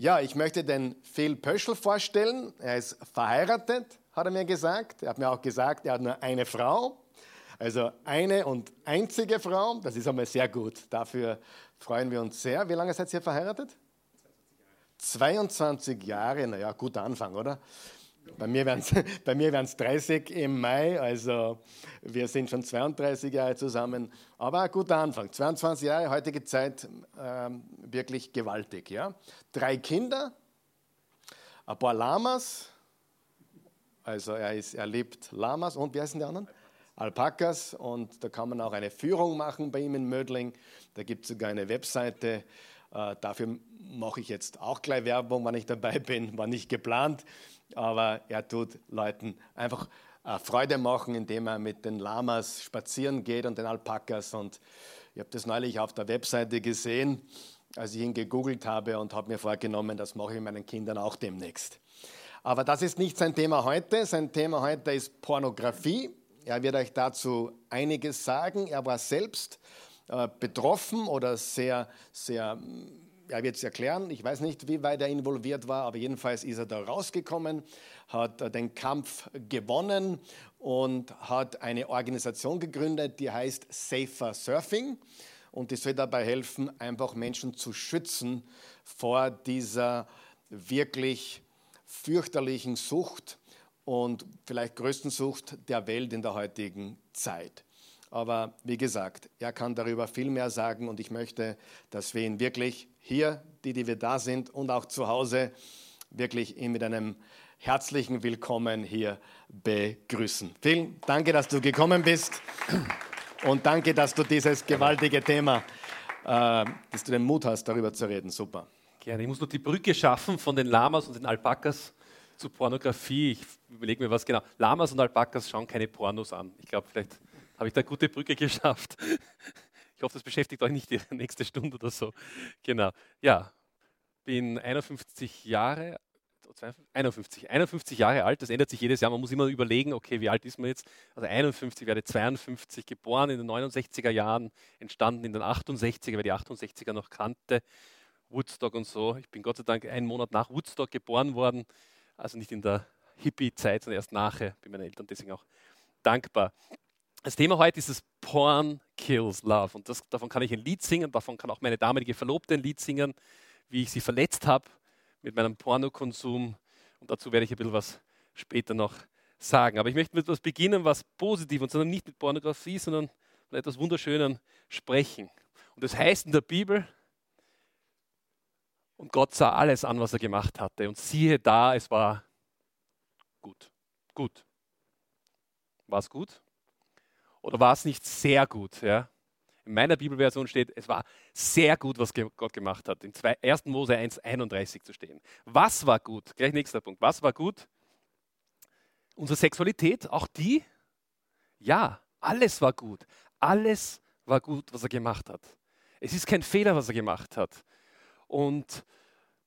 Ja, 0.00 0.20
ich 0.20 0.36
möchte 0.36 0.62
den 0.62 0.94
Phil 1.02 1.34
Pöschel 1.34 1.74
vorstellen. 1.74 2.52
Er 2.60 2.76
ist 2.76 2.96
verheiratet, 3.12 3.98
hat 4.12 4.26
er 4.26 4.30
mir 4.30 4.44
gesagt. 4.44 5.02
Er 5.02 5.08
hat 5.08 5.18
mir 5.18 5.28
auch 5.28 5.42
gesagt, 5.42 5.86
er 5.86 5.94
hat 5.94 6.00
nur 6.00 6.22
eine 6.22 6.46
Frau. 6.46 7.02
Also 7.58 7.90
eine 8.04 8.46
und 8.46 8.70
einzige 8.84 9.40
Frau. 9.40 9.80
Das 9.82 9.96
ist 9.96 10.06
einmal 10.06 10.26
sehr 10.26 10.48
gut. 10.48 10.82
Dafür 10.88 11.40
freuen 11.80 12.12
wir 12.12 12.20
uns 12.20 12.40
sehr. 12.40 12.68
Wie 12.68 12.74
lange 12.74 12.94
seid 12.94 13.12
ihr 13.12 13.20
verheiratet? 13.20 13.76
22 14.98 16.04
Jahre, 16.04 16.46
naja, 16.46 16.70
guter 16.70 17.02
Anfang, 17.02 17.34
oder? 17.34 17.58
Bei 18.36 18.46
mir 18.46 18.66
wären 18.66 19.64
es 19.64 19.76
30 19.76 20.30
im 20.30 20.60
Mai, 20.60 21.00
also 21.00 21.58
wir 22.02 22.28
sind 22.28 22.50
schon 22.50 22.62
32 22.62 23.32
Jahre 23.32 23.56
zusammen. 23.56 24.12
Aber 24.36 24.60
ein 24.60 24.70
guter 24.70 24.96
Anfang. 24.96 25.32
22 25.32 25.86
Jahre, 25.86 26.10
heutige 26.10 26.44
Zeit, 26.44 26.88
äh, 27.16 27.50
wirklich 27.78 28.32
gewaltig. 28.32 28.90
Ja? 28.90 29.14
Drei 29.52 29.76
Kinder, 29.76 30.32
ein 31.66 31.78
paar 31.78 31.94
Lamas, 31.94 32.70
also 34.04 34.32
er, 34.32 34.54
ist, 34.54 34.74
er 34.74 34.86
liebt 34.86 35.32
Lamas 35.32 35.76
und 35.76 35.94
wie 35.94 36.00
heißen 36.00 36.18
die 36.18 36.24
anderen? 36.24 36.48
Alpakas 36.96 37.74
und 37.74 38.24
da 38.24 38.28
kann 38.28 38.48
man 38.48 38.60
auch 38.60 38.72
eine 38.72 38.90
Führung 38.90 39.36
machen 39.36 39.70
bei 39.70 39.80
ihm 39.80 39.94
in 39.94 40.08
Mödling. 40.08 40.52
Da 40.94 41.02
gibt 41.02 41.24
es 41.24 41.28
sogar 41.28 41.50
eine 41.50 41.68
Webseite. 41.68 42.42
Äh, 42.90 43.16
dafür 43.20 43.58
mache 43.78 44.20
ich 44.20 44.28
jetzt 44.28 44.60
auch 44.60 44.82
gleich 44.82 45.04
Werbung, 45.04 45.44
wenn 45.44 45.54
ich 45.54 45.66
dabei 45.66 45.98
bin. 45.98 46.36
War 46.36 46.46
nicht 46.46 46.68
geplant 46.68 47.24
aber 47.74 48.22
er 48.28 48.46
tut 48.46 48.78
Leuten 48.88 49.36
einfach 49.54 49.88
äh, 50.24 50.38
Freude 50.38 50.78
machen, 50.78 51.14
indem 51.14 51.46
er 51.46 51.58
mit 51.58 51.84
den 51.84 51.98
Lamas 51.98 52.62
spazieren 52.62 53.24
geht 53.24 53.46
und 53.46 53.58
den 53.58 53.66
Alpakas. 53.66 54.34
Und 54.34 54.60
ich 55.14 55.20
habe 55.20 55.30
das 55.30 55.46
neulich 55.46 55.80
auf 55.80 55.92
der 55.92 56.08
Webseite 56.08 56.60
gesehen, 56.60 57.22
als 57.76 57.94
ich 57.94 58.02
ihn 58.02 58.14
gegoogelt 58.14 58.66
habe 58.66 58.98
und 58.98 59.14
habe 59.14 59.32
mir 59.32 59.38
vorgenommen, 59.38 59.96
das 59.96 60.14
mache 60.14 60.34
ich 60.34 60.40
meinen 60.40 60.66
Kindern 60.66 60.98
auch 60.98 61.16
demnächst. 61.16 61.80
Aber 62.42 62.64
das 62.64 62.82
ist 62.82 62.98
nicht 62.98 63.18
sein 63.18 63.34
Thema 63.34 63.64
heute. 63.64 64.06
Sein 64.06 64.32
Thema 64.32 64.60
heute 64.60 64.92
ist 64.92 65.20
Pornografie. 65.20 66.10
Er 66.44 66.62
wird 66.62 66.76
euch 66.76 66.92
dazu 66.92 67.52
einiges 67.68 68.24
sagen. 68.24 68.68
Er 68.68 68.86
war 68.86 68.98
selbst 68.98 69.58
äh, 70.08 70.28
betroffen 70.40 71.06
oder 71.08 71.36
sehr, 71.36 71.88
sehr 72.12 72.58
er 73.28 73.42
wird 73.42 73.56
es 73.56 73.64
erklären. 73.64 74.10
Ich 74.10 74.22
weiß 74.22 74.40
nicht, 74.40 74.68
wie 74.68 74.82
weit 74.82 75.02
er 75.02 75.08
involviert 75.08 75.68
war, 75.68 75.84
aber 75.84 75.96
jedenfalls 75.96 76.44
ist 76.44 76.58
er 76.58 76.66
da 76.66 76.80
rausgekommen, 76.80 77.62
hat 78.08 78.40
äh, 78.40 78.50
den 78.50 78.74
Kampf 78.74 79.28
gewonnen 79.48 80.18
und 80.58 81.14
hat 81.20 81.62
eine 81.62 81.88
Organisation 81.88 82.60
gegründet, 82.60 83.20
die 83.20 83.30
heißt 83.30 83.66
Safer 83.70 84.34
Surfing. 84.34 84.98
Und 85.50 85.70
die 85.70 85.76
soll 85.76 85.94
dabei 85.94 86.24
helfen, 86.24 86.70
einfach 86.78 87.14
Menschen 87.14 87.54
zu 87.54 87.72
schützen 87.72 88.44
vor 88.84 89.30
dieser 89.30 90.06
wirklich 90.50 91.42
fürchterlichen 91.84 92.76
Sucht 92.76 93.38
und 93.84 94.26
vielleicht 94.44 94.76
größten 94.76 95.10
Sucht 95.10 95.56
der 95.68 95.86
Welt 95.86 96.12
in 96.12 96.20
der 96.20 96.34
heutigen 96.34 96.98
Zeit. 97.12 97.64
Aber 98.10 98.54
wie 98.64 98.78
gesagt, 98.78 99.28
er 99.38 99.52
kann 99.52 99.74
darüber 99.74 100.08
viel 100.08 100.30
mehr 100.30 100.50
sagen 100.50 100.88
und 100.88 101.00
ich 101.00 101.10
möchte, 101.10 101.56
dass 101.90 102.14
wir 102.14 102.22
ihn 102.22 102.40
wirklich 102.40 102.88
hier, 102.98 103.42
die, 103.64 103.72
die 103.72 103.86
wir 103.86 103.96
da 103.96 104.18
sind 104.18 104.50
und 104.50 104.70
auch 104.70 104.86
zu 104.86 105.08
Hause, 105.08 105.52
wirklich 106.10 106.56
ihn 106.56 106.72
mit 106.72 106.82
einem 106.82 107.16
herzlichen 107.58 108.22
Willkommen 108.22 108.82
hier 108.82 109.18
begrüßen. 109.48 110.54
Vielen 110.62 111.00
Dank, 111.06 111.26
dass 111.26 111.48
du 111.48 111.60
gekommen 111.60 112.02
bist 112.02 112.40
und 113.44 113.66
danke, 113.66 113.92
dass 113.92 114.14
du 114.14 114.22
dieses 114.22 114.64
gewaltige 114.64 115.22
Thema, 115.22 115.64
äh, 116.24 116.64
dass 116.90 117.04
du 117.04 117.12
den 117.12 117.22
Mut 117.22 117.44
hast, 117.44 117.64
darüber 117.64 117.92
zu 117.92 118.08
reden. 118.08 118.30
Super. 118.30 118.68
Gerne. 119.00 119.22
Ich 119.22 119.28
muss 119.28 119.40
nur 119.40 119.48
die 119.48 119.58
Brücke 119.58 119.94
schaffen 119.94 120.38
von 120.38 120.56
den 120.56 120.66
Lamas 120.66 121.08
und 121.08 121.16
den 121.16 121.26
Alpakas 121.26 121.92
zu 122.36 122.48
Pornografie. 122.48 123.32
Ich 123.32 123.40
überlege 123.68 124.04
mir 124.04 124.10
was 124.10 124.24
genau. 124.24 124.40
Lamas 124.56 124.92
und 124.92 125.00
Alpakas 125.00 125.50
schauen 125.50 125.66
keine 125.66 125.88
Pornos 125.88 126.32
an. 126.32 126.52
Ich 126.58 126.68
glaube, 126.68 126.86
vielleicht 126.90 127.18
habe 127.58 127.68
ich 127.68 127.74
da 127.74 127.80
eine 127.80 127.88
gute 127.88 128.08
Brücke 128.08 128.34
geschafft. 128.36 128.96
Ich 129.96 130.02
hoffe, 130.02 130.14
das 130.14 130.22
beschäftigt 130.22 130.62
euch 130.62 130.72
nicht 130.72 130.90
die 130.90 131.00
nächste 131.10 131.44
Stunde 131.44 131.74
oder 131.74 131.90
so. 131.90 132.12
Genau. 132.62 132.90
Ja, 133.20 133.52
bin 134.24 134.58
51 134.58 135.44
Jahre, 135.44 135.98
51, 136.92 137.50
51 137.50 137.98
Jahre 137.98 138.24
alt, 138.24 138.42
das 138.42 138.50
ändert 138.50 138.70
sich 138.70 138.80
jedes 138.80 139.00
Jahr. 139.00 139.10
Man 139.10 139.20
muss 139.20 139.32
immer 139.32 139.46
überlegen, 139.46 139.92
okay, 139.92 140.20
wie 140.20 140.28
alt 140.28 140.44
ist 140.44 140.58
man 140.58 140.68
jetzt? 140.68 140.88
Also 141.14 141.28
51, 141.28 141.86
werde 141.86 142.02
52, 142.02 142.86
geboren 142.86 143.30
in 143.30 143.38
den 143.38 143.50
69er 143.50 144.10
Jahren, 144.10 144.50
entstanden 144.78 145.24
in 145.24 145.32
den 145.32 145.42
68er, 145.42 146.16
wer 146.16 146.22
die 146.22 146.32
68er 146.32 146.92
noch 146.92 147.10
kannte, 147.10 147.60
Woodstock 148.28 148.74
und 148.74 148.86
so. 148.86 149.16
Ich 149.16 149.28
bin 149.28 149.42
Gott 149.42 149.58
sei 149.58 149.62
Dank 149.62 149.84
einen 149.86 150.06
Monat 150.06 150.32
nach 150.32 150.50
Woodstock 150.50 150.90
geboren 150.90 151.34
worden, 151.34 151.64
also 152.16 152.38
nicht 152.38 152.52
in 152.52 152.62
der 152.62 152.86
Hippie-Zeit, 153.16 153.84
sondern 153.84 153.98
erst 153.98 154.12
nachher. 154.12 154.56
Bin 154.60 154.72
meinen 154.72 154.82
Eltern 154.82 155.06
deswegen 155.06 155.32
auch 155.32 155.44
dankbar. 156.02 156.52
Das 157.22 157.34
Thema 157.34 157.58
heute 157.58 157.80
ist 157.80 157.88
das 157.88 158.02
Porn 158.20 158.80
Kills 158.96 159.42
Love. 159.42 159.76
Und 159.76 159.88
das, 159.88 160.02
davon 160.08 160.28
kann 160.28 160.42
ich 160.42 160.52
ein 160.52 160.60
Lied 160.60 160.82
singen, 160.82 161.10
davon 161.10 161.36
kann 161.36 161.50
auch 161.50 161.60
meine 161.60 161.76
damalige 161.76 162.14
Verlobte 162.14 162.54
ein 162.54 162.62
Lied 162.62 162.78
singen, 162.78 163.12
wie 163.68 163.82
ich 163.82 163.90
sie 163.90 164.00
verletzt 164.00 164.46
habe 164.46 164.68
mit 165.22 165.34
meinem 165.34 165.56
Pornokonsum. 165.56 166.54
Und 167.00 167.10
dazu 167.10 167.32
werde 167.32 167.44
ich 167.44 167.50
ein 167.50 167.56
bisschen 167.56 167.72
was 167.72 168.00
später 168.34 168.72
noch 168.72 168.94
sagen. 169.38 169.78
Aber 169.78 169.88
ich 169.88 169.96
möchte 169.96 170.14
mit 170.14 170.26
etwas 170.26 170.40
beginnen, 170.40 170.84
was 170.84 171.02
positiv 171.16 171.62
und 171.62 171.70
sondern 171.72 171.90
nicht 171.90 172.06
mit 172.06 172.18
Pornografie, 172.18 172.78
sondern 172.78 173.10
mit 173.50 173.58
etwas 173.58 173.78
Wunderschönen 173.78 174.38
sprechen. 174.68 175.28
Und 175.74 175.82
das 175.82 175.96
heißt 175.96 176.26
in 176.26 176.32
der 176.32 176.40
Bibel, 176.40 176.86
und 178.96 179.12
Gott 179.12 179.34
sah 179.34 179.52
alles 179.52 179.84
an, 179.84 180.00
was 180.00 180.12
er 180.12 180.18
gemacht 180.18 180.60
hatte. 180.60 180.88
Und 180.88 180.96
siehe 180.98 181.38
da, 181.38 181.74
es 181.74 181.90
war 181.90 182.24
gut. 183.40 183.70
Gut. 184.14 184.44
War 185.86 186.00
es 186.00 186.10
gut? 186.10 186.40
Oder 187.48 187.60
war 187.60 187.72
es 187.72 187.86
nicht 187.86 188.04
sehr 188.04 188.46
gut? 188.46 188.82
Ja? 188.82 189.08
In 189.64 189.72
meiner 189.72 189.96
Bibelversion 189.96 190.46
steht, 190.46 190.70
es 190.76 190.86
war 190.86 191.02
sehr 191.32 191.78
gut, 191.78 191.98
was 191.98 192.12
Gott 192.12 192.52
gemacht 192.52 192.86
hat. 192.90 193.02
In 193.04 193.12
1. 193.42 193.64
Mose 193.64 193.96
1,31 193.96 194.82
zu 194.82 194.92
stehen. 194.92 195.18
Was 195.46 195.86
war 195.86 195.98
gut? 195.98 196.36
Gleich 196.36 196.52
nächster 196.52 196.82
Punkt. 196.82 197.00
Was 197.00 197.22
war 197.22 197.32
gut? 197.32 197.66
Unsere 199.16 199.38
Sexualität, 199.38 200.10
auch 200.10 200.26
die? 200.26 200.62
Ja, 201.58 202.02
alles 202.20 202.60
war 202.60 202.74
gut. 202.74 203.06
Alles 203.40 204.02
war 204.26 204.42
gut, 204.42 204.70
was 204.70 204.82
er 204.82 204.90
gemacht 204.90 205.30
hat. 205.30 205.40
Es 206.00 206.12
ist 206.12 206.26
kein 206.26 206.42
Fehler, 206.42 206.76
was 206.76 206.88
er 206.88 206.94
gemacht 206.94 207.38
hat. 207.38 207.64
Und 208.26 208.84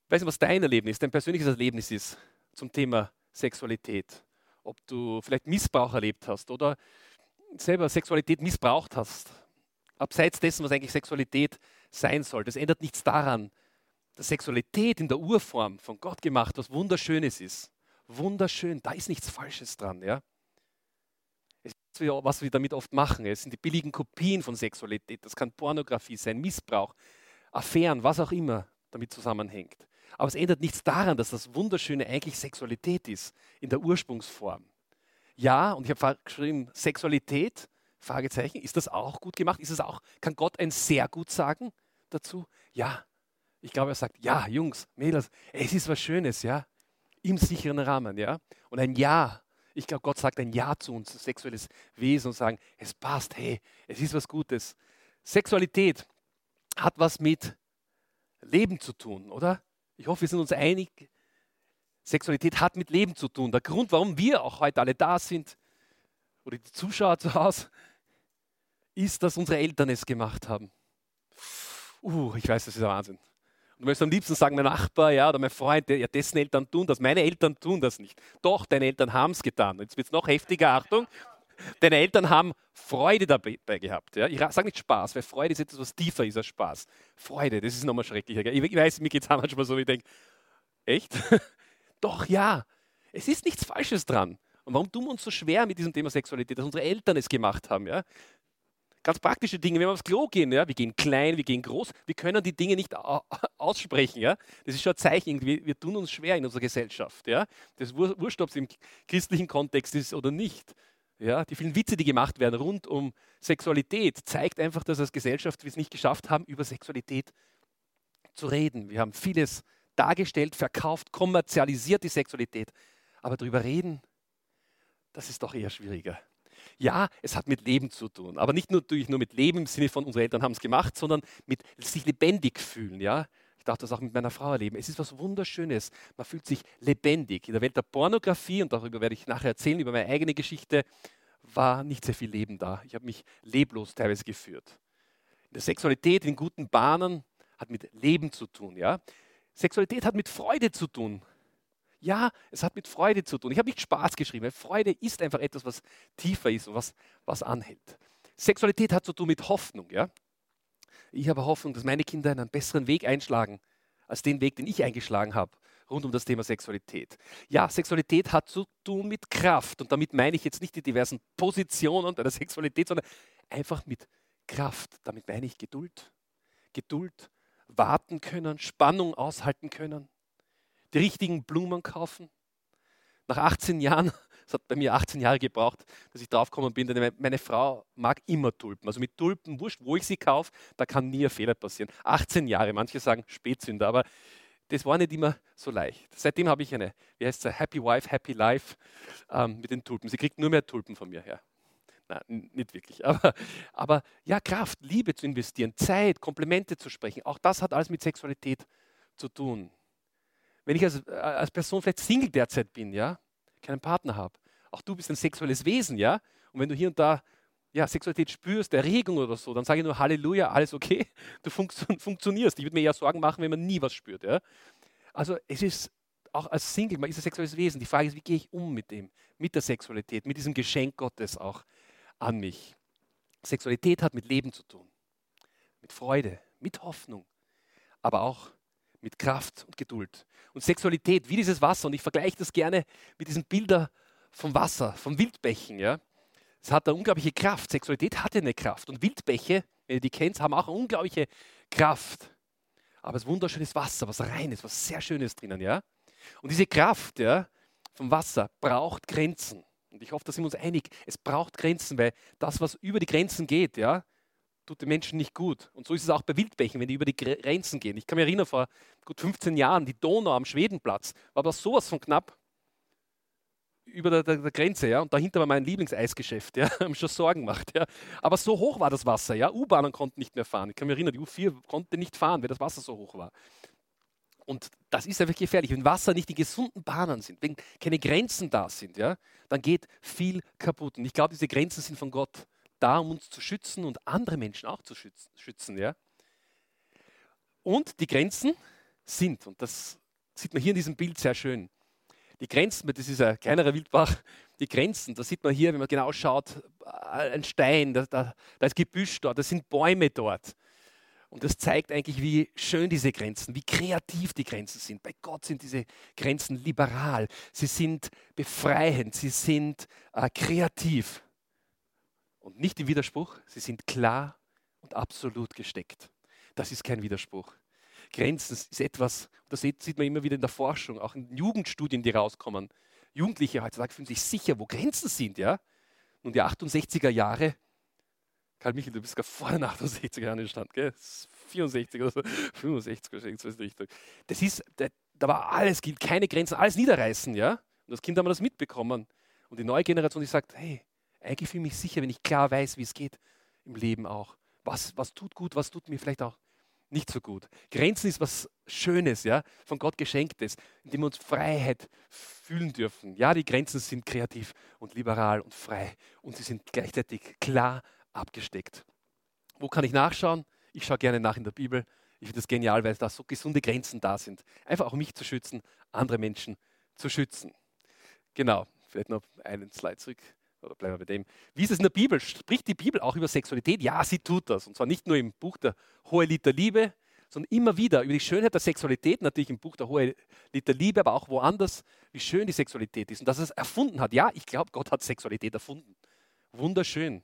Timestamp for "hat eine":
246.72-246.96, 248.24-248.54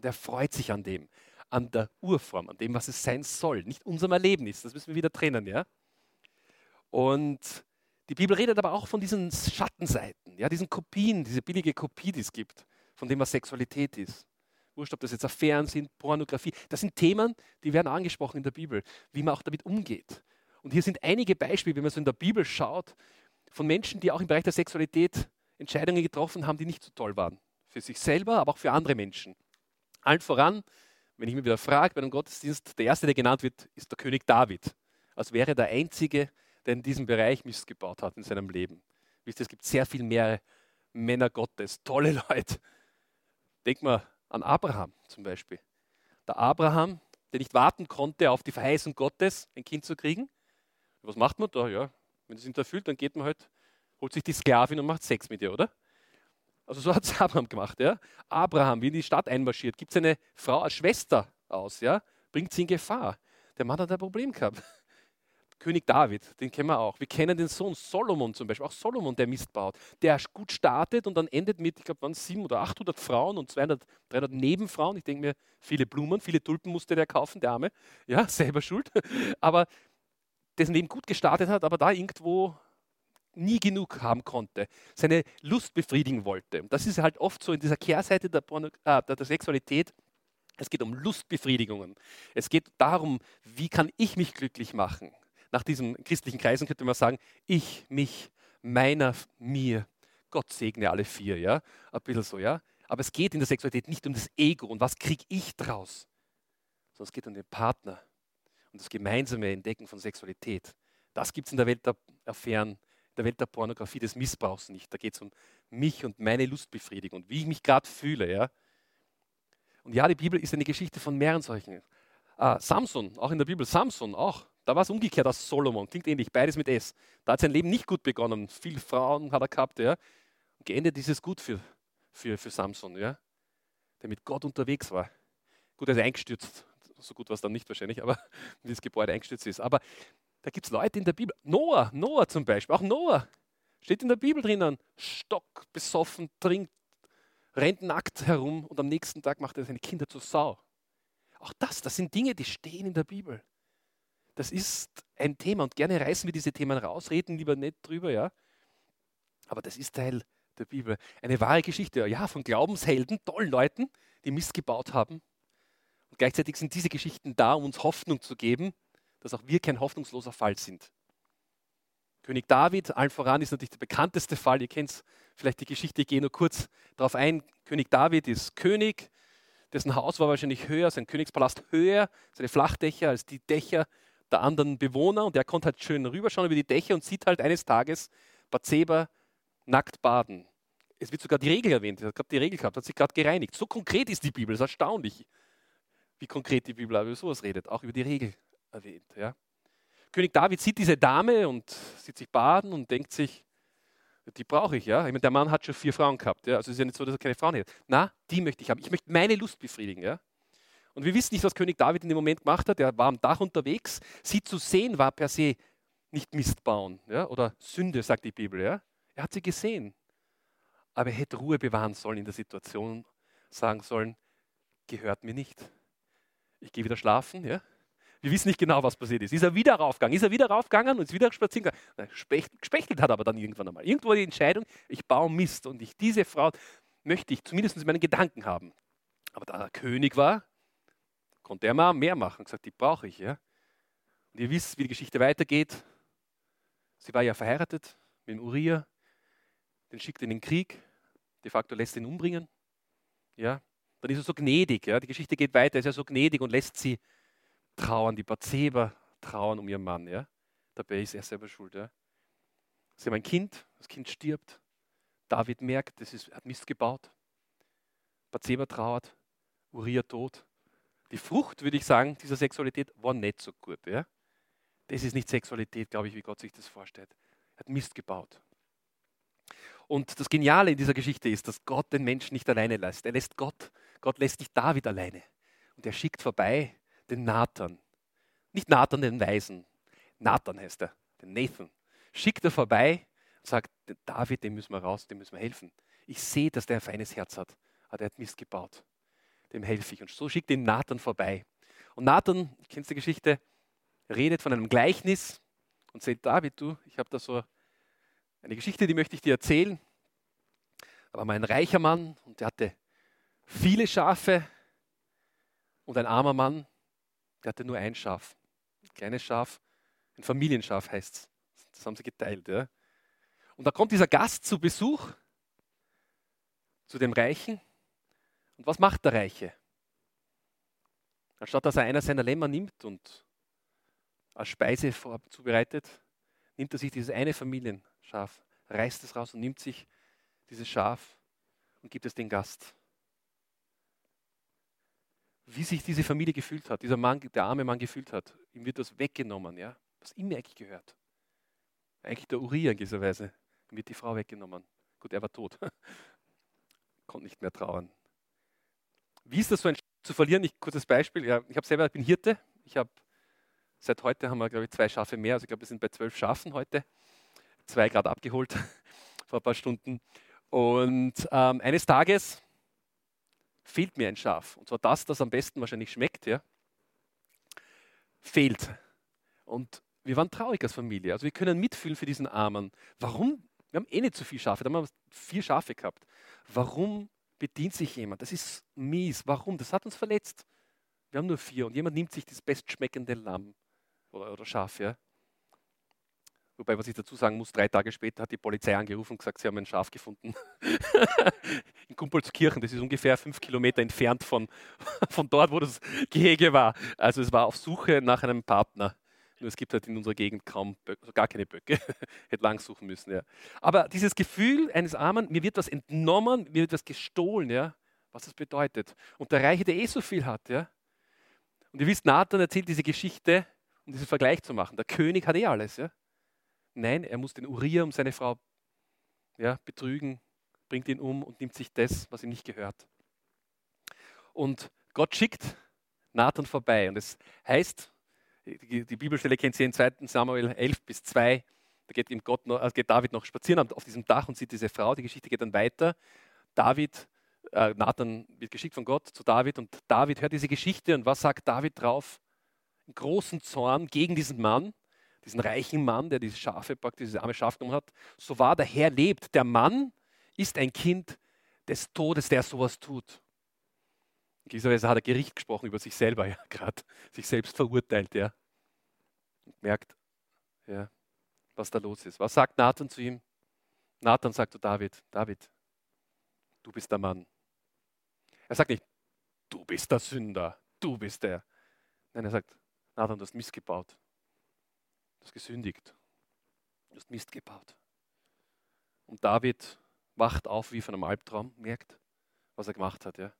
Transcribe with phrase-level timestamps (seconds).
[0.00, 1.10] Und er freut sich an dem,
[1.50, 4.62] an der Urform, an dem, was es sein soll, nicht unserem Erlebnis.
[4.62, 5.66] Das müssen wir wieder trennen, ja.
[6.88, 7.38] Und
[8.08, 12.20] die Bibel redet aber auch von diesen Schattenseiten, ja, diesen Kopien, diese billige Kopie, die
[12.20, 12.64] es gibt,
[12.94, 14.26] von dem, was Sexualität ist.
[14.74, 16.54] Wurscht, ob das jetzt Affären sind, Pornografie.
[16.70, 20.22] Das sind Themen, die werden angesprochen in der Bibel, wie man auch damit umgeht.
[20.62, 22.94] Und hier sind einige Beispiele, wenn man so in der Bibel schaut,
[23.50, 25.28] von Menschen, die auch im Bereich der Sexualität
[25.58, 27.38] Entscheidungen getroffen haben, die nicht so toll waren.
[27.68, 29.36] Für sich selber, aber auch für andere Menschen.
[30.02, 30.62] Allen voran,
[31.16, 33.96] wenn ich mich wieder frage bei einem Gottesdienst, der erste, der genannt wird, ist der
[33.96, 34.74] König David.
[35.14, 36.30] Als wäre der einzige,
[36.64, 38.82] der in diesem Bereich Mist gebaut hat in seinem Leben.
[39.24, 40.40] Wisst ihr, es gibt sehr viel mehr
[40.92, 42.56] Männer Gottes, tolle Leute.
[43.66, 45.60] Denk mal an Abraham zum Beispiel.
[46.26, 47.00] Der Abraham,
[47.32, 50.30] der nicht warten konnte auf die Verheißung Gottes, ein Kind zu kriegen.
[51.02, 51.68] Was macht man da?
[51.68, 51.90] Ja,
[52.28, 53.50] wenn es ihn erfüllt, dann geht man halt,
[54.00, 55.70] holt sich die Sklavin und macht Sex mit ihr, oder?
[56.70, 57.80] Also so hat es Abraham gemacht.
[57.80, 57.98] Ja?
[58.28, 62.00] Abraham, wie in die Stadt einmarschiert, gibt seine Frau als Schwester aus, ja?
[62.30, 63.18] bringt sie in Gefahr.
[63.58, 64.62] Der Mann hat ein Problem gehabt.
[65.58, 67.00] König David, den kennen wir auch.
[67.00, 71.08] Wir kennen den Sohn Solomon zum Beispiel, auch Solomon, der Mist baut, der gut startet
[71.08, 74.96] und dann endet mit, ich glaube, waren 700 oder 800 Frauen und 200, 300 Nebenfrauen.
[74.96, 77.72] Ich denke mir, viele Blumen, viele Tulpen musste der kaufen, der Arme.
[78.06, 78.90] Ja, selber schuld.
[79.40, 79.66] Aber
[80.56, 82.54] dessen Leben gut gestartet hat, aber da irgendwo
[83.40, 86.62] nie genug haben konnte, seine Lust befriedigen wollte.
[86.64, 89.92] Das ist halt oft so in dieser Kehrseite der, Porno, äh, der Sexualität.
[90.56, 91.94] Es geht um Lustbefriedigungen.
[92.34, 95.10] Es geht darum, wie kann ich mich glücklich machen
[95.52, 98.30] nach diesen christlichen Kreisen könnte man sagen, ich, mich,
[98.62, 99.86] meiner, mir.
[100.30, 101.60] Gott segne alle vier, ja.
[101.92, 102.62] Ein bisschen so, ja.
[102.88, 106.08] Aber es geht in der Sexualität nicht um das Ego und was kriege ich draus,
[106.92, 108.00] sondern es geht um den Partner
[108.72, 110.74] und das gemeinsame Entdecken von Sexualität.
[111.14, 112.78] Das gibt es in der Welt der Affären,
[113.10, 114.92] in der Welt der Pornografie, des Missbrauchs nicht.
[114.92, 115.30] Da geht es um
[115.70, 118.50] mich und meine Lustbefriedigung und wie ich mich gerade fühle, ja.
[119.82, 121.82] Und ja, die Bibel ist eine Geschichte von mehreren solchen.
[122.36, 124.46] Ah, Samson, auch in der Bibel, Samson auch.
[124.64, 126.94] Da war es umgekehrt als Solomon, klingt ähnlich, beides mit S.
[127.24, 128.48] Da hat sein Leben nicht gut begonnen.
[128.48, 129.96] Viele Frauen hat er gehabt, ja.
[130.58, 131.60] Und geendet ist es gut für,
[132.12, 133.18] für, für Samson, ja.
[134.02, 135.10] Der mit Gott unterwegs war.
[135.76, 136.64] Gut, er ist eingestürzt.
[136.98, 138.18] So gut war es dann nicht wahrscheinlich, aber
[138.62, 139.60] wie das Gebäude eingestürzt ist.
[139.60, 139.80] Aber
[140.42, 141.34] da gibt es Leute in der Bibel.
[141.42, 143.28] Noah, Noah zum Beispiel, auch Noah.
[143.82, 144.78] Steht in der Bibel drinnen.
[144.96, 146.72] Stock besoffen, trinkt,
[147.56, 150.58] rennt nackt herum und am nächsten Tag macht er seine Kinder zur Sau.
[151.38, 153.42] Auch das, das sind Dinge, die stehen in der Bibel.
[154.34, 158.10] Das ist ein Thema und gerne reißen wir diese Themen raus, reden lieber nicht drüber,
[158.10, 158.30] ja.
[159.46, 160.22] Aber das ist Teil
[160.58, 160.96] der Bibel.
[161.22, 163.90] Eine wahre Geschichte, ja, von Glaubenshelden, tollen Leuten,
[164.24, 165.22] die Mist gebaut haben.
[166.10, 168.72] Und gleichzeitig sind diese Geschichten da, um uns Hoffnung zu geben,
[169.20, 170.90] dass auch wir kein hoffnungsloser Fall sind.
[172.22, 174.60] König David, allen voran, ist natürlich der bekannteste Fall.
[174.60, 175.04] Ihr kennt
[175.36, 177.42] vielleicht die Geschichte, ich gehe nur kurz darauf ein.
[177.64, 179.10] König David ist König,
[179.72, 183.86] dessen Haus war wahrscheinlich höher, sein Königspalast höher, seine Flachdächer als die Dächer
[184.30, 187.40] der anderen Bewohner und der konnte halt schön rüberschauen über die Dächer und sieht halt
[187.40, 188.10] eines Tages
[188.50, 189.08] Bathseba
[189.66, 190.46] nackt baden.
[190.98, 193.14] Es wird sogar die Regel erwähnt, er hat gerade die Regel gehabt, hat sich gerade
[193.14, 193.54] gereinigt.
[193.54, 195.26] So konkret ist die Bibel, das ist erstaunlich,
[196.18, 198.34] wie konkret die Bibel über sowas redet, auch über die Regel
[198.70, 199.06] erwähnt.
[199.16, 199.34] Ja.
[200.12, 203.44] König David sieht diese Dame und sieht sich baden und denkt sich,
[204.36, 205.00] die brauche ich, ja.
[205.06, 206.56] Ich meine, der Mann hat schon vier Frauen gehabt, ja.
[206.56, 207.72] Also es ist ja nicht so, dass er keine Frauen hat.
[207.86, 208.80] Na, die möchte ich haben.
[208.80, 210.20] Ich möchte meine Lust befriedigen, ja.
[210.94, 212.80] Und wir wissen nicht, was König David in dem Moment gemacht hat.
[212.80, 214.00] Er war am Dach unterwegs.
[214.22, 215.56] Sie zu sehen war per se
[216.10, 217.26] nicht Mist bauen ja?
[217.28, 218.60] oder Sünde, sagt die Bibel.
[218.60, 218.82] Ja?
[219.14, 219.94] Er hat sie gesehen.
[220.94, 223.06] Aber er hätte Ruhe bewahren sollen in der Situation,
[223.48, 224.16] sagen sollen,
[224.88, 225.70] gehört mir nicht.
[226.58, 227.44] Ich gehe wieder schlafen.
[227.44, 227.62] Ja?
[228.22, 229.32] Wir wissen nicht genau, was passiert ist.
[229.32, 230.14] Ist er wieder raufgegangen?
[230.14, 232.10] Ist er wieder raufgegangen und ist wieder spazieren gegangen?
[232.60, 233.86] Gespechtelt hat aber dann irgendwann einmal.
[233.86, 236.50] Irgendwo die Entscheidung, ich baue Mist und ich diese Frau
[237.02, 238.74] möchte ich zumindest in meinen Gedanken haben.
[239.32, 240.44] Aber da er König war,
[241.42, 242.44] konnte er mal mehr machen.
[242.44, 243.18] Gesagt, die brauche ich.
[243.18, 243.38] Ja?
[244.32, 245.82] Und ihr wisst, wie die Geschichte weitergeht.
[246.98, 247.96] Sie war ja verheiratet
[248.26, 248.86] mit dem Uriah,
[249.90, 250.78] den schickt in den Krieg,
[251.42, 252.46] de facto lässt ihn umbringen.
[253.36, 253.62] Ja?
[254.02, 254.86] Dann ist er so gnädig.
[254.86, 255.00] Ja?
[255.00, 256.98] Die Geschichte geht weiter, er ist ja so gnädig und lässt sie
[257.80, 260.06] trauern, die Bathseba trauern um ihren Mann.
[260.06, 260.28] Ja?
[260.74, 261.74] Dabei ist er selber schuld.
[261.74, 261.90] Ja?
[262.96, 264.60] Sie haben ein Kind, das Kind stirbt.
[265.28, 267.10] David merkt, das ist, er hat Mist gebaut.
[268.30, 269.16] Bathseba trauert,
[269.72, 270.44] Uriah tot.
[271.10, 273.84] Die Frucht, würde ich sagen, dieser Sexualität war nicht so gut.
[273.86, 274.06] Ja?
[274.88, 277.14] Das ist nicht Sexualität, glaube ich, wie Gott sich das vorstellt.
[277.56, 278.40] Er hat Mist gebaut.
[279.88, 283.06] Und das Geniale in dieser Geschichte ist, dass Gott den Menschen nicht alleine lässt.
[283.06, 285.22] Er lässt Gott, Gott lässt nicht David alleine.
[285.76, 286.79] Und er schickt vorbei
[287.10, 287.78] den Nathan.
[288.52, 289.66] nicht Nathan den Weisen,
[290.18, 291.70] Nathan heißt er, den Nathan,
[292.12, 293.06] schickt er vorbei
[293.38, 293.70] und sagt,
[294.04, 295.72] David, dem müssen wir raus, dem müssen wir helfen.
[296.06, 297.56] Ich sehe, dass der ein feines Herz hat,
[297.88, 298.84] aber er hat Mist gebaut.
[299.52, 300.02] Dem helfe ich.
[300.02, 301.44] Und so schickt ihn Nathan vorbei.
[301.94, 303.40] Und Nathan, kennst du die Geschichte,
[304.08, 305.40] redet von einem Gleichnis
[305.92, 307.42] und sagt, David, du, ich habe da so
[308.42, 309.78] eine Geschichte, die möchte ich dir erzählen.
[311.12, 312.74] Da war mal ein reicher Mann und der hatte
[313.44, 314.46] viele Schafe
[315.84, 316.66] und ein armer Mann,
[317.42, 318.36] der hatte nur ein Schaf.
[318.82, 319.60] Ein kleines Schaf,
[320.16, 321.28] ein Familienschaf heißt es.
[321.72, 322.46] Das haben sie geteilt.
[322.48, 322.68] Ja.
[323.56, 325.12] Und da kommt dieser Gast zu Besuch
[326.86, 327.60] zu dem Reichen.
[328.56, 329.54] Und was macht der Reiche?
[331.38, 333.24] Anstatt dass er einer seiner Lämmer nimmt und
[334.34, 334.92] als Speise
[335.30, 335.88] zubereitet,
[336.56, 339.86] nimmt er sich dieses eine Familienschaf, reißt es raus und nimmt sich
[340.50, 341.16] dieses Schaf
[341.82, 342.74] und gibt es den Gast.
[345.52, 348.78] Wie sich diese Familie gefühlt hat, dieser Mann, der arme Mann gefühlt hat, ihm wird
[348.78, 350.94] das weggenommen, ja, was ihm eigentlich gehört.
[352.02, 353.32] Eigentlich der Uriah in dieser Weise,
[353.70, 354.64] ihm wird die Frau weggenommen.
[355.00, 355.58] Gut, er war tot,
[357.06, 357.90] konnte nicht mehr trauern.
[359.24, 360.44] Wie ist das so ein Schaf zu verlieren?
[360.44, 362.90] Ich, kurzes Beispiel, ja, ich habe selber, ich bin Hirte, ich habe
[363.82, 365.34] Seit heute haben wir, glaube ich, zwei Schafe mehr.
[365.34, 366.84] Also ich glaube, wir sind bei zwölf Schafen heute.
[367.66, 368.54] Zwei gerade abgeholt
[369.26, 370.02] vor ein paar Stunden.
[370.50, 372.42] Und ähm, eines Tages
[373.70, 374.56] fehlt mir ein Schaf.
[374.56, 376.26] Und zwar das, das am besten wahrscheinlich schmeckt.
[376.26, 376.42] Ja,
[378.20, 378.68] fehlt.
[379.44, 381.12] Und wir waren traurig als Familie.
[381.12, 382.70] Also wir können mitfühlen für diesen Armen.
[382.98, 383.42] Warum?
[383.70, 384.64] Wir haben eh nicht so viele Schafe.
[384.64, 386.04] Da haben wir vier Schafe gehabt.
[386.48, 387.08] Warum
[387.38, 388.22] bedient sich jemand?
[388.22, 389.26] Das ist mies.
[389.26, 389.58] Warum?
[389.58, 390.44] Das hat uns verletzt.
[391.10, 393.54] Wir haben nur vier und jemand nimmt sich das bestschmeckende Lamm
[394.12, 394.78] oder, oder Schaf.
[394.78, 394.96] Ja?
[396.60, 399.38] Wobei, was ich dazu sagen muss, drei Tage später hat die Polizei angerufen und gesagt,
[399.38, 400.34] sie haben ein Schaf gefunden.
[401.88, 404.46] In Kumpelskirchen, das ist ungefähr fünf Kilometer entfernt von,
[405.08, 406.74] von dort, wo das Gehege war.
[406.98, 408.94] Also es war auf Suche nach einem Partner.
[409.38, 411.80] Nur es gibt halt in unserer Gegend kaum Böcke, also gar keine Böcke.
[412.28, 413.22] Hätte lang suchen müssen, ja.
[413.62, 417.74] Aber dieses Gefühl eines Armen, mir wird was entnommen, mir wird was gestohlen, ja,
[418.12, 418.94] was das bedeutet.
[419.16, 420.68] Und der Reiche, der eh so viel hat, ja.
[421.72, 423.46] Und ihr wisst, Nathan erzählt diese Geschichte
[423.90, 424.76] um diesen Vergleich zu machen.
[424.76, 425.76] Der König hat eh alles.
[425.76, 425.90] Ja?
[426.74, 428.38] Nein, er muss den Uriah um seine Frau
[429.38, 430.20] ja, betrügen,
[430.68, 432.88] bringt ihn um und nimmt sich das, was ihm nicht gehört.
[434.32, 435.56] Und Gott schickt
[436.12, 436.88] Nathan vorbei.
[436.88, 437.92] Und es heißt,
[438.46, 440.06] die, Bibelstelle kennt ihr in 2.
[440.06, 441.44] Samuel 11 bis 2.
[441.86, 444.52] Da geht, ihm Gott noch, also geht David noch spazieren auf diesem Dach und sieht
[444.52, 444.94] diese Frau.
[444.94, 445.96] Die Geschichte geht dann weiter.
[446.54, 447.08] David,
[447.52, 451.20] äh, Nathan wird geschickt von Gott zu David und David hört diese Geschichte und was
[451.20, 452.20] sagt David drauf?
[452.94, 454.72] großen Zorn gegen diesen Mann,
[455.24, 457.92] diesen reichen Mann, der diese Schafe praktisch, dieses arme Schaf genommen hat.
[458.16, 459.34] So wahr der Herr lebt.
[459.34, 459.92] Der Mann
[460.36, 461.18] ist ein Kind
[461.68, 463.20] des Todes, der sowas tut.
[464.44, 468.14] In gewisser Weise hat er Gericht gesprochen über sich selber, ja, gerade sich selbst verurteilt,
[468.14, 468.32] ja.
[469.44, 469.96] Und merkt,
[470.66, 470.90] ja,
[471.54, 472.18] was da los ist.
[472.18, 473.20] Was sagt Nathan zu ihm?
[474.00, 475.50] Nathan sagt zu David, David,
[476.62, 477.26] du bist der Mann.
[478.48, 478.82] Er sagt nicht,
[479.48, 481.44] du bist der Sünder, du bist der.
[482.14, 482.56] Nein, er sagt,
[482.96, 483.96] Nathan, du hast Mist gebaut.
[485.20, 485.94] Du hast gesündigt.
[486.90, 487.76] Du hast Mist gebaut.
[489.06, 489.78] Und David
[490.16, 491.98] wacht auf wie von einem Albtraum, merkt,
[492.56, 493.18] was er gemacht hat.
[493.18, 493.32] Ja.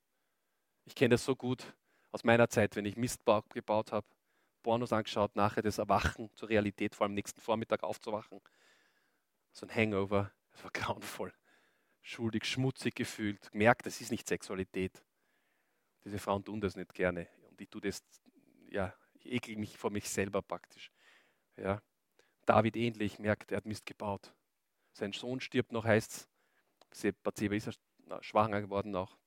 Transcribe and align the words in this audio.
Ich 0.85 0.95
kenne 0.95 1.15
das 1.15 1.25
so 1.25 1.35
gut 1.35 1.75
aus 2.11 2.23
meiner 2.23 2.49
Zeit, 2.49 2.75
wenn 2.75 2.85
ich 2.85 2.97
Mist 2.97 3.23
gebaut 3.53 3.91
habe, 3.91 4.07
Pornos 4.63 4.93
angeschaut, 4.93 5.35
nachher 5.35 5.61
das 5.61 5.77
Erwachen 5.77 6.29
zur 6.35 6.49
Realität, 6.49 6.95
vor 6.95 7.05
allem 7.05 7.13
nächsten 7.13 7.41
Vormittag 7.41 7.83
aufzuwachen. 7.83 8.41
So 9.51 9.65
ein 9.65 9.75
Hangover, 9.75 10.31
das 10.51 10.63
war 10.63 10.71
grauenvoll. 10.73 11.33
Schuldig, 12.01 12.45
schmutzig 12.45 12.95
gefühlt, 12.95 13.51
gemerkt, 13.51 13.85
das 13.85 14.01
ist 14.01 14.11
nicht 14.11 14.27
Sexualität. 14.27 15.03
Diese 16.03 16.19
Frauen 16.19 16.43
tun 16.43 16.61
das 16.61 16.75
nicht 16.75 16.93
gerne. 16.93 17.27
Und 17.49 17.61
ich 17.61 17.69
tue 17.69 17.81
das 17.81 18.03
ja, 18.71 18.93
ich 19.13 19.31
ekel 19.31 19.55
mich 19.57 19.77
vor 19.77 19.91
mich 19.91 20.09
selber 20.09 20.41
praktisch. 20.41 20.91
Ja. 21.57 21.81
David 22.45 22.75
ähnlich 22.75 23.19
merkt, 23.19 23.51
er 23.51 23.57
hat 23.57 23.65
Mist 23.65 23.85
gebaut. 23.85 24.33
Sein 24.93 25.13
Sohn 25.13 25.39
stirbt 25.39 25.71
noch, 25.71 25.85
heißt 25.85 26.27
es. 26.91 27.13
Bathseba 27.23 27.55
ist 27.55 27.79
schwanger 28.21 28.61
geworden 28.61 28.95
auch. 28.95 29.17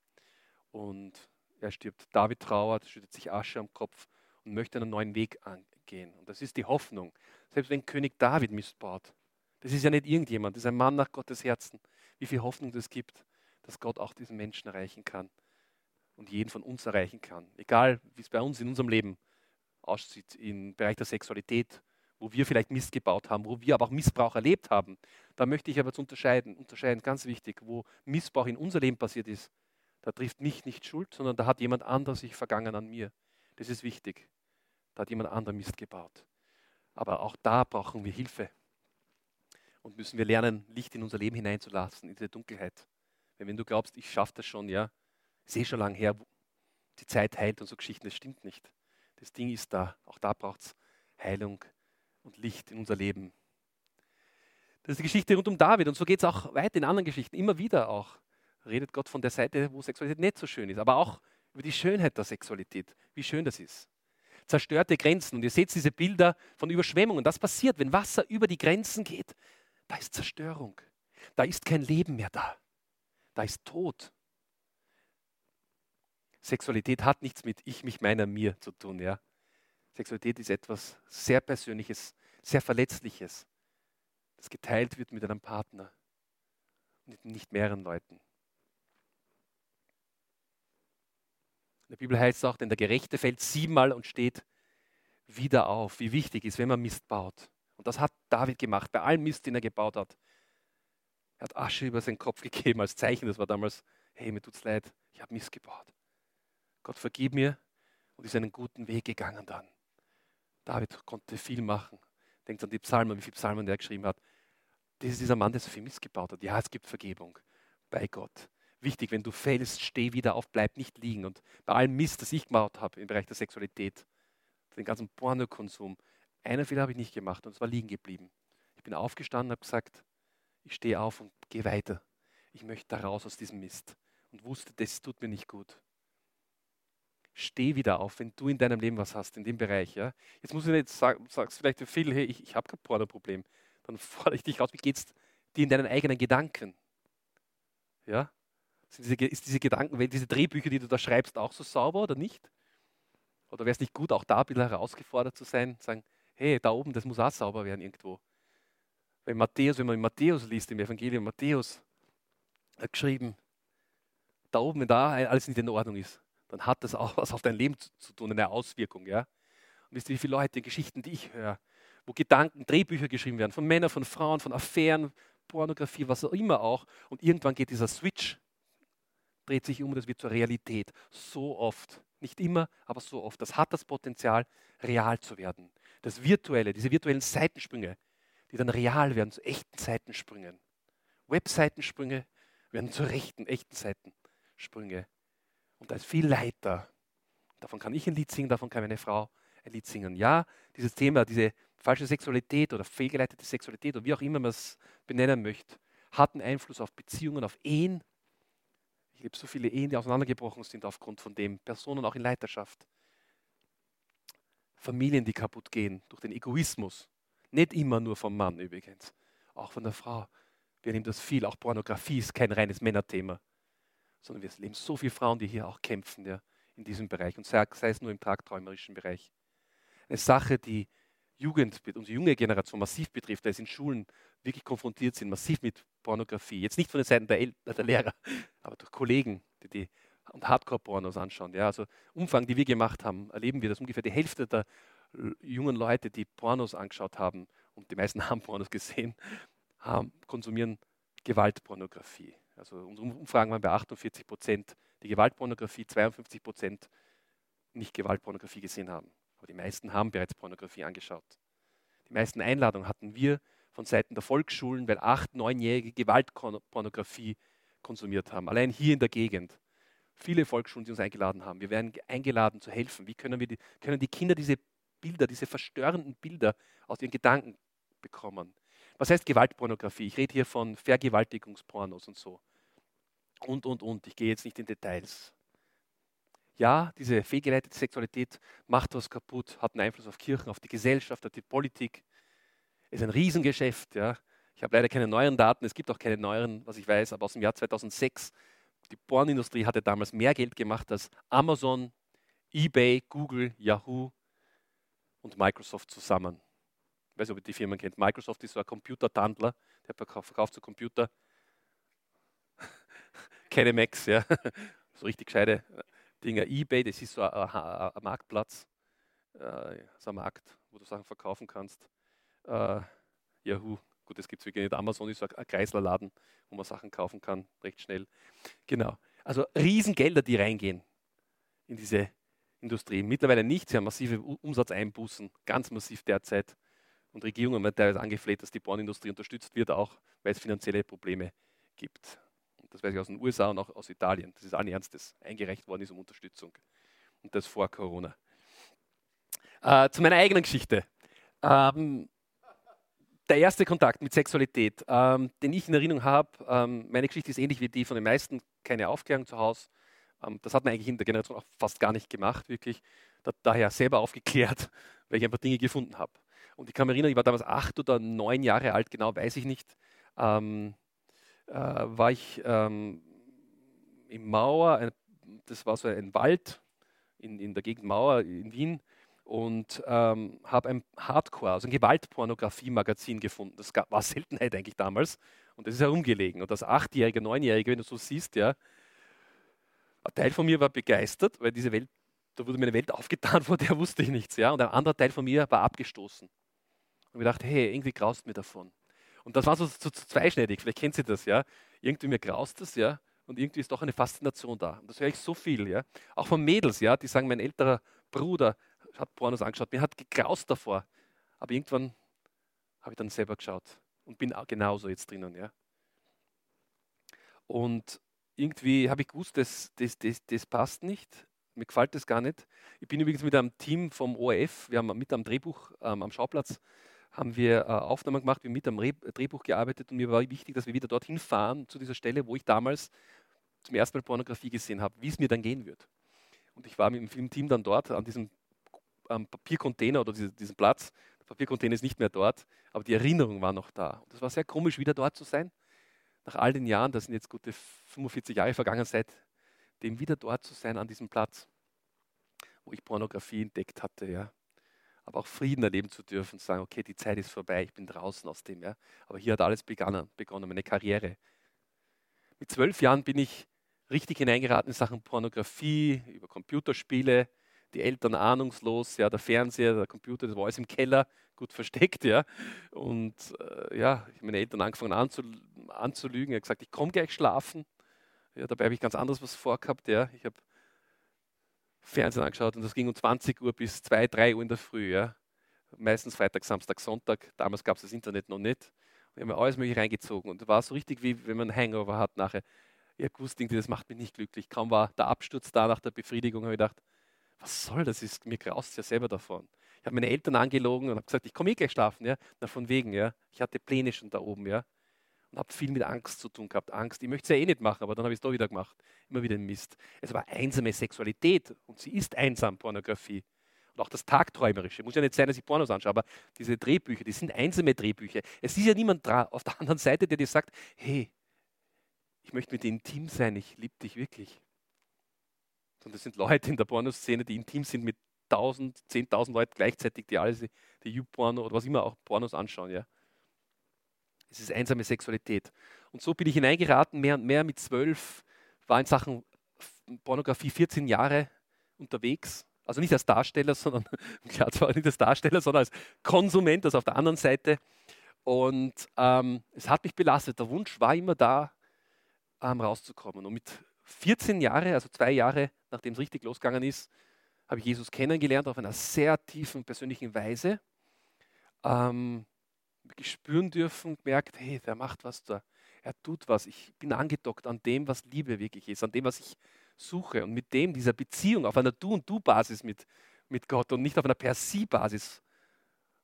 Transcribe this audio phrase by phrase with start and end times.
[0.73, 1.13] Und
[1.61, 2.07] er stirbt.
[2.13, 4.09] David trauert, schüttet sich Asche am Kopf
[4.45, 6.13] und möchte einen neuen Weg angehen.
[6.15, 7.13] Und das ist die Hoffnung.
[7.51, 9.15] Selbst wenn König David Mist baut.
[9.61, 11.81] Das ist ja nicht irgendjemand, das ist ein Mann nach Gottes Herzen.
[12.19, 13.25] Wie viel Hoffnung das gibt,
[13.63, 15.31] dass Gott auch diesen Menschen erreichen kann
[16.17, 17.51] und jeden von uns erreichen kann.
[17.57, 19.17] Egal, wie es bei uns in unserem Leben
[19.81, 21.83] aussieht im Bereich der Sexualität,
[22.25, 24.97] wo wir vielleicht Mist gebaut haben, wo wir aber auch Missbrauch erlebt haben.
[25.37, 29.29] Da möchte ich aber zu unterscheiden, unterscheiden, ganz wichtig, wo Missbrauch in unser Leben passiert
[29.29, 29.53] ist,
[30.01, 33.13] da trifft mich nicht Schuld, sondern da hat jemand anderes sich vergangen an mir.
[33.57, 34.27] Das ist wichtig.
[34.95, 36.25] Da hat jemand anderer Mist gebaut.
[36.95, 38.49] Aber auch da brauchen wir Hilfe.
[39.83, 42.87] Und müssen wir lernen, Licht in unser Leben hineinzulassen, in diese Dunkelheit.
[43.37, 44.91] Weil wenn du glaubst, ich schaffe das schon, ja,
[45.45, 46.17] sehe schon lange her,
[47.01, 48.73] die Zeit heilt und so Geschichten, das stimmt nicht.
[49.17, 49.95] Das Ding ist da.
[50.07, 50.77] Auch da braucht es
[51.23, 51.63] Heilung
[52.25, 53.33] und Licht in unser Leben.
[54.83, 57.05] Das ist die Geschichte rund um David und so geht es auch weiter in anderen
[57.05, 57.37] Geschichten.
[57.37, 58.19] Immer wieder auch
[58.67, 61.21] redet Gott von der Seite, wo Sexualität nicht so schön ist, aber auch
[61.53, 63.89] über die Schönheit der Sexualität, wie schön das ist.
[64.47, 65.37] zerstörte Grenzen.
[65.37, 67.25] Und ihr seht diese Bilder von Überschwemmungen.
[67.25, 69.35] Das passiert, wenn Wasser über die Grenzen geht.
[69.87, 70.79] Da ist Zerstörung.
[71.37, 72.57] Da ist kein Leben mehr da.
[73.35, 74.13] Da ist Tod.
[76.43, 78.99] Sexualität hat nichts mit ich, mich, meiner, mir zu tun.
[78.99, 79.19] Ja?
[79.95, 83.47] Sexualität ist etwas sehr Persönliches, sehr Verletzliches,
[84.37, 85.93] das geteilt wird mit einem Partner
[87.07, 88.21] und nicht mehreren Leuten.
[91.87, 94.45] In der Bibel heißt es auch, denn der Gerechte fällt siebenmal und steht
[95.27, 96.01] wieder auf.
[96.01, 97.49] Wie wichtig ist, wenn man Mist baut.
[97.77, 100.17] Und das hat David gemacht, bei allem Mist, den er gebaut hat.
[101.39, 103.27] Er hat Asche über seinen Kopf gegeben als Zeichen.
[103.27, 105.87] Das war damals, hey, mir tut's leid, ich habe Mist gebaut.
[106.83, 107.59] Gott vergib mir
[108.17, 109.69] und ist einen guten Weg gegangen dann.
[110.65, 111.99] David konnte viel machen.
[112.47, 114.21] Denkt an die Psalmen, wie viele Psalmen er geschrieben hat.
[114.99, 116.43] Das ist dieser Mann, der so viel Mist gebaut hat.
[116.43, 117.39] Ja, es gibt Vergebung
[117.91, 118.49] bei Gott.
[118.81, 121.25] Wichtig, wenn du fällst, steh wieder auf, bleib nicht liegen.
[121.25, 124.07] Und bei allem Mist, das ich gemacht habe im Bereich der Sexualität,
[124.77, 125.97] den ganzen Pornokonsum,
[126.43, 128.31] einen Fehler habe ich nicht gemacht und es war liegen geblieben.
[128.77, 130.05] Ich bin aufgestanden und habe gesagt,
[130.65, 132.03] ich stehe auf und gehe weiter.
[132.53, 133.97] Ich möchte da raus aus diesem Mist
[134.33, 135.81] und wusste, das tut mir nicht gut
[137.35, 139.95] steh wieder auf, wenn du in deinem Leben was hast, in dem Bereich.
[139.97, 140.15] Ja?
[140.41, 143.45] Jetzt muss ich nicht sagen, sagst vielleicht viel, hey, ich, ich habe kein Porno-Problem.
[143.83, 145.07] Dann fordere ich dich raus, wie geht es
[145.57, 146.75] dir in deinen eigenen Gedanken?
[148.07, 148.31] Ja?
[148.89, 152.15] Sind diese, ist diese Gedankenwelt, diese Drehbücher, die du da schreibst, auch so sauber oder
[152.15, 152.51] nicht?
[153.51, 156.71] Oder wäre es nicht gut, auch da ein bisschen herausgefordert zu sein, sagen, hey, da
[156.71, 158.21] oben, das muss auch sauber werden irgendwo.
[159.25, 161.81] Wenn Matthäus, wenn man in Matthäus liest, im Evangelium Matthäus,
[162.79, 163.37] hat geschrieben,
[164.51, 167.43] da oben, wenn da alles nicht in Ordnung ist, dann hat das auch was auf
[167.43, 169.07] dein Leben zu, tun, eine Auswirkung.
[169.07, 169.21] Ja?
[169.21, 171.59] Und wisst ihr, wie viele Leute, Geschichten, die ich höre,
[172.07, 175.13] wo Gedanken, Drehbücher geschrieben werden, von Männern, von Frauen, von Affären,
[175.49, 176.87] Pornografie, was auch immer auch.
[177.09, 178.39] Und irgendwann geht dieser Switch,
[179.47, 180.93] dreht sich um und es wird zur Realität.
[181.11, 182.03] So oft.
[182.21, 183.41] Nicht immer, aber so oft.
[183.41, 184.47] Das hat das Potenzial,
[184.83, 185.71] real zu werden.
[186.03, 187.99] Das Virtuelle, diese virtuellen Seitensprünge,
[188.51, 190.59] die dann real werden, zu echten Seitensprüngen.
[191.27, 192.27] Webseitensprünge
[192.71, 195.07] werden zu rechten, echten Seitensprünge.
[195.85, 196.89] Und da ist viel Leid da.
[197.61, 199.29] Davon kann ich ein Lied singen, davon kann meine Frau
[199.67, 200.17] ein Lied singen.
[200.17, 204.79] Ja, dieses Thema, diese falsche Sexualität oder fehlgeleitete Sexualität oder wie auch immer man es
[205.07, 205.77] benennen möchte,
[206.11, 208.03] hat einen Einfluss auf Beziehungen, auf Ehen.
[209.13, 211.59] Ich habe so viele Ehen, die auseinandergebrochen sind aufgrund von dem.
[211.59, 212.87] Personen auch in Leiterschaft.
[214.77, 217.11] Familien, die kaputt gehen durch den Egoismus.
[217.51, 219.13] Nicht immer nur vom Mann übrigens,
[219.53, 220.27] auch von der Frau.
[220.81, 221.45] Wir nehmen das viel.
[221.45, 223.39] Auch Pornografie ist kein reines Männerthema
[224.25, 226.41] sondern wir leben so viele Frauen, die hier auch kämpfen ja,
[226.77, 229.33] in diesem Bereich und sei, sei es nur im tagträumerischen Bereich.
[230.09, 230.89] Eine Sache, die
[231.37, 234.07] Jugend, unsere junge Generation massiv betrifft, da es in Schulen
[234.43, 236.61] wirklich konfrontiert sind, massiv mit Pornografie.
[236.61, 238.15] Jetzt nicht von den Seiten der, El der Lehrer,
[238.63, 239.89] aber durch Kollegen, die die
[240.33, 241.53] und Hardcore-Pornos anschauen.
[241.55, 241.85] Ja, also
[242.15, 244.65] Umfang, die wir gemacht haben, erleben wir, dass ungefähr die Hälfte der
[245.41, 249.15] jungen Leute, die Pornos angeschaut haben, und die meisten haben Pornos gesehen,
[249.79, 250.79] haben, konsumieren
[251.25, 252.35] Gewaltpornografie.
[252.57, 256.89] Also unsere Umfragen waren bei 48 Prozent, die Gewaltpornografie, 52 Prozent
[257.73, 259.11] nicht Gewaltpornografie gesehen haben.
[259.39, 261.25] Aber die meisten haben bereits Pornografie angeschaut.
[262.09, 263.41] Die meisten Einladungen hatten wir
[263.73, 267.37] von Seiten der Volksschulen, weil acht, neunjährige Gewaltpornografie
[267.83, 268.49] konsumiert haben.
[268.49, 269.59] Allein hier in der Gegend.
[270.15, 271.61] Viele Volksschulen, die uns eingeladen haben.
[271.61, 273.07] Wir werden eingeladen zu helfen.
[273.09, 274.57] Wie können, wir die, können die Kinder diese
[275.01, 276.55] Bilder, diese verstörenden Bilder
[276.87, 277.59] aus ihren Gedanken
[278.01, 278.55] bekommen?
[278.99, 280.07] Was heißt Gewaltpornografie?
[280.07, 282.41] Ich rede hier von Vergewaltigungspornos und so.
[283.41, 284.07] Und, und, und.
[284.07, 285.33] Ich gehe jetzt nicht in Details.
[286.57, 291.27] Ja, diese fehlgeleitete Sexualität macht was kaputt, hat einen Einfluss auf Kirchen, auf die Gesellschaft,
[291.27, 292.05] auf die Politik.
[292.91, 293.97] Ist ein Riesengeschäft.
[293.97, 294.17] Ja.
[294.55, 297.25] Ich habe leider keine neueren Daten, es gibt auch keine neueren, was ich weiß, aber
[297.25, 298.31] aus dem Jahr 2006.
[298.93, 301.93] Die Pornindustrie hatte damals mehr Geld gemacht als Amazon,
[302.53, 304.13] eBay, Google, Yahoo
[305.23, 306.41] und Microsoft zusammen.
[307.15, 307.97] Ich weiß nicht, ob ihr die Firmen kennt.
[307.97, 309.55] Microsoft ist so ein Computertandler,
[309.87, 311.09] der verkauft so Computer.
[313.51, 314.25] Keine Macs, ja.
[314.97, 315.65] So richtig gescheite
[316.23, 316.47] Dinge.
[316.47, 318.67] Ebay, das ist so ein, ein, ein Marktplatz,
[319.35, 321.89] äh, so ein Markt, wo du Sachen verkaufen kannst.
[322.47, 322.81] Uh,
[323.43, 324.73] Yahoo, gut, das gibt es wirklich nicht.
[324.73, 326.13] Amazon ist so ein Kreislerladen,
[326.49, 328.07] wo man Sachen kaufen kann, recht schnell.
[328.69, 328.97] Genau.
[329.25, 330.83] Also Riesengelder, die reingehen
[331.67, 332.11] in diese
[332.61, 333.03] Industrie.
[333.03, 336.57] Mittlerweile nicht, sie haben massive Umsatzeinbußen, ganz massiv derzeit.
[337.15, 341.33] Und Regierungen haben teilweise angefleht, dass die Pornindustrie unterstützt wird, auch weil es finanzielle Probleme
[341.77, 342.19] gibt.
[342.61, 344.33] Und das weiß ich aus den USA und auch aus Italien.
[344.35, 346.53] Das ist allen Ernstes eingereicht worden ist um Unterstützung.
[347.23, 348.17] Und das vor Corona.
[349.63, 350.85] Äh, zu meiner eigenen Geschichte.
[351.41, 352.09] Ähm,
[353.29, 357.39] der erste Kontakt mit Sexualität, ähm, den ich in Erinnerung habe, ähm, meine Geschichte ist
[357.39, 359.69] ähnlich wie die von den meisten, keine Aufklärung zu Hause.
[360.21, 362.83] Ähm, das hat man eigentlich in der Generation auch fast gar nicht gemacht, wirklich.
[363.23, 364.69] da, daher selber aufgeklärt,
[365.09, 366.13] weil ich ein paar Dinge gefunden habe.
[366.57, 369.37] Und ich kann mich erinnern, ich war damals acht oder neun Jahre alt, genau weiß
[369.37, 369.77] ich nicht,
[370.17, 370.75] ähm,
[371.47, 373.03] äh, war ich ähm,
[374.09, 374.91] im Mauer, ein,
[375.47, 376.63] das war so ein Wald
[377.19, 378.81] in, in der Gegend Mauer in Wien
[379.25, 383.57] und ähm, habe ein Hardcore, also ein Gewaltpornografie-Magazin gefunden.
[383.57, 385.19] Das war Seltenheit eigentlich damals
[385.57, 386.43] und das ist herumgelegen.
[386.43, 388.55] Und als Achtjähriger, Neunjähriger, wenn du so siehst, ja,
[390.05, 391.89] ein Teil von mir war begeistert, weil diese Welt,
[392.35, 394.37] da wurde mir eine Welt aufgetan, von der wusste ich nichts.
[394.37, 396.29] Ja, und ein anderer Teil von mir war abgestoßen.
[397.15, 398.73] Und ich dachte, hey, irgendwie graust mir davon.
[399.23, 401.45] Und das war so, so, so zweischneidig, vielleicht kennt ihr das, ja.
[401.81, 404.79] Irgendwie mir graust das, ja, und irgendwie ist doch eine Faszination da.
[404.81, 405.83] Und das höre ich so viel, ja.
[406.17, 408.57] Auch von Mädels, ja, die sagen, mein älterer Bruder
[408.99, 410.87] hat Pornos angeschaut, mir hat gegraust davor.
[411.39, 411.95] Aber irgendwann
[412.83, 415.51] habe ich dann selber geschaut und bin genauso jetzt drinnen, ja.
[417.47, 418.01] Und
[418.37, 421.27] irgendwie habe ich gewusst, das, das, das, das passt nicht.
[421.55, 422.49] Mir gefällt das gar nicht.
[422.81, 426.11] Ich bin übrigens mit einem Team vom ORF, wir haben mit am Drehbuch ähm, am
[426.11, 426.59] Schauplatz
[427.15, 430.21] haben wir äh, Aufnahmen gemacht, wir haben mit am Re Drehbuch gearbeitet und mir war
[430.29, 432.91] wichtig, dass wir wieder dorthin fahren, zu dieser Stelle, wo ich damals
[433.63, 435.89] zum ersten Mal Pornografie gesehen habe, wie es mir dann gehen wird.
[436.55, 438.31] Und ich war mit dem Filmteam dann dort an diesem
[439.09, 440.93] ähm, Papiercontainer oder diesem, diesem Platz.
[441.21, 444.03] Der Papiercontainer ist nicht mehr dort, aber die Erinnerung war noch da.
[444.05, 445.51] Und es war sehr komisch, wieder dort zu sein
[446.25, 450.55] nach all den Jahren, das sind jetzt gute 45 Jahre vergangen, seitdem wieder dort zu
[450.55, 451.47] sein an diesem Platz,
[452.65, 454.33] wo ich Pornografie entdeckt hatte, ja.
[455.07, 457.87] Aber auch Frieden erleben zu dürfen, zu sagen, okay, die Zeit ist vorbei, ich bin
[457.87, 458.75] draußen aus dem, ja.
[459.07, 461.17] Aber hier hat alles begonnen, begonnen meine Karriere.
[462.39, 463.47] Mit zwölf Jahren bin ich
[463.91, 467.29] richtig hineingeraten in Sachen Pornografie, über Computerspiele,
[467.75, 472.05] die Eltern ahnungslos, ja, der Fernseher, der Computer, das war alles im Keller, gut versteckt,
[472.05, 472.25] ja.
[472.71, 475.23] Und äh, ja, ich habe meine Eltern angefangen anzu,
[475.69, 476.33] anzulügen.
[476.33, 477.67] Er hat gesagt, ich komme gleich schlafen.
[478.35, 480.09] Ja, dabei habe ich ganz anderes was vorgehabt, ja.
[480.15, 480.37] Ich habe
[481.85, 484.93] Fernsehen angeschaut und das ging um 20 Uhr bis 2, 3 Uhr in der Früh,
[484.93, 485.15] ja.
[485.77, 487.33] Meistens Freitag, Samstag, Sonntag.
[487.37, 488.73] Damals gab es das Internet noch nicht.
[489.15, 492.17] Ich habe mir alles mögliche reingezogen und war so richtig, wie wenn man Hangover hat
[492.17, 492.43] nachher.
[492.99, 494.49] Habe gewusst, das macht mich nicht glücklich.
[494.49, 496.81] Kaum war der Absturz da nach der Befriedigung, habe ich gedacht,
[497.39, 498.03] was soll das?
[498.03, 499.49] Ist, mir graust ja selber davon.
[499.81, 502.07] Ich habe meine Eltern angelogen und habe gesagt, ich komme eh gleich schlafen.
[502.07, 502.17] Ja?
[502.41, 503.13] Na, von wegen, ja.
[503.33, 504.65] Ich hatte Pläne schon da oben, ja.
[505.35, 506.73] Und habe viel mit Angst zu tun gehabt.
[506.73, 508.47] Angst, ich möchte es ja eh nicht machen, aber dann habe ich es doch wieder
[508.47, 508.77] gemacht.
[509.11, 509.77] Immer wieder ein Mist.
[510.01, 513.25] Es war einsame Sexualität und sie ist einsam, Pornografie.
[513.75, 514.85] Und auch das Tagträumerische.
[514.85, 516.05] Muss ja nicht sein, dass ich Pornos anschaue, aber
[516.39, 518.21] diese Drehbücher, die sind einsame Drehbücher.
[518.41, 521.11] Es ist ja niemand da auf der anderen Seite, der dir sagt, hey,
[522.23, 524.41] ich möchte mit dir intim sein, ich liebe dich wirklich
[525.85, 527.97] sondern das sind Leute in der Pornoszene, die intim sind mit
[528.31, 530.35] 1000, 10.000 Leuten gleichzeitig, die alle
[530.83, 532.71] die YouPorno oder was immer auch Pornos anschauen.
[532.71, 532.87] Ja.
[534.39, 535.53] Es ist einsame Sexualität.
[535.93, 538.25] Und so bin ich hineingeraten, mehr und mehr mit zwölf,
[538.67, 539.25] war in Sachen
[540.05, 541.29] Pornografie 14 Jahre
[541.79, 542.45] unterwegs.
[542.67, 543.85] Also nicht als Darsteller, sondern
[544.29, 545.71] klar zwar nicht als Darsteller, sondern als
[546.03, 547.59] Konsument, also auf der anderen Seite.
[548.25, 550.39] Und ähm, es hat mich belastet.
[550.39, 551.53] Der Wunsch war immer da,
[552.41, 553.25] ähm, rauszukommen.
[553.27, 553.51] Und mit
[553.83, 556.91] 14 Jahre, also zwei Jahre nachdem es richtig losgegangen ist,
[557.49, 560.61] habe ich Jesus kennengelernt auf einer sehr tiefen persönlichen Weise.
[561.63, 562.25] Ähm,
[563.03, 565.43] spüren dürfen, gemerkt, hey, der macht was da.
[565.83, 566.47] Er tut was.
[566.47, 569.37] Ich bin angedockt an dem, was Liebe wirklich ist, an dem, was ich
[569.77, 570.25] suche.
[570.25, 572.87] Und mit dem, dieser Beziehung auf einer Du- und Du-Basis mit,
[573.29, 575.23] mit Gott und nicht auf einer Per-Sie-Basis.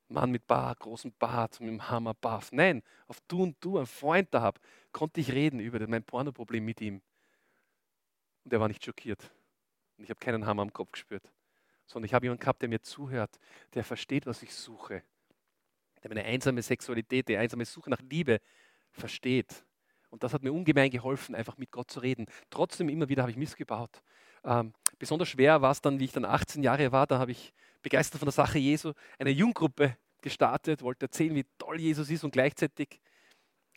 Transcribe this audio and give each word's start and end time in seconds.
Mann 0.08 0.32
mit 0.32 0.46
Bart, 0.46 0.80
großem 0.80 1.12
Bart, 1.18 1.60
mit 1.60 1.70
dem 1.70 1.88
Hammer, 1.88 2.14
Buff. 2.14 2.50
Nein, 2.52 2.82
auf 3.06 3.20
Du 3.28 3.42
und 3.44 3.56
Du, 3.60 3.78
einen 3.78 3.86
Freund 3.86 4.28
da 4.34 4.40
habe, 4.42 4.60
konnte 4.92 5.20
ich 5.20 5.30
reden 5.30 5.60
über 5.60 5.86
mein 5.86 6.02
Pornoproblem 6.02 6.64
mit 6.64 6.80
ihm. 6.80 7.00
Und 8.44 8.52
er 8.52 8.60
war 8.60 8.68
nicht 8.68 8.84
schockiert. 8.84 9.30
Und 9.96 10.04
ich 10.04 10.10
habe 10.10 10.18
keinen 10.18 10.46
Hammer 10.46 10.62
am 10.62 10.72
Kopf 10.72 10.92
gespürt, 10.92 11.30
sondern 11.86 12.06
ich 12.06 12.14
habe 12.14 12.26
jemanden 12.26 12.40
gehabt, 12.40 12.60
der 12.62 12.68
mir 12.68 12.82
zuhört, 12.82 13.38
der 13.74 13.84
versteht, 13.84 14.26
was 14.26 14.42
ich 14.42 14.52
suche, 14.52 15.04
der 16.02 16.10
meine 16.10 16.24
einsame 16.24 16.62
Sexualität, 16.62 17.28
die 17.28 17.36
einsame 17.36 17.64
Suche 17.64 17.90
nach 17.90 18.00
Liebe 18.00 18.40
versteht. 18.90 19.64
Und 20.10 20.22
das 20.22 20.34
hat 20.34 20.42
mir 20.42 20.52
ungemein 20.52 20.90
geholfen, 20.90 21.34
einfach 21.34 21.56
mit 21.56 21.70
Gott 21.70 21.90
zu 21.90 22.00
reden. 22.00 22.26
Trotzdem 22.50 22.88
immer 22.88 23.08
wieder 23.08 23.22
habe 23.22 23.30
ich 23.30 23.36
missgebaut. 23.36 24.02
Ähm, 24.44 24.72
besonders 24.98 25.28
schwer 25.28 25.62
war 25.62 25.70
es 25.70 25.80
dann, 25.80 26.00
wie 26.00 26.04
ich 26.04 26.12
dann 26.12 26.24
18 26.24 26.62
Jahre 26.62 26.92
war, 26.92 27.06
da 27.06 27.18
habe 27.18 27.30
ich 27.30 27.52
begeistert 27.82 28.18
von 28.18 28.26
der 28.26 28.32
Sache 28.32 28.58
Jesu 28.58 28.92
eine 29.18 29.30
Junggruppe 29.30 29.96
gestartet, 30.22 30.82
wollte 30.82 31.06
erzählen, 31.06 31.34
wie 31.34 31.46
toll 31.58 31.80
Jesus 31.80 32.10
ist 32.10 32.24
und 32.24 32.32
gleichzeitig 32.32 33.00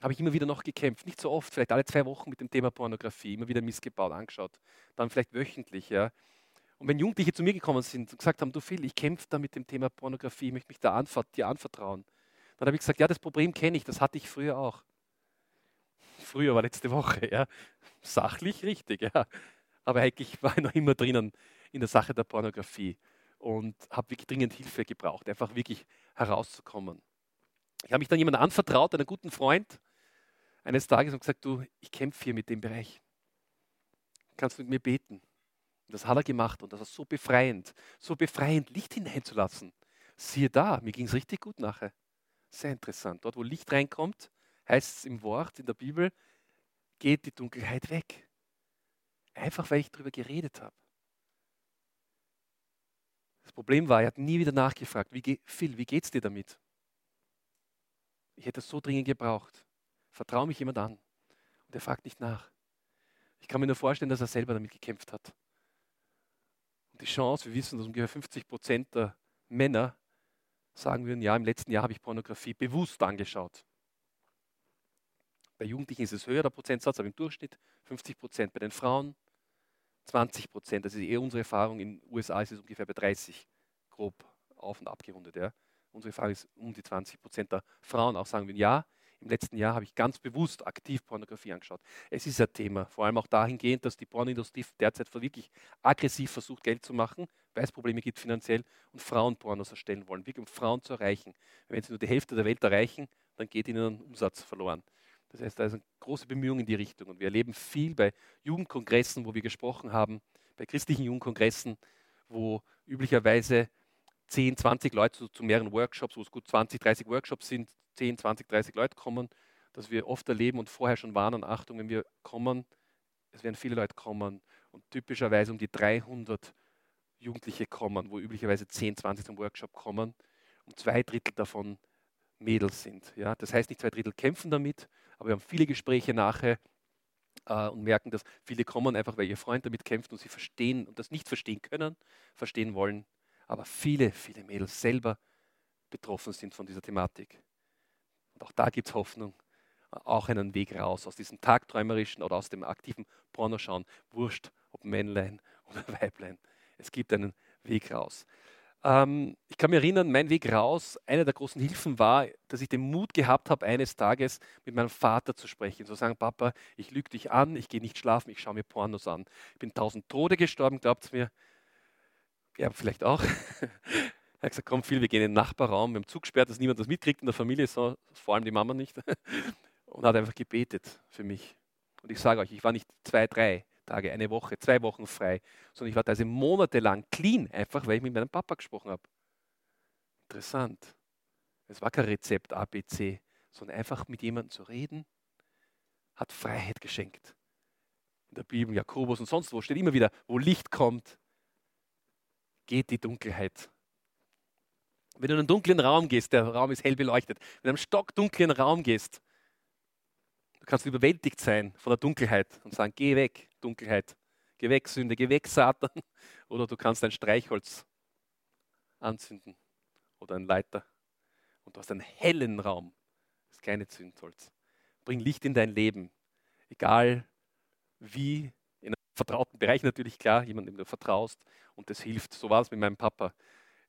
habe 0.02 0.12
ich 0.12 0.20
immer 0.20 0.34
wieder 0.34 0.46
noch 0.46 0.64
gekämpft. 0.64 1.06
Nicht 1.06 1.22
so 1.22 1.32
oft, 1.32 1.54
vielleicht 1.54 1.72
alle 1.72 1.86
zwei 1.86 2.06
Wochen 2.06 2.30
mit 2.30 2.42
dem 2.42 2.50
Thema 2.50 2.72
Pornografie, 2.72 3.36
immer 3.36 3.48
wieder 3.48 3.62
missgebaut, 3.62 4.12
angeschaut. 4.12 4.60
Dann 4.98 5.10
vielleicht 5.10 5.34
wöchentlich. 5.34 5.90
Ja. 5.90 6.12
Und 6.84 6.90
wenn 6.90 7.00
Jugendliche 7.00 7.32
zu 7.32 7.44
mir 7.44 7.54
gekommen 7.54 7.82
sind 7.82 8.12
und 8.12 8.18
gesagt 8.18 8.42
haben, 8.42 8.52
du 8.52 8.60
Phil, 8.60 8.84
ich 8.84 8.94
kämpfe 8.94 9.26
da 9.30 9.40
mit 9.40 9.56
dem 9.56 9.66
Thema 9.66 9.88
Pornografie, 9.90 10.48
ich 10.48 10.52
möchte 10.52 10.68
mich 10.68 10.82
da 10.82 10.94
anver 10.94 11.24
dir 11.34 11.48
anvertrauen, 11.48 12.04
dann 12.58 12.68
habe 12.68 12.76
ich 12.76 12.82
gesagt, 12.82 13.00
ja, 13.00 13.08
das 13.08 13.20
Problem 13.20 13.54
kenne 13.54 13.78
ich, 13.78 13.86
das 13.86 14.02
hatte 14.02 14.18
ich 14.18 14.30
früher 14.30 14.58
auch. 14.58 14.84
Früher 16.20 16.54
war 16.56 16.62
letzte 16.62 16.92
Woche, 16.92 17.32
ja. 17.32 17.46
Sachlich 18.02 18.66
richtig, 18.66 19.02
ja. 19.02 19.28
Aber 19.86 20.02
eigentlich 20.02 20.44
war 20.44 20.58
ich 20.58 20.62
noch 20.62 20.74
immer 20.74 20.94
drinnen 20.94 21.32
in 21.72 21.80
der 21.80 21.88
Sache 21.88 22.14
der 22.14 22.26
Pornografie 22.26 22.98
und 23.38 23.78
habe 23.90 24.10
wirklich 24.10 24.28
dringend 24.28 24.52
Hilfe 24.52 24.84
gebraucht, 24.84 25.30
einfach 25.30 25.56
wirklich 25.56 25.86
herauszukommen. 26.16 27.02
Ich 27.86 27.94
habe 27.94 28.00
mich 28.00 28.10
dann 28.10 28.20
jemandem 28.20 28.42
anvertraut, 28.42 28.94
einen 28.94 29.06
guten 29.06 29.32
Freund, 29.32 29.80
eines 30.66 30.86
Tages 30.88 31.14
und 31.14 31.22
gesagt, 31.22 31.46
du, 31.46 31.64
ich 31.80 31.92
kämpfe 31.92 32.26
hier 32.26 32.34
mit 32.34 32.50
dem 32.50 32.60
Bereich. 32.60 33.02
Kannst 34.36 34.58
du 34.58 34.64
mit 34.64 34.70
mir 34.70 34.80
beten? 34.80 35.22
Und 35.88 35.94
das 35.94 36.06
hat 36.06 36.18
er 36.18 36.24
gemacht 36.24 36.64
und 36.64 36.72
das 36.72 36.80
war 36.80 36.86
so 36.86 37.06
befreiend, 37.06 37.74
so 38.00 38.16
befreiend, 38.16 38.70
Licht 38.70 38.94
hineinzulassen. 38.94 39.74
Siehe 40.16 40.50
da, 40.50 40.80
mir 40.82 40.92
ging 40.92 41.08
es 41.08 41.14
richtig 41.14 41.42
gut 41.42 41.60
nachher. 41.60 41.94
Sehr 42.50 42.72
interessant. 42.72 43.26
Dort, 43.26 43.36
wo 43.36 43.44
Licht 43.44 43.72
reinkommt, 43.72 44.32
heißt 44.70 44.98
es 44.98 45.06
im 45.06 45.22
Wort, 45.22 45.60
in 45.60 45.66
der 45.66 45.74
Bibel, 45.74 46.12
geht 47.00 47.26
die 47.26 47.34
Dunkelheit 47.34 47.90
weg. 47.90 48.30
Einfach 49.34 49.70
weil 49.72 49.80
ich 49.80 49.92
darüber 49.92 50.12
geredet 50.12 50.62
habe. 50.62 50.76
Das 53.44 53.52
Problem 53.52 53.90
war, 53.90 54.02
er 54.02 54.08
hat 54.08 54.18
nie 54.18 54.40
wieder 54.40 54.52
nachgefragt, 54.52 55.12
wie, 55.12 55.42
Phil, 55.46 55.78
wie 55.78 55.86
geht's 55.86 56.12
dir 56.12 56.22
damit? 56.22 56.58
Ich 58.36 58.46
hätte 58.46 58.62
es 58.62 58.70
so 58.70 58.80
dringend 58.80 59.06
gebraucht. 59.06 59.66
Vertraue 60.12 60.48
mich 60.48 60.60
jemand 60.60 60.78
an. 60.78 60.94
Und 60.94 61.76
er 61.76 61.82
fragt 61.82 62.06
nicht 62.06 62.20
nach. 62.20 62.50
Ich 63.42 63.48
kann 63.48 63.60
mir 63.60 63.68
nur 63.68 63.76
vorstellen, 63.76 64.10
dass 64.10 64.22
er 64.22 64.28
selber 64.28 64.54
damit 64.54 64.72
gekämpft 64.72 65.12
hat. 65.12 65.34
Und 66.94 67.02
die 67.02 67.06
Chance, 67.06 67.46
wir 67.46 67.54
wissen, 67.54 67.78
dass 67.78 67.88
ungefähr 67.88 68.08
50 68.08 68.48
Prozent 68.48 68.96
der 68.96 69.16
Männer 69.50 69.98
sagen 70.74 71.06
würden, 71.06 71.22
ja, 71.22 71.36
im 71.36 71.46
letzten 71.46 71.72
Jahr 71.72 71.84
habe 71.84 71.94
ich 71.94 72.02
Pornografie 72.02 72.54
bewusst 72.54 73.02
angeschaut. 73.04 73.66
Bei 75.58 75.66
Jugendlichen 75.66 76.04
ist 76.04 76.14
es 76.14 76.26
höher, 76.26 76.44
der 76.44 76.50
Prozentsatz, 76.50 77.00
aber 77.00 77.08
im 77.08 77.16
Durchschnitt 77.16 77.60
50 77.84 78.18
Prozent. 78.18 78.54
Bei 78.54 78.60
den 78.60 78.72
Frauen 78.72 79.16
20 80.06 80.52
Prozent. 80.52 80.86
Das 80.86 80.94
ist 80.94 81.02
eher 81.02 81.22
unsere 81.22 81.40
Erfahrung. 81.40 81.80
In 81.80 82.00
den 82.00 82.12
USA 82.12 82.42
ist 82.42 82.52
es 82.52 82.60
ungefähr 82.60 82.86
bei 82.86 82.94
30, 82.94 83.48
grob 83.90 84.14
auf 84.56 84.80
und 84.80 84.88
abgerundet. 84.88 85.36
Ja. 85.36 85.54
Unsere 85.92 86.10
Erfahrung 86.10 86.32
ist 86.32 86.48
um 86.56 86.74
die 86.74 86.84
20 86.84 87.22
Prozent 87.22 87.52
der 87.52 87.64
Frauen 87.82 88.16
auch 88.16 88.26
sagen 88.26 88.48
würden, 88.48 88.58
ja, 88.58 88.86
im 89.24 89.30
letzten 89.30 89.58
Jahr 89.58 89.76
habe 89.76 89.86
ich 89.86 89.96
ganz 89.96 90.20
bewusst 90.20 90.66
aktiv 90.68 91.06
Pornografie 91.06 91.54
angeschaut. 91.54 91.82
Es 92.10 92.28
ist 92.28 92.40
ein 92.42 92.52
Thema, 92.54 92.86
vor 92.86 93.06
allem 93.06 93.18
auch 93.18 93.28
dahingehend, 93.28 93.86
dass 93.86 93.98
die 93.98 94.06
Pornoindustrie 94.06 94.66
derzeit 94.80 95.14
wirklich 95.14 95.50
aggressiv 95.82 96.32
versucht, 96.32 96.64
Geld 96.64 96.86
zu 96.86 96.94
machen, 96.94 97.28
weil 97.54 97.64
es 97.64 97.72
Probleme 97.72 98.02
gibt 98.02 98.20
finanziell 98.20 98.64
und 98.92 99.02
Frauen 99.02 99.36
Pornos 99.36 99.72
erstellen 99.72 100.08
wollen, 100.08 100.26
wirklich 100.26 100.40
um 100.40 100.48
Frauen 100.48 100.82
zu 100.82 100.94
erreichen. 100.94 101.34
Wenn 101.70 101.82
sie 101.82 101.92
nur 101.92 102.00
die 102.00 102.08
Hälfte 102.08 102.36
der 102.36 102.46
Welt 102.46 102.64
erreichen, 102.64 103.08
dann 103.38 103.48
geht 103.48 103.68
ihnen 103.68 103.96
ein 103.96 104.02
Umsatz 104.02 104.42
verloren. 104.42 104.84
Das 105.30 105.42
heißt, 105.42 105.58
da 105.58 105.66
ist 105.66 105.74
eine 105.74 105.84
große 106.00 106.28
Bemühung 106.28 106.60
in 106.60 106.66
die 106.66 106.76
Richtung. 106.76 107.08
Und 107.08 107.20
wir 107.20 107.28
erleben 107.28 107.54
viel 107.54 107.96
bei 107.96 108.14
Jugendkongressen, 108.44 109.26
wo 109.26 109.34
wir 109.34 109.42
gesprochen 109.42 109.92
haben, 109.92 110.22
bei 110.58 110.66
christlichen 110.66 111.04
Jugendkongressen, 111.04 111.78
wo 112.28 112.62
üblicherweise 112.86 113.70
10, 114.28 114.58
20 114.58 114.94
Leute 114.94 115.20
zu, 115.20 115.28
zu 115.28 115.44
mehreren 115.44 115.72
Workshops, 115.72 116.18
wo 116.18 116.22
es 116.22 116.32
gut 116.32 116.48
20, 116.48 116.80
30 116.80 117.08
Workshops 117.08 117.48
sind, 117.48 117.70
10, 117.96 118.18
20, 118.18 118.48
30 118.48 118.76
Leute 118.76 118.96
kommen, 118.96 119.30
dass 119.74 119.90
wir 119.90 120.08
oft 120.08 120.28
erleben 120.30 120.60
und 120.60 120.70
vorher 120.70 120.98
schon 120.98 121.16
warnen, 121.16 121.44
Achtung, 121.44 121.80
wenn 121.80 121.90
wir 121.90 122.06
kommen, 122.22 122.66
es 123.32 123.44
werden 123.44 123.56
viele 123.56 123.76
Leute 123.76 123.96
kommen 123.96 124.42
und 124.72 124.84
typischerweise 124.92 125.52
um 125.52 125.58
die 125.58 125.72
300 125.72 126.54
Jugendliche 127.20 127.66
kommen, 127.66 128.10
wo 128.10 128.20
üblicherweise 128.20 128.68
10, 128.68 128.98
20 128.98 129.26
zum 129.26 129.38
Workshop 129.38 129.74
kommen 129.74 130.14
und 130.66 130.80
zwei 130.80 131.04
Drittel 131.04 131.34
davon 131.34 131.78
Mädels 132.40 132.84
sind. 132.84 133.14
Ja? 133.16 133.36
Das 133.36 133.54
heißt 133.54 133.70
nicht, 133.70 133.82
zwei 133.82 133.90
Drittel 133.90 134.14
kämpfen 134.14 134.52
damit, 134.52 134.88
aber 135.18 135.30
wir 135.30 135.34
haben 135.34 135.42
viele 135.42 135.66
Gespräche 135.66 136.14
nachher 136.14 136.60
äh, 137.46 137.68
und 137.70 137.84
merken, 137.84 138.12
dass 138.12 138.24
viele 138.44 138.64
kommen 138.64 138.96
einfach, 138.96 139.18
weil 139.18 139.28
ihr 139.28 139.38
Freund 139.38 139.66
damit 139.66 139.86
kämpft 139.86 140.12
und 140.12 140.20
sie 140.20 140.30
verstehen 140.30 140.88
und 140.88 141.00
das 141.00 141.12
nicht 141.12 141.28
verstehen 141.28 141.62
können, 141.62 141.96
verstehen 142.36 142.74
wollen, 142.74 143.06
aber 143.54 143.66
viele, 143.66 144.12
viele 144.12 144.44
Mädels 144.44 144.82
selber 144.82 145.20
betroffen 145.92 146.34
sind 146.34 146.56
von 146.56 146.66
dieser 146.66 146.82
Thematik. 146.82 147.40
Und 148.34 148.42
auch 148.42 148.52
da 148.52 148.72
gibt 148.72 148.88
es 148.88 148.96
Hoffnung, 148.96 149.36
auch 149.92 150.28
einen 150.28 150.56
Weg 150.56 150.76
raus 150.76 151.06
aus 151.06 151.16
diesem 151.16 151.40
tagträumerischen 151.40 152.24
oder 152.24 152.36
aus 152.36 152.50
dem 152.50 152.64
aktiven 152.64 153.06
Pornoschauen. 153.32 153.86
Wurscht, 154.10 154.50
ob 154.72 154.84
Männlein 154.86 155.40
oder 155.66 155.84
Weiblein. 156.02 156.40
Es 156.80 156.92
gibt 156.92 157.14
einen 157.14 157.32
Weg 157.62 157.92
raus. 157.92 158.26
Ähm, 158.84 159.38
ich 159.50 159.58
kann 159.58 159.70
mich 159.70 159.78
erinnern, 159.84 160.12
mein 160.12 160.32
Weg 160.32 160.52
raus, 160.52 160.98
eine 161.06 161.24
der 161.24 161.36
großen 161.36 161.62
Hilfen 161.62 162.00
war, 162.00 162.26
dass 162.48 162.60
ich 162.60 162.70
den 162.70 162.82
Mut 162.82 163.14
gehabt 163.14 163.52
habe, 163.52 163.68
eines 163.68 163.96
Tages 163.96 164.40
mit 164.66 164.74
meinem 164.74 164.90
Vater 164.90 165.36
zu 165.36 165.48
sprechen, 165.48 165.86
zu 165.86 165.94
sagen, 165.94 166.18
Papa, 166.18 166.54
ich 166.76 166.90
lüge 166.90 167.12
dich 167.12 167.32
an, 167.32 167.56
ich 167.56 167.70
gehe 167.70 167.82
nicht 167.82 168.00
schlafen, 168.00 168.32
ich 168.32 168.40
schaue 168.40 168.56
mir 168.56 168.64
Pornos 168.64 169.08
an. 169.08 169.26
Ich 169.54 169.60
bin 169.60 169.76
tausend 169.76 170.10
Tode 170.10 170.38
gestorben, 170.38 170.80
glaubt 170.80 171.06
es 171.06 171.12
mir. 171.12 171.30
Ja, 172.58 172.70
vielleicht 172.72 173.04
auch. 173.04 173.24
Er 174.40 174.48
hat 174.48 174.52
gesagt, 174.52 174.68
komm 174.68 174.84
Phil, 174.84 175.00
wir 175.00 175.08
gehen 175.08 175.22
in 175.22 175.30
den 175.30 175.36
Nachbarraum, 175.36 175.94
wir 175.94 176.00
haben 176.00 176.08
zugesperrt, 176.10 176.50
dass 176.50 176.60
niemand 176.60 176.78
das 176.78 176.88
mitkriegt 176.88 177.22
in 177.22 177.28
der 177.28 177.34
Familie, 177.34 177.66
so, 177.66 177.96
vor 178.12 178.36
allem 178.36 178.44
die 178.44 178.52
Mama 178.52 178.74
nicht. 178.74 178.98
Und 179.86 180.06
hat 180.06 180.18
einfach 180.18 180.36
gebetet 180.36 181.00
für 181.08 181.24
mich. 181.24 181.56
Und 182.02 182.12
ich 182.12 182.20
sage 182.20 182.42
euch, 182.42 182.52
ich 182.52 182.62
war 182.62 182.74
nicht 182.74 182.86
zwei, 183.06 183.26
drei, 183.26 183.66
Tage, 183.86 184.12
eine 184.12 184.30
Woche, 184.30 184.58
zwei 184.60 184.82
Wochen 184.82 185.08
frei, 185.08 185.42
sondern 185.74 185.92
ich 185.92 185.96
war 185.96 186.04
teilweise 186.04 186.26
monatelang 186.26 187.06
clean, 187.10 187.50
einfach 187.52 187.86
weil 187.88 187.98
ich 187.98 188.04
mit 188.04 188.14
meinem 188.14 188.30
Papa 188.30 188.56
gesprochen 188.56 188.92
habe. 188.92 189.04
Interessant. 190.30 190.96
Es 191.68 191.82
war 191.82 191.92
kein 191.92 192.06
Rezept 192.06 192.54
ABC, 192.54 193.22
sondern 193.52 193.78
einfach 193.78 194.08
mit 194.08 194.22
jemandem 194.22 194.52
zu 194.52 194.64
reden, 194.64 195.06
hat 196.16 196.32
Freiheit 196.32 196.82
geschenkt. 196.82 197.36
In 198.30 198.36
der 198.36 198.44
Bibel, 198.44 198.76
Jakobus 198.76 199.20
und 199.20 199.28
sonst 199.28 199.54
wo 199.54 199.62
steht 199.62 199.78
immer 199.78 199.94
wieder, 199.94 200.12
wo 200.28 200.38
Licht 200.38 200.72
kommt, 200.72 201.18
geht 202.66 202.90
die 202.90 203.00
Dunkelheit. 203.00 203.70
Wenn 205.18 205.28
du 205.28 205.34
in 205.36 205.40
einen 205.40 205.48
dunklen 205.48 205.80
Raum 205.80 206.08
gehst, 206.08 206.34
der 206.34 206.44
Raum 206.44 206.72
ist 206.72 206.84
hell 206.84 206.96
beleuchtet, 206.96 207.40
wenn 207.40 207.46
du 207.46 207.64
in 207.64 207.70
einen 207.70 207.78
stockdunklen 207.78 208.52
Raum 208.52 208.84
gehst, 208.84 209.22
Du 210.64 210.68
kannst 210.68 210.86
überwältigt 210.86 211.42
sein 211.42 211.74
von 211.76 211.92
der 211.92 211.98
Dunkelheit 211.98 212.62
und 212.64 212.74
sagen, 212.74 212.94
geh 212.96 213.18
weg, 213.18 213.50
Dunkelheit, 213.60 214.16
geh 214.58 214.70
weg, 214.70 214.88
Sünde, 214.88 215.14
geh 215.14 215.28
weg, 215.28 215.46
Satan. 215.46 215.90
Oder 216.48 216.68
du 216.68 216.78
kannst 216.78 217.04
ein 217.04 217.12
Streichholz 217.12 217.86
anzünden 219.02 219.58
oder 220.22 220.36
ein 220.36 220.46
Leiter 220.46 220.86
und 221.66 221.76
du 221.76 221.82
hast 221.82 221.92
einen 221.92 222.00
hellen 222.00 222.62
Raum, 222.62 222.94
das 223.50 223.58
ist 223.58 223.62
keine 223.62 223.86
Zündholz. 223.86 224.54
Bring 225.04 225.20
Licht 225.20 225.44
in 225.44 225.54
dein 225.54 225.76
Leben, 225.76 226.10
egal 226.70 227.28
wie, 228.00 228.54
vertrauten 229.14 229.58
Bereich 229.60 229.84
natürlich 229.84 230.18
klar, 230.18 230.44
jemandem, 230.44 230.76
dem 230.76 230.78
du 230.80 230.86
vertraust 230.86 231.40
und 231.76 231.90
das 231.90 232.02
hilft. 232.02 232.34
So 232.34 232.50
war 232.50 232.62
es 232.62 232.72
mit 232.72 232.80
meinem 232.80 232.98
Papa. 232.98 233.34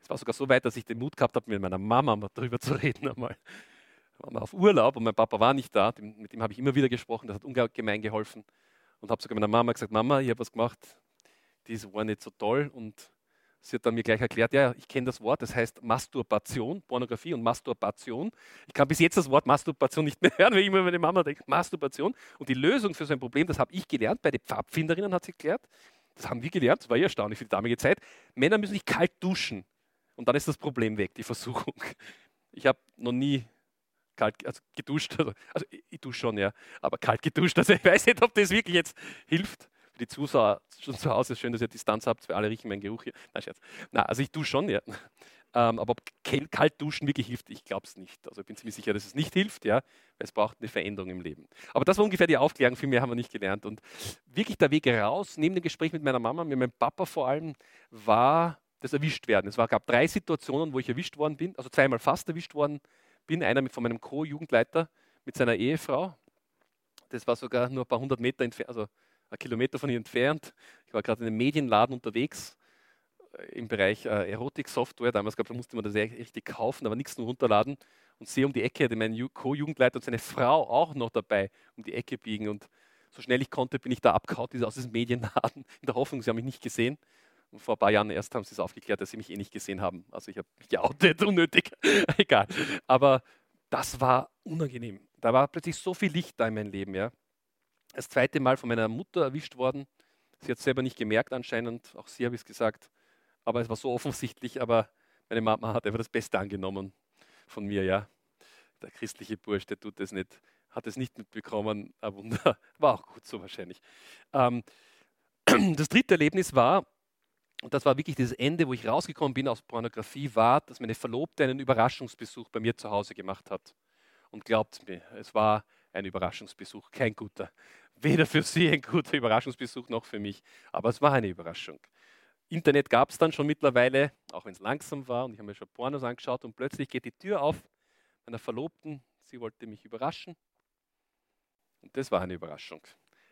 Es 0.00 0.10
war 0.10 0.18
sogar 0.18 0.34
so 0.34 0.48
weit, 0.48 0.64
dass 0.64 0.76
ich 0.76 0.84
den 0.84 0.98
Mut 0.98 1.16
gehabt 1.16 1.34
habe, 1.34 1.50
mit 1.50 1.60
meiner 1.60 1.78
Mama 1.78 2.28
darüber 2.34 2.58
zu 2.58 2.74
reden 2.74 3.08
einmal 3.08 3.36
waren 4.18 4.34
wir 4.34 4.42
auf 4.42 4.52
Urlaub 4.52 4.96
und 4.96 5.04
mein 5.04 5.14
Papa 5.14 5.38
war 5.40 5.54
nicht 5.54 5.74
da. 5.74 5.92
Mit 5.98 6.32
ihm 6.32 6.42
habe 6.42 6.52
ich 6.52 6.58
immer 6.58 6.74
wieder 6.74 6.88
gesprochen, 6.88 7.26
das 7.28 7.36
hat 7.36 7.44
ungemein 7.44 8.02
geholfen. 8.02 8.44
Und 9.00 9.10
habe 9.10 9.20
sogar 9.20 9.34
meiner 9.34 9.48
Mama 9.48 9.72
gesagt, 9.72 9.92
Mama, 9.92 10.20
ich 10.20 10.30
habe 10.30 10.40
was 10.40 10.50
gemacht, 10.50 10.78
das 11.64 11.92
war 11.92 12.04
nicht 12.04 12.22
so 12.22 12.30
toll. 12.30 12.70
Und 12.72 13.10
sie 13.64 13.76
hat 13.76 13.86
dann 13.86 13.94
mir 13.94 14.02
gleich 14.02 14.20
erklärt, 14.20 14.52
ja, 14.52 14.74
ich 14.76 14.86
kenne 14.86 15.06
das 15.06 15.20
Wort, 15.20 15.42
das 15.42 15.54
heißt 15.54 15.82
Masturbation, 15.82 16.82
Pornografie 16.82 17.34
und 17.34 17.42
Masturbation. 17.42 18.30
Ich 18.66 18.74
kann 18.74 18.86
bis 18.86 18.98
jetzt 18.98 19.16
das 19.16 19.30
Wort 19.30 19.46
Masturbation 19.46 20.04
nicht 20.04 20.20
mehr 20.20 20.32
hören, 20.38 20.52
weil 20.52 20.60
ich 20.60 20.66
immer 20.66 20.82
meine 20.82 20.98
Mama 20.98 21.22
denke, 21.22 21.42
Masturbation. 21.46 22.14
Und 22.38 22.48
die 22.48 22.54
Lösung 22.54 22.94
für 22.94 23.06
so 23.06 23.14
ein 23.14 23.20
Problem, 23.20 23.46
das 23.46 23.58
habe 23.58 23.72
ich 23.72 23.88
gelernt, 23.88 24.20
bei 24.22 24.30
den 24.30 24.40
Pfadfinderinnen 24.40 25.12
hat 25.14 25.24
sie 25.24 25.32
erklärt. 25.32 25.62
Das 26.14 26.28
haben 26.28 26.42
wir 26.42 26.50
gelernt, 26.50 26.82
das 26.82 26.90
war 26.90 26.96
ja 26.96 27.04
erstaunlich 27.04 27.38
für 27.38 27.44
die 27.44 27.50
damalige 27.50 27.78
Zeit. 27.78 27.98
Männer 28.34 28.58
müssen 28.58 28.74
sich 28.74 28.84
kalt 28.84 29.12
duschen. 29.20 29.64
Und 30.16 30.28
dann 30.28 30.36
ist 30.36 30.46
das 30.46 30.58
Problem 30.58 30.96
weg, 30.96 31.14
die 31.14 31.24
Versuchung. 31.24 31.74
Ich 32.52 32.66
habe 32.66 32.78
noch 32.96 33.12
nie 33.12 33.44
kalt, 34.14 34.46
also 34.46 34.60
geduscht. 34.76 35.16
Also, 35.18 35.32
also 35.52 35.66
ich 35.90 36.00
dusche 36.00 36.20
schon, 36.20 36.38
ja, 36.38 36.52
aber 36.80 36.98
kalt 36.98 37.22
geduscht. 37.22 37.58
Also 37.58 37.72
ich 37.72 37.84
weiß 37.84 38.06
nicht, 38.06 38.22
ob 38.22 38.34
das 38.34 38.50
wirklich 38.50 38.76
jetzt 38.76 38.96
hilft. 39.26 39.68
Für 39.94 39.98
die 40.00 40.08
Zuschauer 40.08 40.60
schon 40.80 40.96
zu 40.96 41.08
Hause 41.08 41.36
schön, 41.36 41.52
dass 41.52 41.62
ihr 41.62 41.68
Distanz 41.68 42.08
habt, 42.08 42.28
weil 42.28 42.34
alle 42.34 42.50
riechen 42.50 42.68
meinen 42.68 42.80
Geruch 42.80 43.04
hier. 43.04 43.12
Nein, 43.32 43.42
Scherz. 43.42 43.60
Nein, 43.92 44.04
also 44.04 44.22
ich 44.22 44.30
dusche 44.32 44.50
schon, 44.50 44.68
ja. 44.68 44.80
Ähm, 45.54 45.78
aber 45.78 45.92
ob 45.92 46.00
kalt 46.50 46.80
duschen 46.80 47.06
wirklich 47.06 47.28
hilft, 47.28 47.48
ich 47.48 47.62
glaube 47.62 47.86
es 47.86 47.96
nicht. 47.96 48.26
Also 48.26 48.40
ich 48.40 48.46
bin 48.46 48.56
ziemlich 48.56 48.74
sicher, 48.74 48.92
dass 48.92 49.06
es 49.06 49.14
nicht 49.14 49.32
hilft, 49.34 49.64
ja, 49.64 49.76
weil 49.76 50.24
es 50.24 50.32
braucht 50.32 50.56
eine 50.58 50.68
Veränderung 50.68 51.10
im 51.10 51.20
Leben. 51.20 51.46
Aber 51.72 51.84
das 51.84 51.96
war 51.96 52.04
ungefähr 52.04 52.26
die 52.26 52.36
Aufklärung, 52.36 52.74
viel 52.74 52.88
mehr 52.88 53.00
haben 53.00 53.10
wir 53.10 53.14
nicht 53.14 53.30
gelernt. 53.30 53.64
Und 53.64 53.80
wirklich 54.26 54.58
der 54.58 54.72
Weg 54.72 54.88
raus, 54.88 55.36
neben 55.36 55.54
dem 55.54 55.62
Gespräch 55.62 55.92
mit 55.92 56.02
meiner 56.02 56.18
Mama, 56.18 56.42
mit 56.42 56.58
meinem 56.58 56.72
Papa 56.72 57.06
vor 57.06 57.28
allem, 57.28 57.52
war 57.90 58.58
das 58.80 58.92
Erwischtwerden. 58.94 59.48
Es 59.48 59.56
war, 59.56 59.68
gab 59.68 59.86
drei 59.86 60.08
Situationen, 60.08 60.72
wo 60.72 60.80
ich 60.80 60.88
erwischt 60.88 61.16
worden 61.18 61.36
bin, 61.36 61.56
also 61.56 61.70
zweimal 61.70 62.00
fast 62.00 62.28
erwischt 62.28 62.54
worden 62.54 62.80
bin, 63.28 63.44
einer 63.44 63.68
von 63.70 63.84
meinem 63.84 64.00
Co-Jugendleiter 64.00 64.88
mit 65.24 65.36
seiner 65.36 65.54
Ehefrau. 65.54 66.16
Das 67.10 67.28
war 67.28 67.36
sogar 67.36 67.68
nur 67.68 67.84
ein 67.84 67.86
paar 67.86 68.00
hundert 68.00 68.18
Meter 68.18 68.42
entfernt, 68.42 68.68
also 68.68 68.88
ein 69.30 69.38
Kilometer 69.38 69.78
von 69.78 69.90
ihr 69.90 69.96
entfernt. 69.96 70.54
Ich 70.86 70.94
war 70.94 71.02
gerade 71.02 71.22
in 71.22 71.26
einem 71.28 71.36
Medienladen 71.36 71.94
unterwegs 71.94 72.56
äh, 73.38 73.58
im 73.58 73.68
Bereich 73.68 74.06
äh, 74.06 74.30
Erotik-Software. 74.30 75.12
Damals 75.12 75.36
gab, 75.36 75.50
musste 75.50 75.76
man 75.76 75.84
das 75.84 75.94
richtig 75.94 76.44
kaufen, 76.44 76.86
aber 76.86 76.96
nichts 76.96 77.18
nur 77.18 77.26
runterladen. 77.26 77.76
Und 78.18 78.28
sehe 78.28 78.46
um 78.46 78.52
die 78.52 78.62
Ecke, 78.62 78.84
hatte 78.84 78.96
mein 78.96 79.16
Co-Jugendleiter 79.32 79.96
und 79.96 80.04
seine 80.04 80.18
Frau 80.18 80.68
auch 80.68 80.94
noch 80.94 81.10
dabei 81.10 81.50
um 81.76 81.82
die 81.82 81.94
Ecke 81.94 82.16
biegen. 82.16 82.48
Und 82.48 82.68
so 83.10 83.22
schnell 83.22 83.42
ich 83.42 83.50
konnte, 83.50 83.78
bin 83.78 83.92
ich 83.92 84.00
da 84.00 84.12
abgehauen, 84.12 84.64
aus 84.64 84.74
diesem 84.74 84.92
Medienladen, 84.92 85.64
in 85.80 85.86
der 85.86 85.94
Hoffnung, 85.94 86.22
sie 86.22 86.30
haben 86.30 86.36
mich 86.36 86.44
nicht 86.44 86.62
gesehen. 86.62 86.98
Und 87.50 87.60
vor 87.60 87.76
ein 87.76 87.78
paar 87.78 87.90
Jahren 87.90 88.10
erst 88.10 88.34
haben 88.34 88.44
sie 88.44 88.52
es 88.52 88.60
aufgeklärt, 88.60 89.00
dass 89.00 89.10
sie 89.10 89.16
mich 89.16 89.30
eh 89.30 89.36
nicht 89.36 89.52
gesehen 89.52 89.80
haben. 89.80 90.04
Also 90.10 90.30
ich 90.30 90.38
habe 90.38 90.48
mich 90.58 90.68
geoutet, 90.68 91.22
unnötig. 91.26 91.70
Egal. 92.18 92.46
Aber 92.86 93.22
das 93.70 94.00
war 94.00 94.30
unangenehm. 94.42 95.00
Da 95.20 95.32
war 95.32 95.48
plötzlich 95.48 95.76
so 95.76 95.94
viel 95.94 96.10
Licht 96.10 96.38
da 96.38 96.48
in 96.48 96.54
meinem 96.54 96.72
Leben. 96.72 96.94
Ja. 96.94 97.10
Das 97.94 98.08
zweite 98.08 98.40
Mal 98.40 98.56
von 98.56 98.68
meiner 98.68 98.88
Mutter 98.88 99.22
erwischt 99.22 99.56
worden. 99.56 99.86
Sie 100.40 100.50
hat 100.50 100.58
es 100.58 100.64
selber 100.64 100.82
nicht 100.82 100.96
gemerkt 100.96 101.32
anscheinend. 101.32 101.94
Auch 101.94 102.08
sie 102.08 102.26
habe 102.26 102.34
ich 102.34 102.40
es 102.40 102.44
gesagt. 102.44 102.90
Aber 103.44 103.60
es 103.60 103.68
war 103.68 103.76
so 103.76 103.90
offensichtlich. 103.94 104.60
Aber 104.60 104.90
meine 105.28 105.40
Mama 105.40 105.72
hat 105.72 105.86
einfach 105.86 105.98
das 105.98 106.08
Beste 106.08 106.38
angenommen 106.38 106.92
von 107.46 107.64
mir. 107.64 107.84
Ja. 107.84 108.08
Der 108.82 108.90
christliche 108.90 109.36
Bursch, 109.36 109.64
der 109.66 109.78
tut 109.78 109.98
das 110.00 110.12
nicht, 110.12 110.40
hat 110.70 110.86
es 110.86 110.96
nicht 110.96 111.16
mitbekommen. 111.16 111.94
Aber 112.00 112.22
war 112.78 112.94
auch 112.94 113.06
gut 113.06 113.24
so 113.24 113.40
wahrscheinlich. 113.40 113.80
Ähm, 114.32 114.64
das 115.76 115.88
dritte 115.88 116.14
Erlebnis 116.14 116.52
war, 116.52 116.84
und 117.62 117.72
das 117.72 117.86
war 117.86 117.96
wirklich 117.96 118.16
das 118.16 118.32
Ende, 118.32 118.66
wo 118.66 118.74
ich 118.74 118.86
rausgekommen 118.86 119.32
bin 119.32 119.48
aus 119.48 119.62
Pornografie, 119.62 120.34
war, 120.34 120.60
dass 120.62 120.80
meine 120.80 120.94
Verlobte 120.94 121.44
einen 121.44 121.60
Überraschungsbesuch 121.60 122.48
bei 122.50 122.60
mir 122.60 122.76
zu 122.76 122.90
Hause 122.90 123.14
gemacht 123.14 123.50
hat. 123.50 123.74
Und 124.30 124.44
glaubt 124.44 124.86
mir, 124.86 125.00
es 125.14 125.32
war 125.34 125.64
ein 125.94 126.04
Überraschungsbesuch, 126.04 126.90
kein 126.90 127.14
guter. 127.14 127.50
Weder 128.04 128.26
für 128.26 128.42
sie 128.42 128.70
ein 128.70 128.82
guter 128.82 129.16
Überraschungsbesuch 129.16 129.88
noch 129.88 130.04
für 130.04 130.18
mich, 130.18 130.42
aber 130.72 130.90
es 130.90 131.00
war 131.00 131.12
eine 131.12 131.26
Überraschung. 131.26 131.80
Internet 132.50 132.90
gab 132.90 133.08
es 133.08 133.16
dann 133.16 133.32
schon 133.32 133.46
mittlerweile, 133.46 134.12
auch 134.30 134.44
wenn 134.44 134.52
es 134.52 134.60
langsam 134.60 135.08
war 135.08 135.24
und 135.24 135.32
ich 135.32 135.38
habe 135.38 135.46
mir 135.46 135.54
schon 135.54 135.68
Pornos 135.68 136.04
angeschaut 136.04 136.44
und 136.44 136.54
plötzlich 136.54 136.88
geht 136.90 137.06
die 137.06 137.12
Tür 137.12 137.40
auf 137.40 137.64
meiner 138.26 138.38
Verlobten, 138.38 139.02
sie 139.24 139.40
wollte 139.40 139.66
mich 139.66 139.86
überraschen 139.86 140.36
und 141.80 141.96
das 141.96 142.12
war 142.12 142.20
eine 142.20 142.34
Überraschung. 142.34 142.82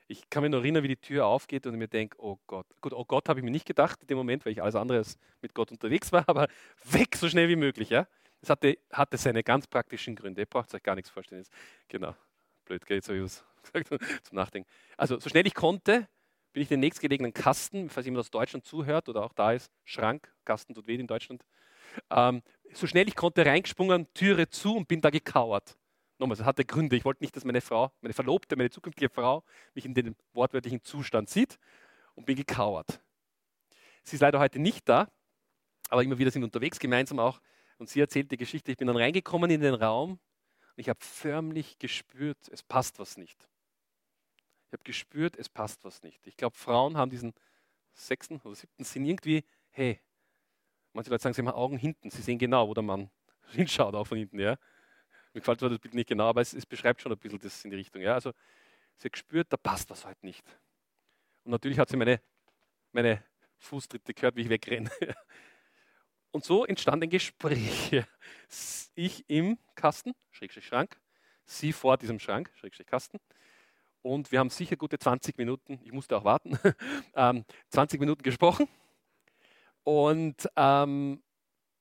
Ich 0.09 0.31
kann 0.31 0.43
mich 0.43 0.51
noch 0.51 0.61
erinnern, 0.61 0.83
wie 0.83 0.89
die 0.89 0.97
Tür 0.97 1.27
aufgeht 1.27 1.67
und 1.67 1.77
mir 1.77 1.89
denke, 1.89 2.17
oh 2.19 2.39
Gott. 2.47 2.67
Gut, 2.81 2.95
oh 2.95 3.05
Gott 3.05 3.29
habe 3.29 3.41
ich 3.41 3.45
mir 3.45 3.51
nicht 3.51 3.67
gedacht 3.67 4.01
in 4.01 4.07
dem 4.07 4.17
Moment, 4.17 4.47
weil 4.47 4.53
ich 4.53 4.63
alles 4.63 4.75
andere 4.75 4.99
als 4.99 5.19
mit 5.43 5.53
Gott 5.53 5.71
unterwegs 5.71 6.13
war, 6.13 6.25
aber 6.29 6.49
weg 6.85 7.15
so 7.17 7.29
schnell 7.29 7.51
wie 7.51 7.57
möglich. 7.57 7.91
Ja? 7.91 8.07
Das 8.41 8.49
hatte, 8.49 8.79
hatte 8.91 9.19
seine 9.19 9.43
ganz 9.43 9.67
praktischen 9.67 10.17
Gründe. 10.17 10.41
Ihr 10.41 10.47
braucht 10.47 10.75
euch 10.75 10.83
gar 10.83 10.95
nichts 10.95 11.11
vorstellen. 11.11 11.45
Genau. 11.89 12.17
Blöd, 12.65 12.87
gell? 12.87 12.97
Jetzt 12.97 13.09
habe 13.09 13.19
zum 14.23 14.37
Nachdenken. 14.37 14.69
Also, 14.97 15.19
so 15.19 15.29
schnell 15.29 15.47
ich 15.47 15.55
konnte, 15.55 16.09
bin 16.53 16.63
ich 16.63 16.71
in 16.71 16.77
den 16.77 16.81
nächstgelegenen 16.81 17.33
Kasten, 17.33 17.89
falls 17.89 18.07
jemand 18.07 18.21
aus 18.21 18.31
Deutschland 18.31 18.65
zuhört 18.65 19.09
oder 19.09 19.25
auch 19.25 19.33
da 19.33 19.53
ist, 19.53 19.71
Schrank, 19.85 20.33
Kasten 20.45 20.75
tut 20.75 20.87
weh 20.87 20.95
in 20.95 21.07
Deutschland. 21.07 21.45
Ähm, 22.11 22.43
so 22.73 22.87
schnell 22.87 23.09
ich 23.09 23.17
konnte 23.17 23.45
reingesprungen, 23.45 24.13
Türe 24.15 24.49
zu 24.49 24.77
und 24.77 24.89
bin 24.89 25.01
da 25.01 25.11
gekauert. 25.11 25.77
Nochmal, 26.19 26.39
es 26.39 26.45
hatte 26.45 26.65
Gründe. 26.65 26.97
Ich 26.97 27.05
wollte 27.05 27.23
nicht, 27.23 27.35
dass 27.35 27.45
meine 27.45 27.61
Frau, 27.61 27.91
meine 28.01 28.15
Verlobte, 28.15 28.57
meine 28.57 28.71
zukünftige 28.71 29.09
Frau 29.09 29.45
mich 29.75 29.85
in 29.85 29.95
dem 29.95 30.15
wortwörtlichen 30.33 30.83
Zustand 30.83 31.29
sieht 31.29 31.59
und 32.15 32.27
bin 32.27 32.37
gekauert. 32.37 33.01
Sie 34.05 34.17
ist 34.17 34.21
leider 34.21 34.39
heute 34.39 34.59
nicht 34.59 34.89
da, 34.89 35.09
aber 35.89 36.03
immer 36.03 36.19
wieder 36.19 36.31
sind 36.31 36.43
wir 36.43 36.47
unterwegs, 36.47 36.79
gemeinsam 36.79 37.19
auch. 37.19 37.41
Und 37.79 37.89
sie 37.89 38.01
erzählt 38.01 38.31
die 38.31 38.37
Geschichte. 38.37 38.71
Ich 38.71 38.79
bin 38.79 38.87
dann 38.87 38.97
reingekommen 38.97 39.51
in 39.51 39.61
den 39.61 39.75
Raum 39.75 40.13
und 40.13 40.21
ich 40.77 40.89
habe 40.89 41.01
förmlich 41.03 41.79
gespürt, 41.79 42.39
es 42.51 42.63
passt 42.63 42.99
was 42.99 43.17
nicht. 43.17 43.49
Ich 44.73 44.75
habe 44.75 44.85
gespürt, 44.85 45.37
es 45.37 45.51
passt 45.51 45.85
was 45.85 46.03
nicht. 46.03 46.27
Ich 46.27 46.35
glaube, 46.35 46.57
Frauen 46.57 46.97
haben 46.97 47.11
diesen 47.11 47.35
sechsten 47.93 48.41
oder 48.41 48.55
siebten 48.55 48.85
Sinn 48.85 49.05
irgendwie, 49.05 49.45
hey, 49.71 50.01
manche 50.95 51.11
Leute 51.11 51.23
sagen, 51.23 51.35
sie 51.35 51.43
haben 51.43 51.49
Augen 51.49 51.77
hinten, 51.77 52.09
sie 52.09 52.23
sehen 52.23 52.39
genau, 52.39 52.67
wo 52.67 52.73
der 52.73 52.83
Mann 52.83 53.11
hinschaut, 53.51 53.95
auch 53.95 54.07
von 54.07 54.17
hinten, 54.17 54.41
ja. 54.41 54.57
Mir 55.35 55.41
gefällt 55.43 55.59
zwar 55.59 55.69
das 55.69 55.79
Bild 55.79 55.93
nicht 55.93 56.09
genau, 56.09 56.25
aber 56.25 56.41
es, 56.41 56.55
es, 56.55 56.65
beschreibt 56.65 57.03
schon 57.03 57.13
ein 57.13 57.19
bisschen 57.19 57.39
das 57.39 57.63
in 57.67 57.71
die 57.71 57.77
Richtung. 57.77 58.01
Ja? 58.01 58.15
Also 58.15 58.33
sie 58.97 59.09
hat 59.09 59.13
gespürt, 59.13 59.53
da 59.53 59.59
passt 59.59 59.91
was 59.91 60.07
heute 60.07 60.25
nicht. 60.25 60.47
Und 61.45 61.51
natürlich 61.51 61.79
hat 61.79 61.91
sie 61.91 61.99
meine, 61.99 62.23
meine 62.93 63.23
Fußtritte 63.59 64.15
gehört, 64.15 64.37
wie 64.37 64.41
ich 64.41 64.49
wegrenne. 64.49 64.91
Und 66.31 66.47
so 66.47 66.65
entstand 66.65 67.03
ein 67.03 67.11
Gespräch. 67.11 68.05
Ich 68.95 69.25
im 69.29 69.59
Kasten, 69.75 70.13
Schrägstrich 70.31 70.67
Schrank, 70.67 70.99
sie 71.47 71.73
vor 71.73 71.97
diesem 71.97 72.19
Schrank, 72.19 72.51
Schrägstrich 72.55 72.87
Kasten. 72.87 73.19
Und 74.03 74.33
wir 74.33 74.41
haben 74.41 74.51
sicher 74.51 74.77
gute 74.77 74.99
20 74.99 75.39
Minuten, 75.39 75.81
ich 75.85 75.93
musste 75.93 76.17
auch 76.17 76.25
warten, 76.25 76.59
20 77.15 77.15
ähm, 77.15 78.01
Minuten 78.01 78.23
gesprochen 78.23 78.69
und 79.85 80.49
ähm, 80.57 81.23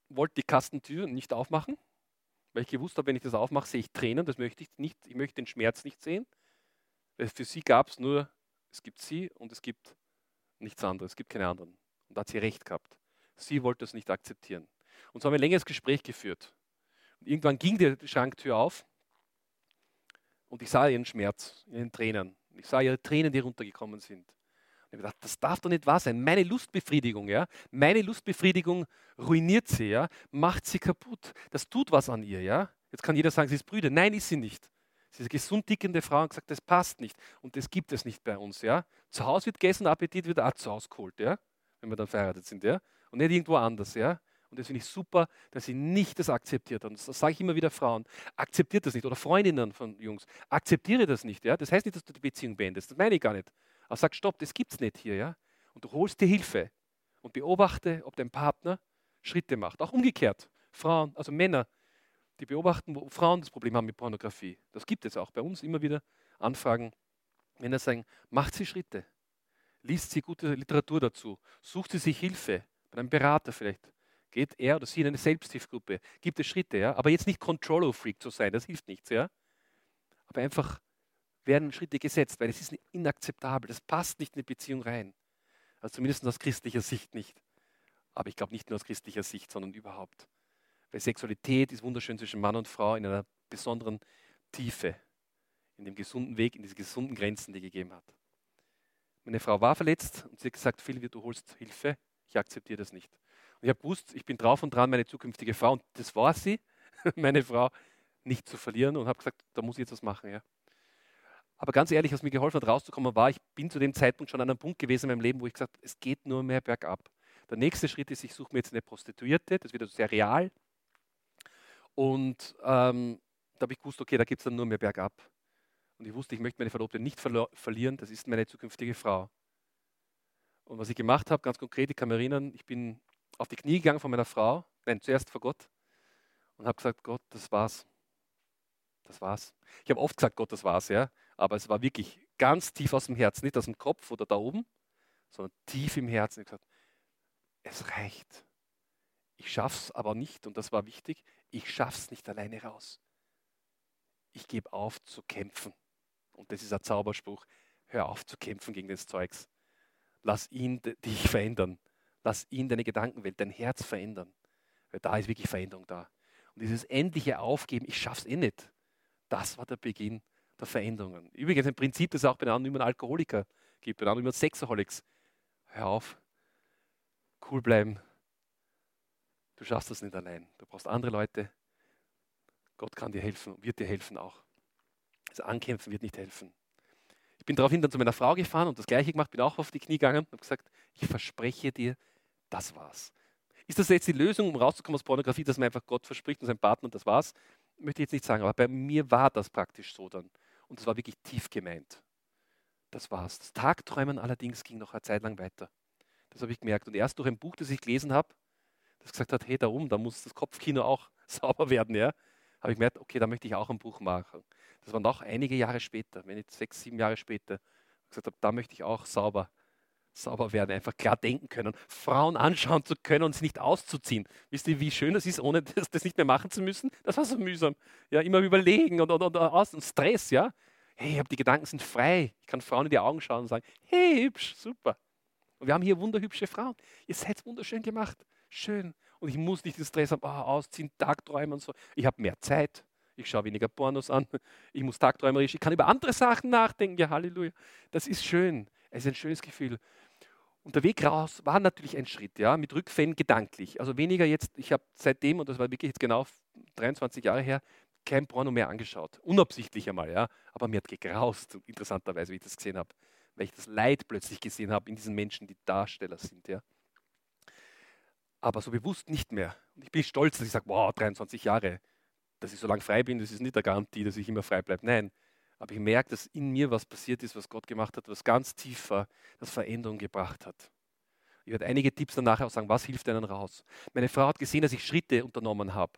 wollte 0.09 0.35
die 0.35 0.43
Kastentür 0.43 1.07
nicht 1.07 1.33
aufmachen 1.33 1.77
weil 2.53 2.63
ich 2.63 2.69
gewusst 2.69 2.97
habe, 2.97 3.07
wenn 3.07 3.15
ich 3.15 3.21
das 3.21 3.33
aufmache, 3.33 3.67
sehe 3.67 3.79
ich 3.79 3.91
Tränen, 3.91 4.25
das 4.25 4.37
möchte 4.37 4.63
ich 4.63 4.69
nicht, 4.77 4.97
ich 5.07 5.15
möchte 5.15 5.35
den 5.35 5.47
Schmerz 5.47 5.83
nicht 5.83 6.01
sehen, 6.01 6.25
weil 7.17 7.27
für 7.27 7.45
sie 7.45 7.61
gab 7.61 7.89
es 7.89 7.99
nur, 7.99 8.29
es 8.71 8.81
gibt 8.81 9.01
sie 9.01 9.29
und 9.35 9.51
es 9.51 9.61
gibt 9.61 9.95
nichts 10.59 10.83
anderes, 10.83 11.13
es 11.13 11.15
gibt 11.15 11.29
keine 11.29 11.47
anderen. 11.47 11.77
Und 12.09 12.17
da 12.17 12.21
hat 12.21 12.29
sie 12.29 12.37
recht 12.37 12.65
gehabt. 12.65 12.97
Sie 13.37 13.63
wollte 13.63 13.79
das 13.79 13.93
nicht 13.93 14.09
akzeptieren. 14.09 14.67
Und 15.13 15.21
so 15.21 15.27
haben 15.27 15.33
wir 15.33 15.39
ein 15.39 15.41
längeres 15.41 15.65
Gespräch 15.65 16.03
geführt. 16.03 16.53
Und 17.19 17.27
irgendwann 17.27 17.57
ging 17.57 17.77
die 17.77 18.07
Schranktür 18.07 18.57
auf 18.57 18.85
und 20.51 20.61
ich 20.61 20.69
sah 20.69 20.87
ihren 20.87 21.05
Schmerz, 21.05 21.63
ihren 21.71 21.91
Tränen. 21.91 22.35
Ich 22.55 22.67
sah 22.67 22.81
ihre 22.81 23.01
Tränen, 23.01 23.31
die 23.31 23.39
runtergekommen 23.39 24.01
sind. 24.01 24.29
Ich 24.87 24.93
habe 24.93 24.97
gedacht, 24.97 25.15
das 25.21 25.39
darf 25.39 25.61
doch 25.61 25.69
nicht 25.69 25.85
wahr 25.85 26.01
sein. 26.01 26.21
Meine 26.21 26.43
Lustbefriedigung, 26.43 27.29
ja, 27.29 27.47
meine 27.71 28.01
Lustbefriedigung 28.01 28.85
ruiniert 29.17 29.69
sie, 29.69 29.91
ja, 29.91 30.09
macht 30.29 30.65
sie 30.65 30.77
kaputt. 30.77 31.31
Das 31.51 31.69
tut 31.69 31.89
was 31.93 32.09
an 32.09 32.21
ihr, 32.23 32.41
ja. 32.41 32.69
Jetzt 32.91 33.01
kann 33.01 33.15
jeder 33.15 33.31
sagen, 33.31 33.47
sie 33.47 33.55
ist 33.55 33.65
Brüder. 33.65 33.89
Nein, 33.89 34.13
ist 34.13 34.27
sie 34.27 34.35
nicht. 34.35 34.69
Sie 35.11 35.15
ist 35.15 35.19
eine 35.21 35.29
gesund 35.29 35.69
dickende 35.69 36.01
Frau 36.01 36.23
und 36.23 36.29
gesagt, 36.29 36.51
das 36.51 36.59
passt 36.59 36.99
nicht. 36.99 37.15
Und 37.39 37.55
das 37.55 37.69
gibt 37.69 37.93
es 37.93 38.03
nicht 38.03 38.21
bei 38.21 38.37
uns, 38.37 38.61
ja. 38.61 38.83
Zu 39.09 39.25
Hause 39.25 39.45
wird 39.45 39.59
gegessen, 39.59 39.87
Appetit 39.87 40.25
wird 40.25 40.41
auch 40.41 40.53
zu 40.53 40.69
Hause 40.69 40.89
geholt, 40.89 41.17
ja, 41.17 41.37
wenn 41.79 41.89
wir 41.89 41.95
dann 41.95 42.07
verheiratet 42.07 42.45
sind, 42.45 42.61
ja. 42.65 42.81
Und 43.09 43.19
nicht 43.19 43.31
irgendwo 43.31 43.55
anders, 43.55 43.93
ja. 43.93 44.19
Und 44.51 44.59
das 44.59 44.67
finde 44.67 44.79
ich 44.79 44.85
super, 44.85 45.27
dass 45.49 45.65
sie 45.65 45.73
nicht 45.73 46.19
das 46.19 46.29
akzeptiert 46.29 46.83
hat. 46.83 46.91
Und 46.91 47.07
das 47.07 47.17
sage 47.17 47.31
ich 47.31 47.39
immer 47.39 47.55
wieder 47.55 47.71
Frauen. 47.71 48.03
Akzeptiert 48.35 48.85
das 48.85 48.93
nicht. 48.93 49.05
Oder 49.05 49.15
Freundinnen 49.15 49.71
von 49.71 49.97
Jungs. 49.97 50.25
Akzeptiere 50.49 51.05
das 51.05 51.23
nicht. 51.23 51.45
Ja? 51.45 51.55
Das 51.55 51.71
heißt 51.71 51.85
nicht, 51.85 51.95
dass 51.95 52.03
du 52.03 52.11
die 52.11 52.19
Beziehung 52.19 52.57
beendest. 52.57 52.91
Das 52.91 52.97
meine 52.97 53.15
ich 53.15 53.21
gar 53.21 53.33
nicht. 53.33 53.49
Aber 53.87 53.95
sag, 53.95 54.13
stopp, 54.13 54.37
das 54.39 54.53
gibt 54.53 54.73
es 54.73 54.79
nicht 54.81 54.97
hier. 54.97 55.15
Ja? 55.15 55.37
Und 55.73 55.85
du 55.85 55.91
holst 55.93 56.19
dir 56.19 56.27
Hilfe 56.27 56.69
und 57.21 57.31
beobachte, 57.31 58.01
ob 58.03 58.17
dein 58.17 58.29
Partner 58.29 58.77
Schritte 59.21 59.55
macht. 59.55 59.81
Auch 59.81 59.93
umgekehrt. 59.93 60.49
Frauen, 60.71 61.13
also 61.15 61.31
Männer, 61.31 61.65
die 62.41 62.45
beobachten, 62.45 62.93
wo 62.95 63.07
Frauen 63.09 63.39
das 63.39 63.49
Problem 63.49 63.77
haben 63.77 63.85
mit 63.85 63.95
Pornografie. 63.95 64.57
Das 64.73 64.85
gibt 64.85 65.05
es 65.05 65.15
auch 65.15 65.31
bei 65.31 65.41
uns 65.41 65.63
immer 65.63 65.81
wieder 65.81 66.03
Anfragen. 66.39 66.91
Männer 67.59 67.79
sagen, 67.79 68.03
macht 68.29 68.55
sie 68.55 68.65
Schritte. 68.65 69.05
Liest 69.83 70.11
sie 70.11 70.21
gute 70.21 70.53
Literatur 70.55 70.99
dazu. 70.99 71.39
Sucht 71.61 71.91
sie 71.91 71.99
sich 71.99 72.19
Hilfe. 72.19 72.65
Bei 72.89 72.99
einem 72.99 73.09
Berater 73.09 73.53
vielleicht. 73.53 73.89
Geht 74.31 74.57
er 74.57 74.77
oder 74.77 74.85
sie 74.85 75.01
in 75.01 75.07
eine 75.07 75.17
Selbsthilfegruppe. 75.17 75.99
Gibt 76.21 76.39
es 76.39 76.47
Schritte, 76.47 76.77
ja. 76.77 76.95
Aber 76.95 77.09
jetzt 77.09 77.27
nicht 77.27 77.39
Control-Freak 77.39 78.21
zu 78.21 78.29
sein, 78.29 78.51
das 78.51 78.65
hilft 78.65 78.87
nichts, 78.87 79.09
ja. 79.09 79.29
Aber 80.27 80.41
einfach 80.41 80.79
werden 81.43 81.71
Schritte 81.71 81.99
gesetzt, 81.99 82.39
weil 82.39 82.49
es 82.49 82.61
ist 82.61 82.73
inakzeptabel. 82.91 83.67
Das 83.67 83.81
passt 83.81 84.19
nicht 84.19 84.35
in 84.35 84.39
die 84.39 84.45
Beziehung 84.45 84.81
rein. 84.83 85.13
Also 85.81 85.95
zumindest 85.95 86.25
aus 86.25 86.39
christlicher 86.39 86.81
Sicht 86.81 87.13
nicht. 87.13 87.41
Aber 88.13 88.29
ich 88.29 88.35
glaube 88.35 88.53
nicht 88.53 88.69
nur 88.69 88.75
aus 88.75 88.85
christlicher 88.85 89.23
Sicht, 89.23 89.51
sondern 89.51 89.73
überhaupt. 89.73 90.27
Weil 90.91 91.01
Sexualität 91.01 91.71
ist 91.71 91.83
wunderschön 91.83 92.17
zwischen 92.17 92.39
Mann 92.39 92.55
und 92.55 92.67
Frau 92.67 92.95
in 92.95 93.05
einer 93.05 93.25
besonderen 93.49 93.99
Tiefe, 94.51 94.95
in 95.77 95.85
dem 95.85 95.95
gesunden 95.95 96.37
Weg, 96.37 96.55
in 96.55 96.61
diese 96.61 96.75
gesunden 96.75 97.15
Grenzen, 97.15 97.53
die 97.53 97.61
gegeben 97.61 97.93
hat. 97.93 98.03
Meine 99.23 99.39
Frau 99.39 99.59
war 99.61 99.75
verletzt 99.75 100.25
und 100.29 100.39
sie 100.39 100.47
hat 100.47 100.53
gesagt, 100.53 100.81
Phil, 100.81 100.99
du 101.07 101.23
holst 101.23 101.53
Hilfe, 101.57 101.97
ich 102.27 102.37
akzeptiere 102.37 102.77
das 102.77 102.91
nicht. 102.91 103.11
Und 103.61 103.67
ich 103.67 103.69
habe 103.69 103.79
gewusst, 103.79 104.15
ich 104.15 104.25
bin 104.25 104.37
drauf 104.37 104.63
und 104.63 104.73
dran, 104.73 104.89
meine 104.89 105.05
zukünftige 105.05 105.53
Frau, 105.53 105.73
und 105.73 105.83
das 105.93 106.15
war 106.15 106.33
sie, 106.33 106.59
meine 107.15 107.43
Frau, 107.43 107.69
nicht 108.23 108.49
zu 108.49 108.57
verlieren 108.57 108.97
und 108.97 109.07
habe 109.07 109.17
gesagt, 109.17 109.41
da 109.53 109.61
muss 109.61 109.75
ich 109.75 109.81
jetzt 109.81 109.91
was 109.91 110.01
machen. 110.01 110.31
Ja. 110.31 110.41
Aber 111.57 111.71
ganz 111.71 111.91
ehrlich, 111.91 112.11
was 112.11 112.23
mir 112.23 112.31
geholfen 112.31 112.59
hat, 112.59 112.67
rauszukommen, 112.67 113.15
war, 113.15 113.29
ich 113.29 113.37
bin 113.53 113.69
zu 113.69 113.77
dem 113.77 113.93
Zeitpunkt 113.93 114.31
schon 114.31 114.41
an 114.41 114.49
einem 114.49 114.57
Punkt 114.57 114.79
gewesen 114.79 115.05
in 115.05 115.17
meinem 115.17 115.21
Leben, 115.21 115.39
wo 115.39 115.47
ich 115.47 115.53
gesagt 115.53 115.77
habe, 115.77 115.85
es 115.85 115.99
geht 115.99 116.25
nur 116.25 116.41
mehr 116.41 116.59
bergab. 116.59 116.99
Der 117.51 117.57
nächste 117.57 117.87
Schritt 117.87 118.09
ist, 118.09 118.23
ich 118.23 118.33
suche 118.33 118.49
mir 118.51 118.59
jetzt 118.59 118.71
eine 118.71 118.81
Prostituierte, 118.81 119.59
das 119.59 119.71
wird 119.71 119.83
also 119.83 119.93
sehr 119.93 120.11
real. 120.11 120.49
Und 121.93 122.55
ähm, 122.63 123.19
da 123.59 123.65
habe 123.65 123.73
ich 123.73 123.79
gewusst, 123.79 124.01
okay, 124.01 124.17
da 124.17 124.23
geht 124.23 124.39
es 124.39 124.43
dann 124.43 124.55
nur 124.55 124.65
mehr 124.65 124.79
bergab. 124.79 125.13
Und 125.99 126.07
ich 126.07 126.13
wusste, 126.15 126.33
ich 126.33 126.41
möchte 126.41 126.59
meine 126.59 126.71
Verlobte 126.71 126.97
nicht 126.97 127.19
verlieren, 127.19 127.97
das 127.97 128.09
ist 128.09 128.27
meine 128.27 128.47
zukünftige 128.47 128.95
Frau. 128.95 129.29
Und 130.63 130.79
was 130.79 130.89
ich 130.89 130.95
gemacht 130.95 131.29
habe, 131.29 131.41
ganz 131.41 131.59
konkret, 131.59 131.91
ich 131.91 131.95
kann 131.95 132.09
mich 132.09 132.17
erinnern, 132.17 132.51
ich 132.55 132.65
bin 132.65 132.99
auf 133.41 133.47
die 133.47 133.55
Knie 133.55 133.79
gegangen 133.79 133.99
von 133.99 134.11
meiner 134.11 134.25
Frau, 134.25 134.65
nein, 134.85 135.01
zuerst 135.01 135.29
vor 135.29 135.41
Gott, 135.41 135.69
und 136.57 136.67
habe 136.67 136.75
gesagt, 136.75 137.03
Gott, 137.03 137.21
das 137.29 137.51
war's. 137.51 137.85
Das 139.03 139.19
war's. 139.19 139.53
Ich 139.83 139.89
habe 139.89 139.99
oft 139.99 140.15
gesagt, 140.15 140.35
Gott, 140.35 140.51
das 140.51 140.63
war's, 140.63 140.87
ja 140.87 141.09
aber 141.41 141.55
es 141.55 141.67
war 141.69 141.81
wirklich 141.81 142.19
ganz 142.37 142.71
tief 142.71 142.93
aus 142.93 143.07
dem 143.07 143.15
Herzen, 143.15 143.45
nicht 143.45 143.57
aus 143.57 143.65
dem 143.65 143.77
Kopf 143.77 144.11
oder 144.11 144.27
da 144.27 144.35
oben, 144.35 144.63
sondern 145.31 145.51
tief 145.65 145.97
im 145.97 146.07
Herzen. 146.07 146.41
Ich 146.41 146.45
gesagt, 146.45 146.63
es 147.63 147.89
reicht. 147.89 148.45
Ich 149.37 149.51
schaff's 149.51 149.89
aber 149.89 150.13
nicht, 150.13 150.45
und 150.45 150.55
das 150.55 150.71
war 150.71 150.85
wichtig, 150.85 151.23
ich 151.49 151.73
schaff's 151.73 152.11
nicht 152.11 152.29
alleine 152.29 152.61
raus. 152.61 153.01
Ich 154.33 154.47
gebe 154.47 154.71
auf 154.71 155.03
zu 155.03 155.23
kämpfen. 155.23 155.73
Und 156.33 156.51
das 156.51 156.61
ist 156.61 156.71
ein 156.73 156.83
Zauberspruch. 156.83 157.43
Hör 157.87 158.07
auf 158.07 158.23
zu 158.23 158.37
kämpfen 158.37 158.73
gegen 158.73 158.87
das 158.87 159.07
Zeugs. 159.07 159.49
Lass 160.21 160.49
ihn 160.51 160.79
dich 161.03 161.27
verändern. 161.27 161.79
Lass 162.23 162.45
ihn 162.49 162.69
deine 162.69 162.83
Gedankenwelt, 162.83 163.39
dein 163.39 163.49
Herz 163.49 163.83
verändern. 163.83 164.31
Weil 164.91 164.99
da 164.99 165.17
ist 165.17 165.27
wirklich 165.27 165.47
Veränderung 165.47 165.87
da. 165.87 166.09
Und 166.55 166.61
dieses 166.61 166.83
endliche 166.85 167.39
Aufgeben, 167.39 167.85
ich 167.87 167.97
schaff's 167.97 168.25
eh 168.25 168.35
nicht. 168.35 168.69
Das 169.29 169.57
war 169.57 169.65
der 169.65 169.77
Beginn 169.77 170.21
der 170.59 170.67
Veränderungen. 170.67 171.31
Übrigens 171.33 171.65
ein 171.67 171.75
Prinzip, 171.75 172.11
das 172.11 172.25
auch 172.25 172.35
bei 172.35 172.45
den 172.45 172.53
anonymen 172.53 172.81
Alkoholiker 172.81 173.45
gibt, 173.79 173.99
bei 173.99 174.05
den 174.05 174.09
anonymen 174.09 174.31
Sexaholics. 174.31 175.03
Hör 175.67 175.87
auf, 175.87 176.17
cool 177.49 177.61
bleiben. 177.61 177.99
Du 179.55 179.63
schaffst 179.63 179.89
das 179.89 180.01
nicht 180.01 180.15
allein. 180.15 180.47
Du 180.57 180.65
brauchst 180.65 180.87
andere 180.87 181.11
Leute. 181.11 181.49
Gott 182.77 182.95
kann 182.95 183.11
dir 183.11 183.21
helfen, 183.21 183.61
wird 183.63 183.79
dir 183.79 183.87
helfen 183.87 184.17
auch. 184.17 184.41
Das 185.29 185.39
Ankämpfen 185.39 185.91
wird 185.91 186.01
nicht 186.01 186.17
helfen. 186.17 186.51
Ich 187.37 187.45
bin 187.45 187.55
daraufhin 187.55 187.81
dann 187.81 187.91
zu 187.91 187.97
meiner 187.97 188.13
Frau 188.13 188.35
gefahren 188.35 188.67
und 188.67 188.77
das 188.77 188.85
Gleiche 188.85 189.11
gemacht, 189.11 189.31
bin 189.31 189.41
auch 189.41 189.57
auf 189.57 189.71
die 189.71 189.79
Knie 189.79 189.97
gegangen 189.97 190.19
und 190.19 190.31
habe 190.31 190.41
gesagt, 190.41 190.69
ich 190.93 191.07
verspreche 191.07 191.71
dir, 191.71 191.95
das 192.51 192.75
war's. 192.75 193.11
Ist 193.67 193.79
das 193.79 193.89
jetzt 193.89 194.07
die 194.07 194.11
Lösung, 194.11 194.49
um 194.49 194.55
rauszukommen 194.55 194.95
aus 194.95 195.03
Pornografie, 195.03 195.43
dass 195.43 195.57
man 195.57 195.67
einfach 195.67 195.85
Gott 195.85 196.05
verspricht 196.05 196.41
und 196.41 196.47
seinem 196.47 196.59
Partner 196.59 196.85
und 196.85 196.95
das 196.95 197.05
war's? 197.05 197.33
Möchte 197.77 198.01
ich 198.01 198.07
jetzt 198.07 198.13
nicht 198.13 198.25
sagen, 198.25 198.43
aber 198.43 198.53
bei 198.53 198.67
mir 198.67 199.09
war 199.09 199.29
das 199.29 199.49
praktisch 199.49 199.95
so 199.95 200.09
dann. 200.09 200.29
Und 200.67 200.79
das 200.79 200.85
war 200.85 200.97
wirklich 200.97 201.15
tief 201.23 201.49
gemeint. 201.49 202.01
Das 202.91 203.09
war's. 203.09 203.39
Das 203.39 203.53
Tagträumen 203.53 204.19
allerdings 204.19 204.63
ging 204.63 204.77
noch 204.77 204.93
eine 204.93 205.01
Zeit 205.01 205.23
lang 205.23 205.39
weiter. 205.39 205.69
Das 206.29 206.41
habe 206.41 206.51
ich 206.51 206.59
gemerkt. 206.59 206.87
Und 206.87 206.95
erst 206.95 207.17
durch 207.19 207.27
ein 207.27 207.37
Buch, 207.37 207.55
das 207.55 207.69
ich 207.69 207.79
gelesen 207.79 208.11
habe, 208.11 208.29
das 208.99 209.11
gesagt 209.11 209.33
hat, 209.33 209.47
hey, 209.47 209.57
darum, 209.57 209.89
da 209.89 209.97
muss 209.97 210.23
das 210.23 210.35
Kopfkino 210.35 210.83
auch 210.83 211.09
sauber 211.27 211.69
werden, 211.69 211.95
ja, 211.95 212.11
habe 212.59 212.73
ich 212.73 212.77
gemerkt, 212.77 212.99
okay, 212.99 213.19
da 213.19 213.27
möchte 213.27 213.47
ich 213.47 213.55
auch 213.55 213.69
ein 213.69 213.79
Buch 213.79 213.99
machen. 213.99 214.43
Das 214.81 214.93
war 214.93 214.99
noch 214.99 215.21
einige 215.21 215.55
Jahre 215.55 215.79
später, 215.79 216.25
wenn 216.25 216.35
nicht 216.35 216.51
sechs, 216.51 216.81
sieben 216.81 216.99
Jahre 216.99 217.17
später, 217.17 217.59
gesagt 218.09 218.27
habe, 218.27 218.37
da 218.41 218.51
möchte 218.51 218.73
ich 218.73 218.83
auch 218.83 219.05
sauber, 219.05 219.49
sauber 220.13 220.51
werden, 220.53 220.71
einfach 220.71 220.95
klar 220.95 221.17
denken 221.17 221.49
können, 221.49 221.73
Frauen 221.87 222.37
anschauen 222.37 222.83
zu 222.85 222.95
können 223.01 223.23
und 223.23 223.35
sie 223.35 223.45
nicht 223.45 223.59
auszuziehen. 223.59 224.27
Wisst 224.49 224.67
ihr, 224.67 224.79
wie 224.79 224.91
schön 224.91 225.13
das 225.13 225.25
ist, 225.25 225.39
ohne 225.39 225.61
das, 225.75 225.89
das 225.89 226.03
nicht 226.03 226.17
mehr 226.17 226.25
machen 226.25 226.51
zu 226.51 226.61
müssen? 226.61 226.91
Das 227.03 227.17
war 227.17 227.25
so 227.25 227.37
mühsam. 227.37 227.75
Ja, 228.09 228.21
immer 228.21 228.39
überlegen 228.39 229.01
und, 229.01 229.11
und, 229.11 229.21
und, 229.21 229.35
und 229.35 229.83
Stress, 229.83 230.29
ja. 230.31 230.53
Hey, 230.95 231.13
ich 231.13 231.19
habe 231.19 231.29
die 231.29 231.35
Gedanken 231.35 231.65
sind 231.65 231.81
frei. 231.81 232.33
Ich 232.41 232.47
kann 232.47 232.61
Frauen 232.61 232.85
in 232.85 232.91
die 232.91 232.99
Augen 232.99 233.21
schauen 233.21 233.41
und 233.41 233.47
sagen, 233.47 233.65
hey, 233.85 234.23
hübsch, 234.23 234.55
super. 234.55 234.97
Und 235.57 235.67
wir 235.67 235.73
haben 235.73 235.83
hier 235.83 235.99
wunderhübsche 235.99 236.47
Frauen. 236.47 236.75
Ihr 237.07 237.15
seid 237.15 237.45
wunderschön 237.45 237.81
gemacht. 237.81 238.25
Schön. 238.49 238.93
Und 239.19 239.29
ich 239.29 239.37
muss 239.37 239.63
nicht 239.63 239.77
den 239.77 239.85
Stress 239.85 240.11
haben, 240.11 240.21
oh, 240.23 240.27
ausziehen, 240.27 240.91
Tagträumen 240.97 241.53
und 241.53 241.59
so. 241.61 241.73
Ich 241.95 242.05
habe 242.05 242.21
mehr 242.21 242.39
Zeit. 242.41 242.83
Ich 243.15 243.29
schaue 243.29 243.43
weniger 243.43 243.67
Pornos 243.67 244.09
an. 244.09 244.27
Ich 244.73 244.83
muss 244.83 244.97
tagträumerisch. 244.97 245.53
Ich 245.53 245.59
kann 245.59 245.73
über 245.73 245.87
andere 245.87 246.13
Sachen 246.13 246.49
nachdenken. 246.49 246.97
Ja, 246.97 247.09
Halleluja. 247.09 247.51
Das 247.91 248.07
ist 248.07 248.25
schön. 248.25 248.67
Es 248.89 249.05
ist 249.05 249.11
ein 249.11 249.15
schönes 249.15 249.41
Gefühl. 249.41 249.79
Und 250.63 250.75
der 250.75 250.83
Weg 250.83 251.03
raus 251.03 251.41
war 251.43 251.59
natürlich 251.59 251.97
ein 251.97 252.05
Schritt, 252.05 252.37
ja, 252.37 252.55
mit 252.55 252.73
Rückfällen 252.73 253.15
gedanklich. 253.15 253.79
Also 253.79 253.97
weniger 253.97 254.25
jetzt, 254.25 254.57
ich 254.57 254.71
habe 254.71 254.83
seitdem, 254.95 255.39
und 255.39 255.49
das 255.49 255.57
war 255.57 255.71
wirklich 255.71 255.89
jetzt 255.89 255.99
genau 255.99 256.25
23 256.75 257.23
Jahre 257.23 257.41
her, 257.41 257.61
kein 258.05 258.27
Porno 258.27 258.51
mehr 258.51 258.69
angeschaut. 258.69 259.19
Unabsichtlich 259.23 259.89
einmal, 259.89 260.11
ja. 260.11 260.27
Aber 260.53 260.67
mir 260.67 260.77
hat 260.77 260.87
gegraust, 260.87 261.57
interessanterweise, 261.65 262.31
wie 262.31 262.37
ich 262.37 262.43
das 262.43 262.55
gesehen 262.55 262.77
habe. 262.77 262.89
Weil 263.35 263.45
ich 263.45 263.53
das 263.53 263.67
Leid 263.67 264.07
plötzlich 264.07 264.39
gesehen 264.39 264.71
habe 264.71 264.89
in 264.89 264.95
diesen 264.95 265.15
Menschen, 265.15 265.47
die 265.47 265.57
Darsteller 265.65 266.17
sind, 266.17 266.47
ja 266.47 266.61
aber 268.41 268.61
so 268.61 268.71
bewusst 268.71 269.09
nicht 269.09 269.31
mehr. 269.31 269.55
Und 269.75 269.83
ich 269.83 269.91
bin 269.91 270.03
stolz, 270.03 270.37
dass 270.37 270.47
ich 270.47 270.51
sage, 270.51 270.65
wow, 270.67 270.91
23 270.93 271.43
Jahre, 271.43 271.79
dass 272.39 272.51
ich 272.51 272.59
so 272.59 272.67
lange 272.67 272.81
frei 272.81 273.03
bin, 273.03 273.19
das 273.19 273.31
ist 273.31 273.39
nicht 273.39 273.55
der 273.55 273.63
Garantie, 273.63 274.03
dass 274.03 274.17
ich 274.17 274.27
immer 274.27 274.43
frei 274.43 274.63
bleibe. 274.63 274.85
Nein, 274.85 275.11
aber 275.61 275.73
ich 275.73 275.79
merke, 275.79 276.09
dass 276.09 276.25
in 276.33 276.49
mir 276.49 276.71
was 276.71 276.85
passiert 276.85 277.21
ist, 277.21 277.35
was 277.35 277.47
Gott 277.47 277.67
gemacht 277.67 277.95
hat, 277.95 278.07
was 278.07 278.23
ganz 278.23 278.55
tiefer, 278.55 279.07
das 279.39 279.51
Veränderung 279.51 279.99
gebracht 279.99 280.47
hat. 280.47 280.71
Ich 281.45 281.51
werde 281.51 281.67
einige 281.67 281.93
Tipps 281.93 282.15
dann 282.15 282.25
nachher 282.25 282.47
auch 282.47 282.51
sagen, 282.51 282.67
was 282.67 282.83
hilft 282.83 283.07
einem 283.07 283.23
raus. 283.23 283.63
Meine 283.93 284.09
Frau 284.09 284.25
hat 284.27 284.39
gesehen, 284.39 284.63
dass 284.63 284.73
ich 284.73 284.83
Schritte 284.83 285.23
unternommen 285.23 285.75
habe. 285.75 285.93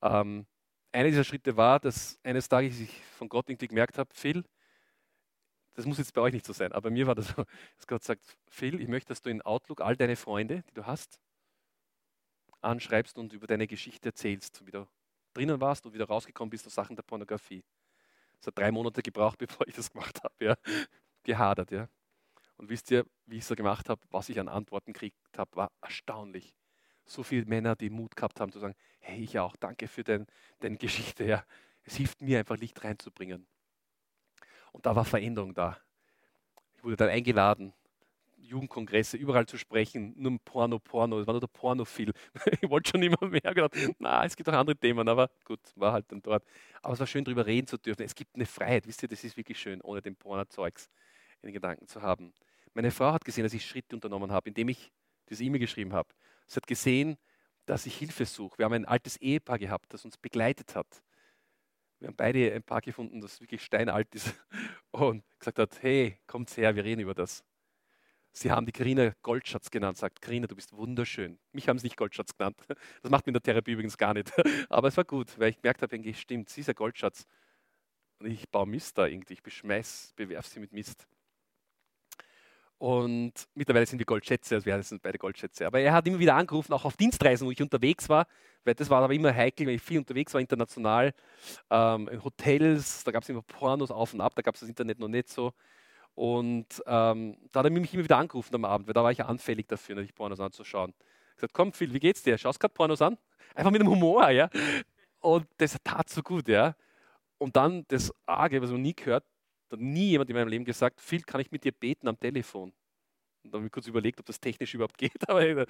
Ähm, 0.00 0.46
einer 0.90 1.10
dieser 1.10 1.24
Schritte 1.24 1.54
war, 1.54 1.78
dass 1.80 2.18
eines 2.22 2.48
Tages 2.48 2.80
ich 2.80 3.02
von 3.18 3.28
Gott 3.28 3.50
irgendwie 3.50 3.68
gemerkt 3.68 3.98
habe, 3.98 4.08
Phil, 4.14 4.42
das 5.74 5.84
muss 5.84 5.98
jetzt 5.98 6.14
bei 6.14 6.22
euch 6.22 6.32
nicht 6.32 6.46
so 6.46 6.54
sein, 6.54 6.72
aber 6.72 6.88
bei 6.88 6.90
mir 6.90 7.06
war 7.06 7.14
das 7.14 7.28
so, 7.28 7.44
dass 7.76 7.86
Gott 7.86 8.02
sagt, 8.02 8.38
Phil, 8.48 8.80
ich 8.80 8.88
möchte, 8.88 9.08
dass 9.08 9.20
du 9.20 9.28
in 9.28 9.42
Outlook 9.42 9.82
all 9.82 9.96
deine 9.96 10.16
Freunde, 10.16 10.64
die 10.70 10.72
du 10.74 10.86
hast, 10.86 11.20
anschreibst 12.62 13.18
und 13.18 13.34
über 13.34 13.46
deine 13.46 13.66
Geschichte 13.66 14.08
erzählst, 14.08 14.64
wie 14.64 14.70
du 14.70 14.88
drinnen 15.34 15.60
warst 15.60 15.84
und 15.84 15.92
wieder 15.92 16.06
rausgekommen 16.06 16.48
bist 16.48 16.66
aus 16.66 16.74
Sachen 16.74 16.96
der 16.96 17.02
Pornografie. 17.02 17.62
Es 18.40 18.46
hat 18.46 18.58
drei 18.58 18.70
Monate 18.70 19.02
gebraucht, 19.02 19.38
bevor 19.38 19.66
ich 19.66 19.74
das 19.74 19.90
gemacht 19.90 20.22
habe. 20.22 20.34
Ja. 20.40 20.56
Gehadert, 21.22 21.70
ja. 21.70 21.88
Und 22.56 22.70
wisst 22.70 22.90
ihr, 22.90 23.06
wie 23.26 23.36
ich 23.36 23.42
es 23.42 23.48
so 23.48 23.54
gemacht 23.54 23.88
habe, 23.88 24.00
was 24.10 24.28
ich 24.28 24.40
an 24.40 24.48
Antworten 24.48 24.92
gekriegt 24.92 25.16
habe, 25.36 25.56
war 25.56 25.72
erstaunlich. 25.80 26.54
So 27.04 27.22
viele 27.22 27.46
Männer, 27.46 27.76
die 27.76 27.90
Mut 27.90 28.16
gehabt 28.16 28.40
haben 28.40 28.52
zu 28.52 28.58
sagen, 28.58 28.74
hey, 29.00 29.22
ich 29.22 29.38
auch, 29.38 29.56
danke 29.56 29.88
für 29.88 30.04
dein, 30.04 30.26
deine 30.60 30.76
Geschichte. 30.76 31.24
Ja. 31.24 31.44
Es 31.82 31.96
hilft 31.96 32.20
mir 32.20 32.38
einfach 32.38 32.56
Licht 32.56 32.82
reinzubringen. 32.84 33.46
Und 34.72 34.86
da 34.86 34.94
war 34.94 35.04
Veränderung 35.04 35.54
da. 35.54 35.78
Ich 36.76 36.84
wurde 36.84 36.96
dann 36.96 37.08
eingeladen 37.08 37.72
Jugendkongresse, 38.40 39.16
überall 39.16 39.46
zu 39.46 39.58
sprechen, 39.58 40.14
nur 40.16 40.38
Porno, 40.44 40.78
Porno, 40.78 41.20
es 41.20 41.26
war 41.26 41.34
nur 41.34 41.40
der 41.40 41.48
Porno 41.48 41.84
viel. 41.84 42.12
ich 42.60 42.68
wollte 42.70 42.90
schon 42.90 43.02
immer 43.02 43.26
mehr 43.28 43.40
gedacht, 43.40 43.76
na, 43.98 44.24
es 44.24 44.36
gibt 44.36 44.48
auch 44.48 44.54
andere 44.54 44.76
Themen, 44.76 45.08
aber 45.08 45.30
gut, 45.44 45.60
war 45.76 45.92
halt 45.92 46.10
dann 46.10 46.22
dort. 46.22 46.44
Aber 46.82 46.94
es 46.94 47.00
war 47.00 47.06
schön, 47.06 47.24
darüber 47.24 47.46
reden 47.46 47.66
zu 47.66 47.76
dürfen. 47.76 48.02
Es 48.02 48.14
gibt 48.14 48.34
eine 48.34 48.46
Freiheit, 48.46 48.86
wisst 48.86 49.02
ihr, 49.02 49.08
das 49.08 49.24
ist 49.24 49.36
wirklich 49.36 49.58
schön, 49.58 49.80
ohne 49.82 50.00
den 50.00 50.16
Porno-Zeugs 50.16 50.88
in 51.42 51.48
den 51.48 51.54
Gedanken 51.54 51.86
zu 51.86 52.02
haben. 52.02 52.32
Meine 52.74 52.90
Frau 52.90 53.12
hat 53.12 53.24
gesehen, 53.24 53.44
dass 53.44 53.54
ich 53.54 53.66
Schritte 53.66 53.96
unternommen 53.96 54.32
habe, 54.32 54.48
indem 54.48 54.68
ich 54.68 54.92
diese 55.28 55.44
E-Mail 55.44 55.60
geschrieben 55.60 55.92
habe. 55.92 56.08
Sie 56.46 56.56
hat 56.56 56.66
gesehen, 56.66 57.18
dass 57.66 57.86
ich 57.86 57.96
Hilfe 57.96 58.24
suche. 58.24 58.58
Wir 58.58 58.64
haben 58.64 58.72
ein 58.72 58.84
altes 58.86 59.16
Ehepaar 59.18 59.58
gehabt, 59.58 59.92
das 59.92 60.04
uns 60.04 60.16
begleitet 60.16 60.74
hat. 60.74 61.02
Wir 62.00 62.08
haben 62.08 62.16
beide 62.16 62.54
ein 62.54 62.62
Paar 62.62 62.80
gefunden, 62.80 63.20
das 63.20 63.40
wirklich 63.40 63.62
steinalt 63.62 64.14
ist 64.14 64.32
und 64.90 65.24
gesagt 65.38 65.58
hat, 65.58 65.82
hey, 65.82 66.18
kommt 66.26 66.56
her, 66.56 66.74
wir 66.76 66.84
reden 66.84 67.00
über 67.00 67.14
das. 67.14 67.44
Sie 68.38 68.52
haben 68.52 68.66
die 68.66 68.72
Karina 68.72 69.12
Goldschatz 69.22 69.68
genannt, 69.68 69.96
sagt 69.96 70.22
Karina, 70.22 70.46
du 70.46 70.54
bist 70.54 70.72
wunderschön. 70.72 71.40
Mich 71.50 71.68
haben 71.68 71.76
sie 71.80 71.86
nicht 71.86 71.96
Goldschatz 71.96 72.36
genannt. 72.36 72.56
Das 73.02 73.10
macht 73.10 73.26
mir 73.26 73.30
in 73.30 73.34
der 73.34 73.42
Therapie 73.42 73.72
übrigens 73.72 73.98
gar 73.98 74.14
nicht. 74.14 74.32
Aber 74.68 74.86
es 74.86 74.96
war 74.96 75.04
gut, 75.04 75.36
weil 75.40 75.50
ich 75.50 75.60
gemerkt 75.60 75.82
habe, 75.82 76.14
stimmt, 76.14 76.48
sie 76.48 76.60
ist 76.60 76.68
ein 76.68 76.76
Goldschatz. 76.76 77.26
Und 78.20 78.30
ich 78.30 78.48
baue 78.48 78.66
Mist 78.66 78.96
da 78.96 79.06
irgendwie, 79.06 79.34
ich 79.34 79.42
beschmeiß, 79.42 80.12
bewerf 80.14 80.46
sie 80.46 80.60
mit 80.60 80.72
Mist. 80.72 81.08
Und 82.78 83.32
mittlerweile 83.54 83.86
sind 83.86 83.98
wir 83.98 84.06
Goldschätze, 84.06 84.54
also 84.54 84.66
wir 84.66 84.80
sind 84.84 85.02
beide 85.02 85.18
Goldschätze. 85.18 85.66
Aber 85.66 85.80
er 85.80 85.92
hat 85.92 86.06
immer 86.06 86.20
wieder 86.20 86.36
angerufen, 86.36 86.72
auch 86.72 86.84
auf 86.84 86.96
Dienstreisen, 86.96 87.44
wo 87.44 87.50
ich 87.50 87.60
unterwegs 87.60 88.08
war, 88.08 88.28
weil 88.62 88.74
das 88.74 88.88
war 88.88 89.02
aber 89.02 89.14
immer 89.14 89.34
heikel, 89.34 89.66
wenn 89.66 89.74
ich 89.74 89.82
viel 89.82 89.98
unterwegs 89.98 90.32
war, 90.32 90.40
international, 90.40 91.12
ähm, 91.70 92.06
in 92.08 92.22
Hotels, 92.22 93.02
da 93.02 93.10
gab 93.10 93.24
es 93.24 93.28
immer 93.28 93.42
Pornos 93.42 93.90
auf 93.90 94.14
und 94.14 94.20
ab, 94.20 94.36
da 94.36 94.42
gab 94.42 94.54
es 94.54 94.60
das 94.60 94.68
Internet 94.68 95.00
noch 95.00 95.08
nicht 95.08 95.28
so. 95.28 95.52
Und 96.18 96.82
ähm, 96.86 97.36
da 97.52 97.60
hat 97.60 97.66
er 97.66 97.70
mich 97.70 97.94
immer 97.94 98.02
wieder 98.02 98.16
angerufen 98.16 98.52
am 98.56 98.64
Abend, 98.64 98.88
weil 98.88 98.92
da 98.92 99.04
war 99.04 99.12
ich 99.12 99.18
ja 99.18 99.26
anfällig 99.26 99.68
dafür, 99.68 99.94
natürlich 99.94 100.16
Pornos 100.16 100.40
anzuschauen. 100.40 100.92
Ich 101.30 101.36
gesagt, 101.36 101.54
komm 101.54 101.72
Phil, 101.72 101.94
wie 101.94 102.00
geht's 102.00 102.24
dir? 102.24 102.36
Schaust 102.36 102.58
gerade 102.58 102.74
Pornos 102.74 103.00
an? 103.00 103.16
Einfach 103.54 103.70
mit 103.70 103.80
dem 103.80 103.88
Humor, 103.88 104.28
ja. 104.30 104.50
Und 105.20 105.46
das 105.58 105.76
tat 105.84 106.10
so 106.10 106.20
gut, 106.22 106.48
ja. 106.48 106.74
Und 107.38 107.54
dann 107.54 107.84
das 107.86 108.12
Arge, 108.26 108.60
was 108.60 108.72
man 108.72 108.82
nie 108.82 108.96
gehört, 108.96 109.24
hat 109.70 109.78
nie 109.78 110.08
jemand 110.08 110.28
in 110.28 110.34
meinem 110.34 110.48
Leben 110.48 110.64
gesagt, 110.64 111.00
Phil, 111.00 111.22
kann 111.22 111.40
ich 111.40 111.52
mit 111.52 111.62
dir 111.62 111.70
beten 111.70 112.08
am 112.08 112.18
Telefon? 112.18 112.72
Und 113.44 113.54
dann 113.54 113.60
habe 113.60 113.66
ich 113.66 113.72
kurz 113.72 113.86
überlegt, 113.86 114.18
ob 114.18 114.26
das 114.26 114.40
technisch 114.40 114.74
überhaupt 114.74 114.98
geht, 114.98 115.28
aber 115.28 115.66